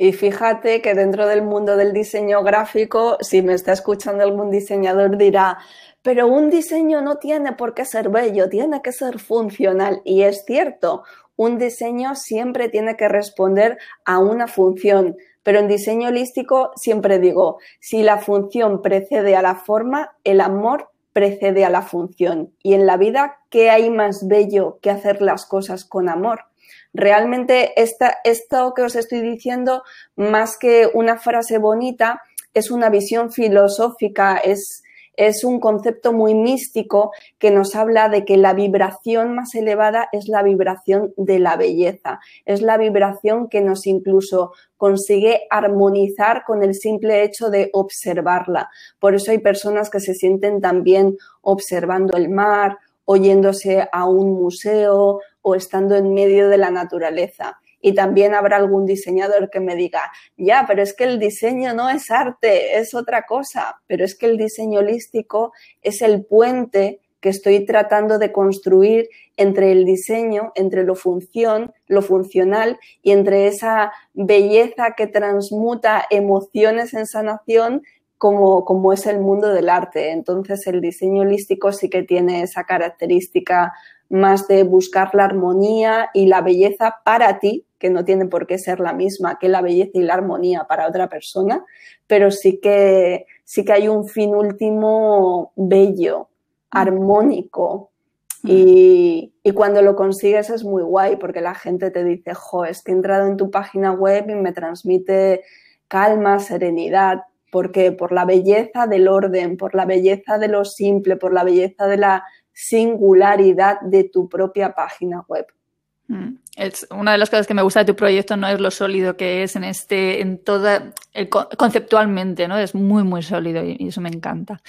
Y 0.00 0.12
fíjate 0.12 0.80
que 0.80 0.94
dentro 0.94 1.26
del 1.26 1.42
mundo 1.42 1.76
del 1.76 1.92
diseño 1.92 2.44
gráfico, 2.44 3.18
si 3.20 3.42
me 3.42 3.54
está 3.54 3.72
escuchando 3.72 4.22
algún 4.22 4.48
diseñador 4.48 5.18
dirá, 5.18 5.58
pero 6.02 6.28
un 6.28 6.50
diseño 6.50 7.00
no 7.00 7.16
tiene 7.16 7.54
por 7.54 7.74
qué 7.74 7.84
ser 7.84 8.08
bello, 8.08 8.48
tiene 8.48 8.80
que 8.80 8.92
ser 8.92 9.18
funcional. 9.18 10.00
Y 10.04 10.22
es 10.22 10.44
cierto, 10.46 11.02
un 11.34 11.58
diseño 11.58 12.14
siempre 12.14 12.68
tiene 12.68 12.96
que 12.96 13.08
responder 13.08 13.76
a 14.04 14.20
una 14.20 14.46
función. 14.46 15.16
Pero 15.42 15.58
en 15.58 15.66
diseño 15.66 16.10
holístico 16.10 16.70
siempre 16.76 17.18
digo, 17.18 17.58
si 17.80 18.04
la 18.04 18.18
función 18.18 18.82
precede 18.82 19.34
a 19.34 19.42
la 19.42 19.56
forma, 19.56 20.12
el 20.22 20.40
amor 20.40 20.90
precede 21.12 21.64
a 21.64 21.70
la 21.70 21.82
función. 21.82 22.54
Y 22.62 22.74
en 22.74 22.86
la 22.86 22.98
vida, 22.98 23.38
¿qué 23.50 23.70
hay 23.70 23.90
más 23.90 24.28
bello 24.28 24.78
que 24.80 24.90
hacer 24.90 25.20
las 25.22 25.44
cosas 25.44 25.84
con 25.84 26.08
amor? 26.08 26.42
Realmente 26.92 27.72
esto 27.80 28.74
que 28.74 28.82
os 28.82 28.96
estoy 28.96 29.20
diciendo, 29.20 29.82
más 30.16 30.56
que 30.58 30.90
una 30.92 31.18
frase 31.18 31.58
bonita, 31.58 32.22
es 32.54 32.70
una 32.70 32.88
visión 32.88 33.30
filosófica, 33.30 34.36
es, 34.36 34.82
es 35.14 35.44
un 35.44 35.60
concepto 35.60 36.12
muy 36.12 36.34
místico 36.34 37.12
que 37.38 37.50
nos 37.50 37.74
habla 37.74 38.08
de 38.08 38.24
que 38.24 38.36
la 38.36 38.54
vibración 38.54 39.34
más 39.34 39.54
elevada 39.54 40.08
es 40.12 40.28
la 40.28 40.42
vibración 40.42 41.12
de 41.16 41.38
la 41.38 41.56
belleza, 41.56 42.20
es 42.44 42.62
la 42.62 42.78
vibración 42.78 43.48
que 43.48 43.60
nos 43.60 43.86
incluso 43.86 44.52
consigue 44.76 45.46
armonizar 45.50 46.44
con 46.46 46.62
el 46.62 46.74
simple 46.74 47.22
hecho 47.22 47.50
de 47.50 47.68
observarla. 47.72 48.70
Por 48.98 49.14
eso 49.14 49.30
hay 49.30 49.38
personas 49.38 49.90
que 49.90 50.00
se 50.00 50.14
sienten 50.14 50.60
también 50.60 51.16
observando 51.42 52.16
el 52.16 52.28
mar, 52.28 52.78
oyéndose 53.04 53.88
a 53.90 54.04
un 54.04 54.34
museo 54.34 55.20
o 55.48 55.54
estando 55.54 55.96
en 55.96 56.12
medio 56.12 56.50
de 56.50 56.58
la 56.58 56.70
naturaleza. 56.70 57.58
Y 57.80 57.94
también 57.94 58.34
habrá 58.34 58.56
algún 58.56 58.84
diseñador 58.84 59.48
que 59.50 59.60
me 59.60 59.76
diga, 59.76 60.10
ya, 60.36 60.64
pero 60.66 60.82
es 60.82 60.94
que 60.94 61.04
el 61.04 61.18
diseño 61.18 61.72
no 61.74 61.88
es 61.88 62.10
arte, 62.10 62.78
es 62.78 62.92
otra 62.92 63.22
cosa, 63.22 63.80
pero 63.86 64.04
es 64.04 64.14
que 64.14 64.26
el 64.26 64.36
diseño 64.36 64.80
holístico 64.80 65.52
es 65.80 66.02
el 66.02 66.26
puente 66.26 67.00
que 67.20 67.30
estoy 67.30 67.64
tratando 67.64 68.18
de 68.18 68.30
construir 68.30 69.08
entre 69.36 69.72
el 69.72 69.84
diseño, 69.84 70.52
entre 70.54 70.84
lo 70.84 70.94
función, 70.94 71.72
lo 71.86 72.02
funcional 72.02 72.78
y 73.02 73.12
entre 73.12 73.46
esa 73.46 73.92
belleza 74.12 74.94
que 74.96 75.06
transmuta 75.06 76.04
emociones 76.10 76.92
en 76.94 77.06
sanación 77.06 77.82
como, 78.18 78.64
como 78.64 78.92
es 78.92 79.06
el 79.06 79.20
mundo 79.20 79.48
del 79.48 79.68
arte. 79.68 80.10
Entonces 80.10 80.66
el 80.66 80.80
diseño 80.80 81.22
holístico 81.22 81.72
sí 81.72 81.88
que 81.88 82.02
tiene 82.02 82.42
esa 82.42 82.64
característica 82.64 83.72
más 84.08 84.48
de 84.48 84.62
buscar 84.62 85.14
la 85.14 85.24
armonía 85.24 86.10
y 86.14 86.26
la 86.26 86.40
belleza 86.40 86.96
para 87.04 87.38
ti, 87.38 87.64
que 87.78 87.90
no 87.90 88.04
tiene 88.04 88.26
por 88.26 88.46
qué 88.46 88.58
ser 88.58 88.80
la 88.80 88.92
misma 88.92 89.38
que 89.38 89.48
la 89.48 89.62
belleza 89.62 89.92
y 89.94 90.02
la 90.02 90.14
armonía 90.14 90.64
para 90.68 90.88
otra 90.88 91.08
persona, 91.08 91.64
pero 92.06 92.30
sí 92.30 92.58
que, 92.58 93.26
sí 93.44 93.64
que 93.64 93.72
hay 93.72 93.88
un 93.88 94.08
fin 94.08 94.34
último 94.34 95.52
bello, 95.56 96.28
armónico. 96.70 97.90
Y, 98.44 99.32
y, 99.42 99.50
cuando 99.50 99.82
lo 99.82 99.96
consigues 99.96 100.48
es 100.48 100.64
muy 100.64 100.82
guay 100.82 101.16
porque 101.16 101.40
la 101.40 101.56
gente 101.56 101.90
te 101.90 102.04
dice, 102.04 102.34
jo, 102.34 102.64
es 102.64 102.82
que 102.82 102.92
he 102.92 102.94
entrado 102.94 103.26
en 103.26 103.36
tu 103.36 103.50
página 103.50 103.90
web 103.90 104.30
y 104.30 104.34
me 104.36 104.52
transmite 104.52 105.42
calma, 105.88 106.38
serenidad. 106.38 107.24
porque 107.50 107.92
Por 107.92 108.12
la 108.12 108.24
belleza 108.24 108.86
del 108.86 109.08
orden, 109.08 109.56
por 109.56 109.74
la 109.74 109.86
belleza 109.86 110.38
de 110.38 110.48
lo 110.48 110.64
simple, 110.64 111.16
por 111.16 111.32
la 111.32 111.44
belleza 111.44 111.86
de 111.86 111.96
la 111.96 112.24
singularidad 112.58 113.80
de 113.82 114.02
tu 114.02 114.28
propia 114.28 114.74
página 114.74 115.24
web. 115.28 115.46
Mm. 116.08 116.38
Una 116.90 117.12
de 117.12 117.18
las 117.18 117.30
cosas 117.30 117.46
que 117.46 117.54
me 117.54 117.62
gusta 117.62 117.80
de 117.80 117.86
tu 117.86 117.94
proyecto 117.94 118.36
no 118.36 118.48
es 118.48 118.58
lo 118.58 118.70
sólido 118.72 119.16
que 119.16 119.44
es 119.44 119.54
en 119.54 119.62
este, 119.62 120.20
en 120.20 120.42
toda, 120.42 120.92
conceptualmente, 121.56 122.48
¿no? 122.48 122.58
Es 122.58 122.74
muy, 122.74 123.04
muy 123.04 123.22
sólido 123.22 123.64
y, 123.64 123.88
eso 123.88 124.00
me 124.00 124.08
encanta. 124.08 124.60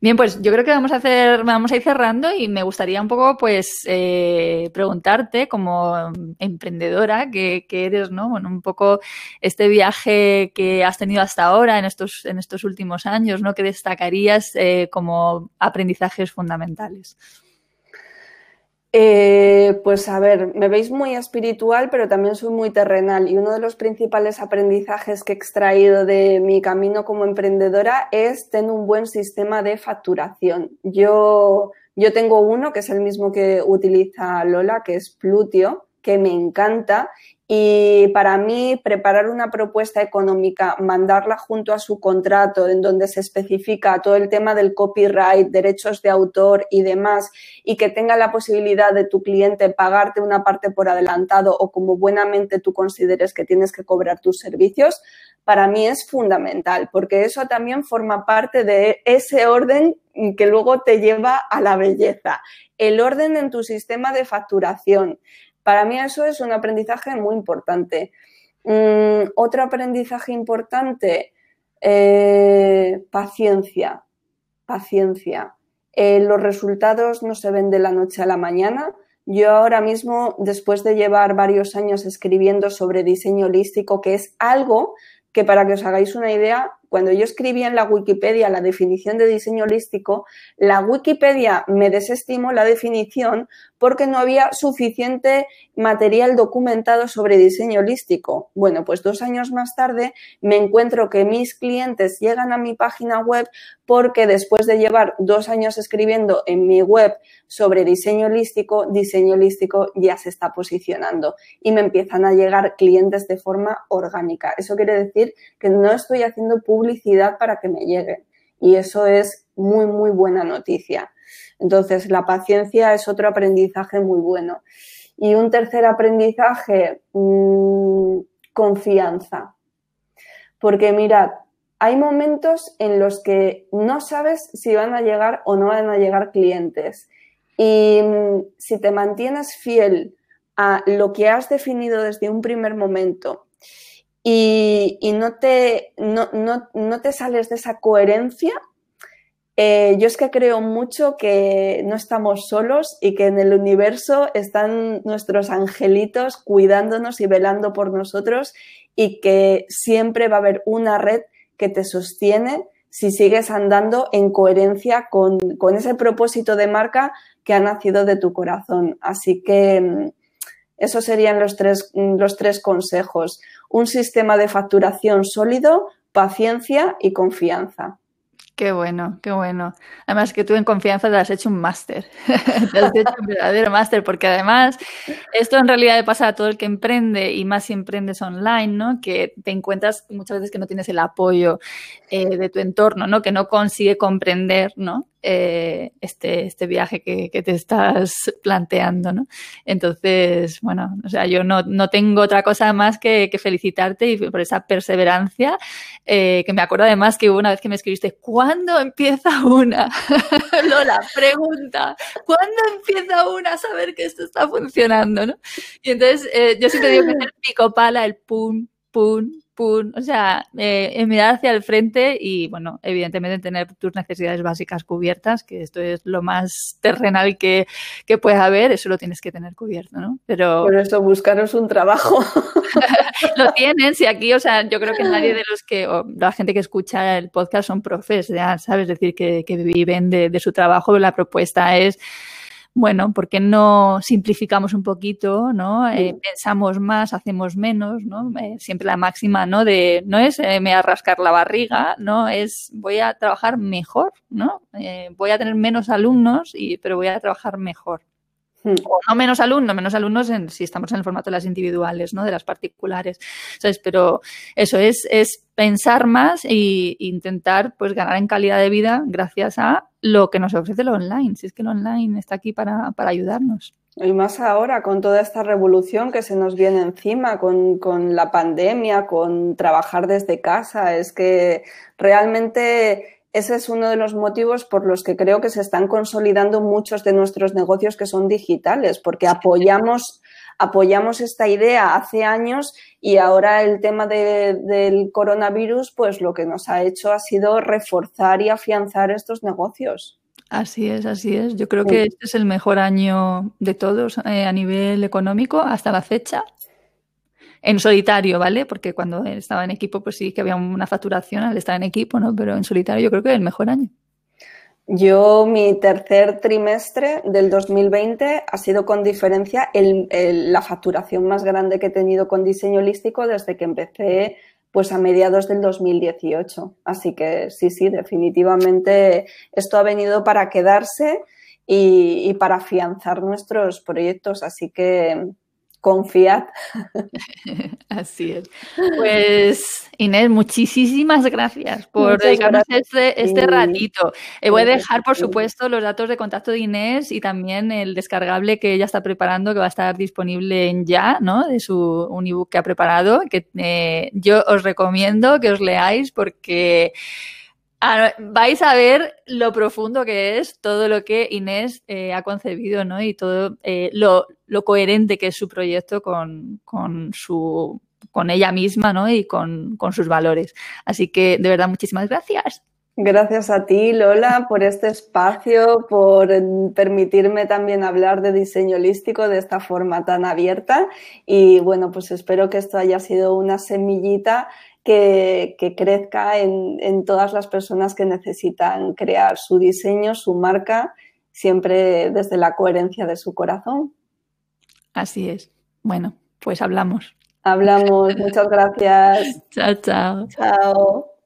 Bien, 0.00 0.16
pues 0.16 0.42
yo 0.42 0.50
creo 0.50 0.64
que 0.64 0.72
vamos 0.72 0.90
a 0.90 0.96
hacer, 0.96 1.44
vamos 1.44 1.70
a 1.70 1.76
ir 1.76 1.82
cerrando 1.82 2.34
y 2.34 2.48
me 2.48 2.64
gustaría 2.64 3.00
un 3.00 3.06
poco, 3.06 3.36
pues, 3.36 3.82
eh, 3.86 4.70
preguntarte 4.74 5.46
como 5.48 6.12
emprendedora 6.40 7.30
que, 7.30 7.64
eres, 7.70 8.10
¿no? 8.10 8.28
Bueno, 8.28 8.48
un 8.48 8.60
poco 8.60 9.00
este 9.40 9.68
viaje 9.68 10.52
que 10.54 10.84
has 10.84 10.98
tenido 10.98 11.22
hasta 11.22 11.44
ahora 11.44 11.78
en 11.78 11.84
estos, 11.84 12.24
en 12.24 12.38
estos 12.38 12.64
últimos 12.64 13.06
años, 13.06 13.42
¿no? 13.42 13.54
Que 13.54 13.62
destacarías 13.62 14.56
eh, 14.56 14.88
como 14.90 15.50
aprendizajes 15.60 16.32
fundamentales. 16.32 17.16
Eh, 18.92 19.80
pues 19.84 20.08
a 20.08 20.18
ver, 20.18 20.54
me 20.54 20.68
veis 20.68 20.90
muy 20.90 21.14
espiritual, 21.14 21.90
pero 21.90 22.08
también 22.08 22.34
soy 22.36 22.50
muy 22.50 22.70
terrenal 22.70 23.28
y 23.28 23.36
uno 23.36 23.52
de 23.52 23.58
los 23.58 23.76
principales 23.76 24.40
aprendizajes 24.40 25.24
que 25.24 25.34
he 25.34 25.36
extraído 25.36 26.06
de 26.06 26.40
mi 26.40 26.62
camino 26.62 27.04
como 27.04 27.26
emprendedora 27.26 28.08
es 28.12 28.48
tener 28.48 28.70
un 28.70 28.86
buen 28.86 29.06
sistema 29.06 29.62
de 29.62 29.76
facturación. 29.76 30.70
Yo, 30.82 31.72
yo 31.96 32.12
tengo 32.14 32.40
uno 32.40 32.72
que 32.72 32.80
es 32.80 32.88
el 32.88 33.02
mismo 33.02 33.30
que 33.30 33.62
utiliza 33.64 34.42
Lola, 34.44 34.82
que 34.82 34.94
es 34.94 35.10
Plutio, 35.10 35.86
que 36.00 36.16
me 36.16 36.32
encanta 36.32 37.10
y 37.50 38.08
para 38.08 38.36
mí, 38.36 38.78
preparar 38.84 39.30
una 39.30 39.50
propuesta 39.50 40.02
económica, 40.02 40.76
mandarla 40.80 41.38
junto 41.38 41.72
a 41.72 41.78
su 41.78 41.98
contrato, 41.98 42.68
en 42.68 42.82
donde 42.82 43.08
se 43.08 43.20
especifica 43.20 44.02
todo 44.02 44.16
el 44.16 44.28
tema 44.28 44.54
del 44.54 44.74
copyright, 44.74 45.48
derechos 45.48 46.02
de 46.02 46.10
autor 46.10 46.66
y 46.70 46.82
demás, 46.82 47.30
y 47.64 47.78
que 47.78 47.88
tenga 47.88 48.18
la 48.18 48.32
posibilidad 48.32 48.92
de 48.92 49.04
tu 49.04 49.22
cliente 49.22 49.70
pagarte 49.70 50.20
una 50.20 50.44
parte 50.44 50.70
por 50.70 50.90
adelantado 50.90 51.56
o 51.58 51.70
como 51.70 51.96
buenamente 51.96 52.60
tú 52.60 52.74
consideres 52.74 53.32
que 53.32 53.46
tienes 53.46 53.72
que 53.72 53.82
cobrar 53.82 54.20
tus 54.20 54.40
servicios, 54.40 55.00
para 55.44 55.68
mí 55.68 55.86
es 55.86 56.06
fundamental, 56.06 56.90
porque 56.92 57.24
eso 57.24 57.46
también 57.46 57.82
forma 57.82 58.26
parte 58.26 58.64
de 58.64 59.00
ese 59.06 59.46
orden 59.46 59.96
que 60.36 60.46
luego 60.46 60.82
te 60.82 61.00
lleva 61.00 61.36
a 61.36 61.62
la 61.62 61.76
belleza. 61.76 62.42
El 62.76 63.00
orden 63.00 63.38
en 63.38 63.50
tu 63.50 63.62
sistema 63.62 64.12
de 64.12 64.26
facturación, 64.26 65.18
para 65.68 65.84
mí 65.84 65.98
eso 66.00 66.24
es 66.24 66.40
un 66.40 66.50
aprendizaje 66.50 67.14
muy 67.14 67.34
importante. 67.34 68.10
Mm, 68.64 69.32
otro 69.36 69.62
aprendizaje 69.62 70.32
importante, 70.32 71.34
eh, 71.82 73.04
paciencia, 73.10 74.02
paciencia. 74.64 75.56
Eh, 75.92 76.20
los 76.20 76.42
resultados 76.42 77.22
no 77.22 77.34
se 77.34 77.50
ven 77.50 77.68
de 77.68 77.80
la 77.80 77.92
noche 77.92 78.22
a 78.22 78.26
la 78.26 78.38
mañana. 78.38 78.96
Yo 79.26 79.50
ahora 79.50 79.82
mismo, 79.82 80.36
después 80.38 80.84
de 80.84 80.94
llevar 80.94 81.34
varios 81.34 81.76
años 81.76 82.06
escribiendo 82.06 82.70
sobre 82.70 83.04
diseño 83.04 83.44
holístico, 83.44 84.00
que 84.00 84.14
es 84.14 84.34
algo 84.38 84.94
que 85.32 85.44
para 85.44 85.66
que 85.66 85.74
os 85.74 85.84
hagáis 85.84 86.14
una 86.14 86.32
idea, 86.32 86.72
cuando 86.88 87.12
yo 87.12 87.24
escribía 87.24 87.68
en 87.68 87.74
la 87.74 87.84
Wikipedia 87.84 88.48
la 88.48 88.62
definición 88.62 89.18
de 89.18 89.26
diseño 89.26 89.64
holístico, 89.64 90.24
la 90.56 90.80
Wikipedia 90.80 91.64
me 91.68 91.90
desestimó 91.90 92.52
la 92.52 92.64
definición 92.64 93.48
porque 93.78 94.06
no 94.06 94.18
había 94.18 94.50
suficiente 94.52 95.46
material 95.76 96.36
documentado 96.36 97.08
sobre 97.08 97.38
diseño 97.38 97.80
holístico. 97.80 98.50
Bueno, 98.54 98.84
pues 98.84 99.02
dos 99.02 99.22
años 99.22 99.52
más 99.52 99.74
tarde 99.76 100.12
me 100.40 100.56
encuentro 100.56 101.08
que 101.08 101.24
mis 101.24 101.54
clientes 101.54 102.18
llegan 102.20 102.52
a 102.52 102.58
mi 102.58 102.74
página 102.74 103.20
web 103.20 103.48
porque 103.86 104.26
después 104.26 104.66
de 104.66 104.78
llevar 104.78 105.14
dos 105.18 105.48
años 105.48 105.78
escribiendo 105.78 106.42
en 106.46 106.66
mi 106.66 106.82
web 106.82 107.16
sobre 107.46 107.84
diseño 107.84 108.26
holístico, 108.26 108.86
diseño 108.90 109.34
holístico 109.34 109.92
ya 109.94 110.16
se 110.16 110.28
está 110.28 110.52
posicionando 110.52 111.36
y 111.60 111.72
me 111.72 111.80
empiezan 111.80 112.24
a 112.24 112.32
llegar 112.32 112.76
clientes 112.76 113.28
de 113.28 113.38
forma 113.38 113.86
orgánica. 113.88 114.54
Eso 114.56 114.76
quiere 114.76 115.04
decir 115.04 115.34
que 115.58 115.70
no 115.70 115.90
estoy 115.92 116.22
haciendo 116.22 116.60
publicidad 116.60 117.38
para 117.38 117.60
que 117.60 117.68
me 117.68 117.80
lleguen 117.86 118.26
y 118.60 118.76
eso 118.76 119.06
es 119.06 119.46
muy, 119.56 119.86
muy 119.86 120.10
buena 120.10 120.44
noticia. 120.44 121.10
Entonces, 121.58 122.10
la 122.10 122.24
paciencia 122.26 122.94
es 122.94 123.08
otro 123.08 123.28
aprendizaje 123.28 124.00
muy 124.00 124.20
bueno. 124.20 124.62
Y 125.16 125.34
un 125.34 125.50
tercer 125.50 125.84
aprendizaje, 125.84 127.02
mmm, 127.12 128.20
confianza. 128.52 129.54
Porque 130.60 130.92
mirad, 130.92 131.30
hay 131.78 131.96
momentos 131.96 132.74
en 132.78 132.98
los 132.98 133.22
que 133.22 133.68
no 133.72 134.00
sabes 134.00 134.50
si 134.52 134.74
van 134.74 134.94
a 134.94 135.00
llegar 135.00 135.42
o 135.44 135.56
no 135.56 135.66
van 135.66 135.88
a 135.88 135.98
llegar 135.98 136.32
clientes. 136.32 137.08
Y 137.56 138.00
mmm, 138.02 138.42
si 138.58 138.80
te 138.80 138.90
mantienes 138.90 139.56
fiel 139.56 140.16
a 140.56 140.82
lo 140.86 141.12
que 141.12 141.28
has 141.28 141.48
definido 141.48 142.02
desde 142.02 142.28
un 142.30 142.40
primer 142.42 142.74
momento 142.74 143.46
y, 144.22 144.98
y 145.00 145.12
no, 145.12 145.36
te, 145.36 145.94
no, 145.96 146.28
no, 146.32 146.68
no 146.74 147.00
te 147.00 147.12
sales 147.12 147.48
de 147.48 147.54
esa 147.54 147.78
coherencia, 147.78 148.52
eh, 149.60 149.96
yo 149.98 150.06
es 150.06 150.16
que 150.16 150.30
creo 150.30 150.60
mucho 150.60 151.16
que 151.16 151.82
no 151.84 151.96
estamos 151.96 152.46
solos 152.48 152.96
y 153.00 153.16
que 153.16 153.26
en 153.26 153.40
el 153.40 153.52
universo 153.52 154.28
están 154.32 155.02
nuestros 155.04 155.50
angelitos 155.50 156.36
cuidándonos 156.36 157.20
y 157.20 157.26
velando 157.26 157.72
por 157.72 157.92
nosotros 157.92 158.54
y 158.94 159.20
que 159.20 159.66
siempre 159.68 160.28
va 160.28 160.36
a 160.36 160.38
haber 160.38 160.62
una 160.64 160.98
red 160.98 161.22
que 161.56 161.68
te 161.68 161.82
sostiene 161.82 162.68
si 162.88 163.10
sigues 163.10 163.50
andando 163.50 164.08
en 164.12 164.30
coherencia 164.30 165.08
con, 165.10 165.56
con 165.56 165.74
ese 165.74 165.96
propósito 165.96 166.54
de 166.54 166.68
marca 166.68 167.12
que 167.42 167.52
ha 167.52 167.58
nacido 167.58 168.04
de 168.04 168.14
tu 168.14 168.32
corazón. 168.32 168.96
Así 169.00 169.42
que 169.42 169.80
mm, 169.80 170.10
esos 170.76 171.04
serían 171.04 171.40
los 171.40 171.56
tres, 171.56 171.90
los 171.94 172.36
tres 172.36 172.62
consejos. 172.62 173.40
Un 173.68 173.88
sistema 173.88 174.36
de 174.36 174.46
facturación 174.46 175.24
sólido, 175.24 175.88
paciencia 176.12 176.96
y 177.00 177.12
confianza. 177.12 177.98
Qué 178.58 178.72
bueno, 178.72 179.20
qué 179.22 179.30
bueno. 179.30 179.72
Además 180.04 180.32
que 180.32 180.42
tú 180.42 180.56
en 180.56 180.64
confianza 180.64 181.08
te 181.08 181.16
has 181.16 181.30
hecho 181.30 181.48
un 181.48 181.60
máster. 181.60 182.06
te 182.72 182.78
has 182.80 182.90
hecho 182.92 183.14
un 183.20 183.26
verdadero 183.28 183.70
máster, 183.70 184.02
porque 184.02 184.26
además 184.26 184.76
esto 185.32 185.58
en 185.58 185.68
realidad 185.68 185.96
le 185.96 186.02
pasa 186.02 186.26
a 186.26 186.34
todo 186.34 186.48
el 186.48 186.56
que 186.56 186.64
emprende 186.66 187.30
y 187.34 187.44
más 187.44 187.66
si 187.66 187.72
emprendes 187.72 188.20
online, 188.20 188.66
¿no? 188.66 188.98
Que 189.00 189.32
te 189.44 189.52
encuentras 189.52 190.06
muchas 190.10 190.38
veces 190.38 190.50
que 190.50 190.58
no 190.58 190.66
tienes 190.66 190.88
el 190.88 190.98
apoyo 190.98 191.60
eh, 192.10 192.36
de 192.36 192.48
tu 192.48 192.58
entorno, 192.58 193.06
¿no? 193.06 193.22
Que 193.22 193.30
no 193.30 193.46
consigue 193.46 193.96
comprender, 193.96 194.72
¿no? 194.74 195.06
Eh, 195.20 195.90
este, 196.00 196.46
este 196.46 196.68
viaje 196.68 197.02
que, 197.02 197.28
que, 197.30 197.42
te 197.42 197.50
estás 197.50 198.32
planteando, 198.40 199.12
¿no? 199.12 199.26
Entonces, 199.64 200.60
bueno, 200.60 200.96
o 201.04 201.08
sea, 201.08 201.26
yo 201.26 201.42
no, 201.42 201.62
no 201.62 201.88
tengo 201.88 202.22
otra 202.22 202.44
cosa 202.44 202.72
más 202.72 202.98
que, 203.00 203.28
que 203.28 203.38
felicitarte 203.38 204.06
y 204.12 204.16
por 204.16 204.40
esa 204.40 204.68
perseverancia, 204.68 205.58
eh, 206.06 206.44
que 206.46 206.52
me 206.52 206.62
acuerdo 206.62 206.84
además 206.84 207.18
que 207.18 207.30
hubo 207.30 207.40
una 207.40 207.50
vez 207.50 207.60
que 207.60 207.68
me 207.68 207.74
escribiste, 207.74 208.14
¿cuándo 208.20 208.78
empieza 208.78 209.44
una? 209.44 209.88
Lola, 210.68 211.00
pregunta, 211.12 211.96
¿cuándo 212.24 212.56
empieza 212.76 213.28
una 213.28 213.54
a 213.54 213.58
saber 213.58 213.96
que 213.96 214.04
esto 214.04 214.22
está 214.24 214.46
funcionando, 214.48 215.26
¿no? 215.26 215.34
Y 215.82 215.90
entonces, 215.90 216.30
eh, 216.32 216.58
yo 216.60 216.68
siempre 216.70 216.92
digo 216.92 217.06
que 217.06 217.10
es 217.18 217.26
el 217.26 217.32
pico 217.40 217.74
pala, 217.74 218.04
el 218.04 218.14
pum, 218.14 218.68
pum, 219.54 219.92
o 219.96 220.00
sea, 220.00 220.46
eh, 220.56 221.04
mirar 221.06 221.34
hacia 221.34 221.50
el 221.50 221.62
frente 221.62 222.16
y, 222.20 222.48
bueno, 222.48 222.78
evidentemente 222.82 223.40
tener 223.40 223.74
tus 223.74 223.94
necesidades 223.94 224.42
básicas 224.42 224.84
cubiertas, 224.84 225.42
que 225.42 225.62
esto 225.62 225.80
es 225.80 226.00
lo 226.04 226.22
más 226.22 226.78
terrenal 226.80 227.36
que, 227.38 227.66
que 228.06 228.18
puede 228.18 228.36
haber, 228.36 228.70
eso 228.70 228.88
lo 228.88 228.98
tienes 228.98 229.20
que 229.20 229.32
tener 229.32 229.54
cubierto, 229.56 229.98
¿no? 229.98 230.18
Pero... 230.26 230.62
Por 230.62 230.76
eso, 230.76 231.02
buscaros 231.02 231.54
un 231.54 231.66
trabajo. 231.66 232.24
lo 233.36 233.52
tienen, 233.52 233.94
si 233.94 234.06
aquí, 234.06 234.32
o 234.32 234.40
sea, 234.40 234.68
yo 234.68 234.78
creo 234.78 234.94
que 234.94 235.02
nadie 235.02 235.34
de 235.34 235.42
los 235.50 235.62
que, 235.64 235.88
o 235.88 236.04
la 236.16 236.30
gente 236.30 236.54
que 236.54 236.60
escucha 236.60 237.18
el 237.18 237.30
podcast 237.30 237.66
son 237.66 237.82
profes, 237.82 238.28
ya, 238.28 238.58
¿sabes? 238.58 238.82
Es 238.82 238.98
decir, 238.98 239.14
que, 239.14 239.44
que 239.44 239.56
viven 239.56 240.08
de, 240.08 240.30
de 240.30 240.40
su 240.40 240.52
trabajo, 240.52 240.98
la 240.98 241.14
propuesta 241.14 241.76
es 241.76 241.98
bueno, 242.78 243.12
¿por 243.12 243.28
qué 243.28 243.40
no 243.40 243.98
simplificamos 244.02 244.72
un 244.72 244.84
poquito, 244.84 245.52
¿no? 245.52 245.90
Eh, 245.90 246.14
pensamos 246.22 246.78
más, 246.78 247.12
hacemos 247.12 247.56
menos, 247.56 248.04
¿no? 248.04 248.30
Eh, 248.38 248.54
siempre 248.60 248.86
la 248.86 248.96
máxima, 248.96 249.46
¿no? 249.46 249.64
De, 249.64 250.04
no 250.06 250.18
es 250.18 250.38
eh, 250.38 250.60
me 250.60 250.72
a 250.72 250.80
rascar 250.80 251.18
la 251.18 251.32
barriga, 251.32 251.96
¿no? 251.98 252.28
Es 252.28 252.70
voy 252.72 253.00
a 253.00 253.14
trabajar 253.14 253.58
mejor, 253.58 254.12
¿no? 254.30 254.62
Eh, 254.74 255.10
voy 255.16 255.30
a 255.30 255.38
tener 255.38 255.56
menos 255.56 255.88
alumnos, 255.88 256.52
y, 256.54 256.76
pero 256.78 256.94
voy 256.94 257.08
a 257.08 257.18
trabajar 257.18 257.58
mejor. 257.58 258.02
Hmm. 258.64 258.74
O 258.84 258.98
no 259.08 259.14
menos 259.14 259.40
alumnos, 259.40 259.74
menos 259.74 259.94
alumnos 259.94 260.30
en, 260.30 260.48
si 260.48 260.64
estamos 260.64 260.90
en 260.92 260.98
el 260.98 261.04
formato 261.04 261.30
de 261.30 261.36
las 261.36 261.44
individuales, 261.44 262.12
¿no? 262.12 262.24
De 262.24 262.30
las 262.30 262.44
particulares. 262.44 263.18
¿Sabes? 263.58 263.78
Pero 263.78 264.20
eso 264.56 264.78
es, 264.78 265.06
es 265.10 265.44
pensar 265.54 266.06
más 266.06 266.44
e 266.44 266.96
intentar 266.98 267.74
pues 267.76 267.92
ganar 267.92 268.16
en 268.16 268.26
calidad 268.26 268.58
de 268.58 268.70
vida 268.70 269.02
gracias 269.06 269.58
a 269.58 269.88
lo 270.00 270.30
que 270.30 270.38
nos 270.38 270.54
ofrece 270.54 270.84
lo 270.84 270.92
online. 270.92 271.36
Si 271.36 271.46
es 271.46 271.52
que 271.52 271.62
lo 271.62 271.70
online 271.70 272.18
está 272.18 272.36
aquí 272.36 272.52
para, 272.52 272.92
para 272.92 273.10
ayudarnos. 273.10 273.74
Y 273.96 274.12
más 274.12 274.38
ahora, 274.38 274.82
con 274.82 275.00
toda 275.00 275.20
esta 275.20 275.42
revolución 275.42 276.12
que 276.12 276.22
se 276.22 276.36
nos 276.36 276.54
viene 276.54 276.80
encima, 276.82 277.40
con, 277.40 277.78
con, 277.78 278.14
la 278.14 278.30
pandemia, 278.30 279.06
con 279.06 279.56
trabajar 279.56 280.06
desde 280.06 280.40
casa, 280.40 280.96
es 280.96 281.12
que 281.12 281.64
realmente 281.96 283.17
ese 283.32 283.56
es 283.56 283.68
uno 283.68 283.90
de 283.90 283.96
los 283.96 284.14
motivos 284.14 284.64
por 284.64 284.86
los 284.86 285.02
que 285.02 285.16
creo 285.16 285.40
que 285.40 285.50
se 285.50 285.60
están 285.60 285.86
consolidando 285.86 286.60
muchos 286.60 287.04
de 287.04 287.12
nuestros 287.12 287.54
negocios 287.54 287.96
que 287.96 288.06
son 288.06 288.26
digitales, 288.26 288.98
porque 288.98 289.26
apoyamos, 289.26 290.22
apoyamos 290.58 291.20
esta 291.20 291.46
idea 291.46 291.94
hace 291.94 292.24
años 292.24 292.74
y 293.00 293.18
ahora 293.18 293.62
el 293.62 293.80
tema 293.80 294.06
de, 294.06 294.56
del 294.62 295.10
coronavirus, 295.12 295.92
pues 295.92 296.20
lo 296.20 296.32
que 296.32 296.46
nos 296.46 296.68
ha 296.68 296.82
hecho 296.82 297.12
ha 297.12 297.18
sido 297.18 297.60
reforzar 297.60 298.40
y 298.40 298.48
afianzar 298.48 299.10
estos 299.10 299.42
negocios. 299.42 300.18
Así 300.48 300.88
es, 300.88 301.04
así 301.04 301.36
es. 301.36 301.56
Yo 301.56 301.68
creo 301.68 301.84
que 301.84 302.04
este 302.04 302.24
es 302.24 302.34
el 302.34 302.46
mejor 302.46 302.78
año 302.78 303.52
de 303.58 303.74
todos 303.74 304.16
eh, 304.24 304.46
a 304.46 304.52
nivel 304.52 305.04
económico 305.04 305.60
hasta 305.60 305.92
la 305.92 306.00
fecha 306.00 306.42
en 307.62 307.80
solitario, 307.80 308.38
¿vale? 308.38 308.66
Porque 308.66 308.94
cuando 308.94 309.24
estaba 309.24 309.64
en 309.64 309.70
equipo, 309.70 310.00
pues 310.00 310.16
sí 310.16 310.32
que 310.32 310.40
había 310.40 310.56
una 310.56 310.86
facturación 310.86 311.42
al 311.42 311.56
estar 311.56 311.76
en 311.76 311.82
equipo, 311.82 312.20
¿no? 312.20 312.34
Pero 312.34 312.56
en 312.56 312.64
solitario 312.64 313.04
yo 313.04 313.10
creo 313.10 313.22
que 313.22 313.30
es 313.30 313.34
el 313.36 313.42
mejor 313.42 313.70
año. 313.70 313.88
Yo, 314.90 315.44
mi 315.44 315.78
tercer 315.78 316.40
trimestre 316.40 317.20
del 317.26 317.50
2020 317.50 318.44
ha 318.50 318.56
sido 318.56 318.86
con 318.86 319.04
diferencia 319.04 319.68
la 319.74 320.62
facturación 320.62 321.26
más 321.26 321.44
grande 321.44 321.78
que 321.78 321.86
he 321.86 321.90
tenido 321.90 322.26
con 322.26 322.42
diseño 322.42 322.78
holístico 322.78 323.26
desde 323.26 323.58
que 323.58 323.64
empecé 323.64 324.36
pues 324.70 324.90
a 324.90 324.96
mediados 324.96 325.46
del 325.46 325.60
2018. 325.60 326.76
Así 326.84 327.14
que 327.14 327.50
sí, 327.50 327.68
sí, 327.68 327.90
definitivamente 327.90 329.26
esto 329.52 329.76
ha 329.76 329.82
venido 329.82 330.24
para 330.24 330.48
quedarse 330.48 331.20
y, 331.66 332.22
y 332.26 332.32
para 332.34 332.56
afianzar 332.56 333.22
nuestros 333.22 333.82
proyectos. 333.82 334.42
Así 334.42 334.70
que 334.70 335.32
confiad. 335.88 336.44
Así 337.88 338.32
es. 338.32 338.50
Pues 338.98 339.88
Inés, 339.96 340.28
muchísimas 340.28 341.24
gracias 341.24 341.86
por 341.86 342.18
dedicarnos. 342.18 342.64
Este, 342.68 343.22
este, 343.22 343.46
ratito. 343.46 344.12
Eh, 344.40 344.50
voy 344.50 344.62
a 344.62 344.64
dejar, 344.64 345.02
por 345.02 345.16
supuesto, 345.16 345.68
los 345.68 345.82
datos 345.82 346.08
de 346.08 346.16
contacto 346.16 346.50
de 346.50 346.58
Inés 346.58 347.12
y 347.12 347.20
también 347.20 347.72
el 347.72 347.94
descargable 347.94 348.58
que 348.58 348.74
ella 348.74 348.84
está 348.84 349.02
preparando, 349.02 349.52
que 349.54 349.60
va 349.60 349.66
a 349.66 349.68
estar 349.68 349.96
disponible 349.96 350.68
en 350.68 350.84
ya, 350.86 351.18
¿no? 351.20 351.48
De 351.48 351.60
su 351.60 352.06
un 352.10 352.26
ebook 352.26 352.50
que 352.50 352.58
ha 352.58 352.62
preparado, 352.62 353.22
que 353.30 353.48
eh, 353.56 354.10
yo 354.12 354.42
os 354.46 354.62
recomiendo 354.62 355.40
que 355.40 355.50
os 355.50 355.60
leáis 355.60 356.12
porque 356.12 356.92
vais 358.18 358.62
a 358.62 358.74
ver 358.74 359.14
lo 359.26 359.52
profundo 359.52 360.04
que 360.04 360.38
es 360.38 360.60
todo 360.60 360.88
lo 360.88 361.04
que 361.04 361.28
Inés 361.30 361.82
eh, 361.86 362.12
ha 362.12 362.22
concebido, 362.22 362.84
¿no? 362.84 363.00
Y 363.00 363.14
todo 363.14 363.56
eh, 363.62 363.90
lo, 363.92 364.26
lo, 364.46 364.64
coherente 364.64 365.18
que 365.18 365.28
es 365.28 365.36
su 365.36 365.48
proyecto 365.48 366.02
con, 366.02 366.60
con, 366.64 367.12
su 367.14 367.80
con 368.10 368.30
ella 368.30 368.52
misma, 368.52 368.92
¿no? 368.92 369.08
Y 369.08 369.26
con, 369.26 369.76
con 369.76 369.92
sus 369.92 370.08
valores. 370.08 370.54
Así 370.84 371.08
que, 371.08 371.38
de 371.38 371.48
verdad, 371.48 371.68
muchísimas 371.68 372.08
gracias. 372.08 372.62
Gracias 373.00 373.48
a 373.48 373.64
ti, 373.64 373.92
Lola, 373.92 374.46
por 374.48 374.64
este 374.64 374.88
espacio, 374.88 375.86
por 375.88 376.30
permitirme 376.74 377.46
también 377.46 377.84
hablar 377.84 378.22
de 378.22 378.32
diseño 378.32 378.74
holístico 378.74 379.28
de 379.28 379.38
esta 379.38 379.60
forma 379.60 380.04
tan 380.04 380.24
abierta. 380.24 380.88
Y 381.24 381.60
bueno, 381.60 381.92
pues 381.92 382.10
espero 382.10 382.50
que 382.50 382.58
esto 382.58 382.76
haya 382.76 382.98
sido 382.98 383.36
una 383.36 383.58
semillita 383.58 384.48
que, 384.84 385.74
crezca 385.76 386.38
en, 386.38 386.78
en 386.80 387.04
todas 387.04 387.32
las 387.32 387.46
personas 387.46 387.94
que 387.94 388.04
necesitan 388.04 388.94
crear 388.94 389.36
su 389.36 389.58
diseño, 389.58 390.14
su 390.14 390.34
marca, 390.34 390.94
siempre 391.32 392.10
desde 392.10 392.36
la 392.36 392.56
coherencia 392.56 393.06
de 393.06 393.16
su 393.16 393.34
corazón. 393.34 393.94
Así 394.94 395.28
es. 395.28 395.50
Bueno, 395.82 396.14
pues 396.40 396.62
hablamos. 396.62 397.16
Hablamos. 397.42 398.16
Muchas 398.18 398.48
gracias. 398.48 399.42
chao, 399.50 399.74
chao. 399.74 400.28
Chao. 400.28 401.18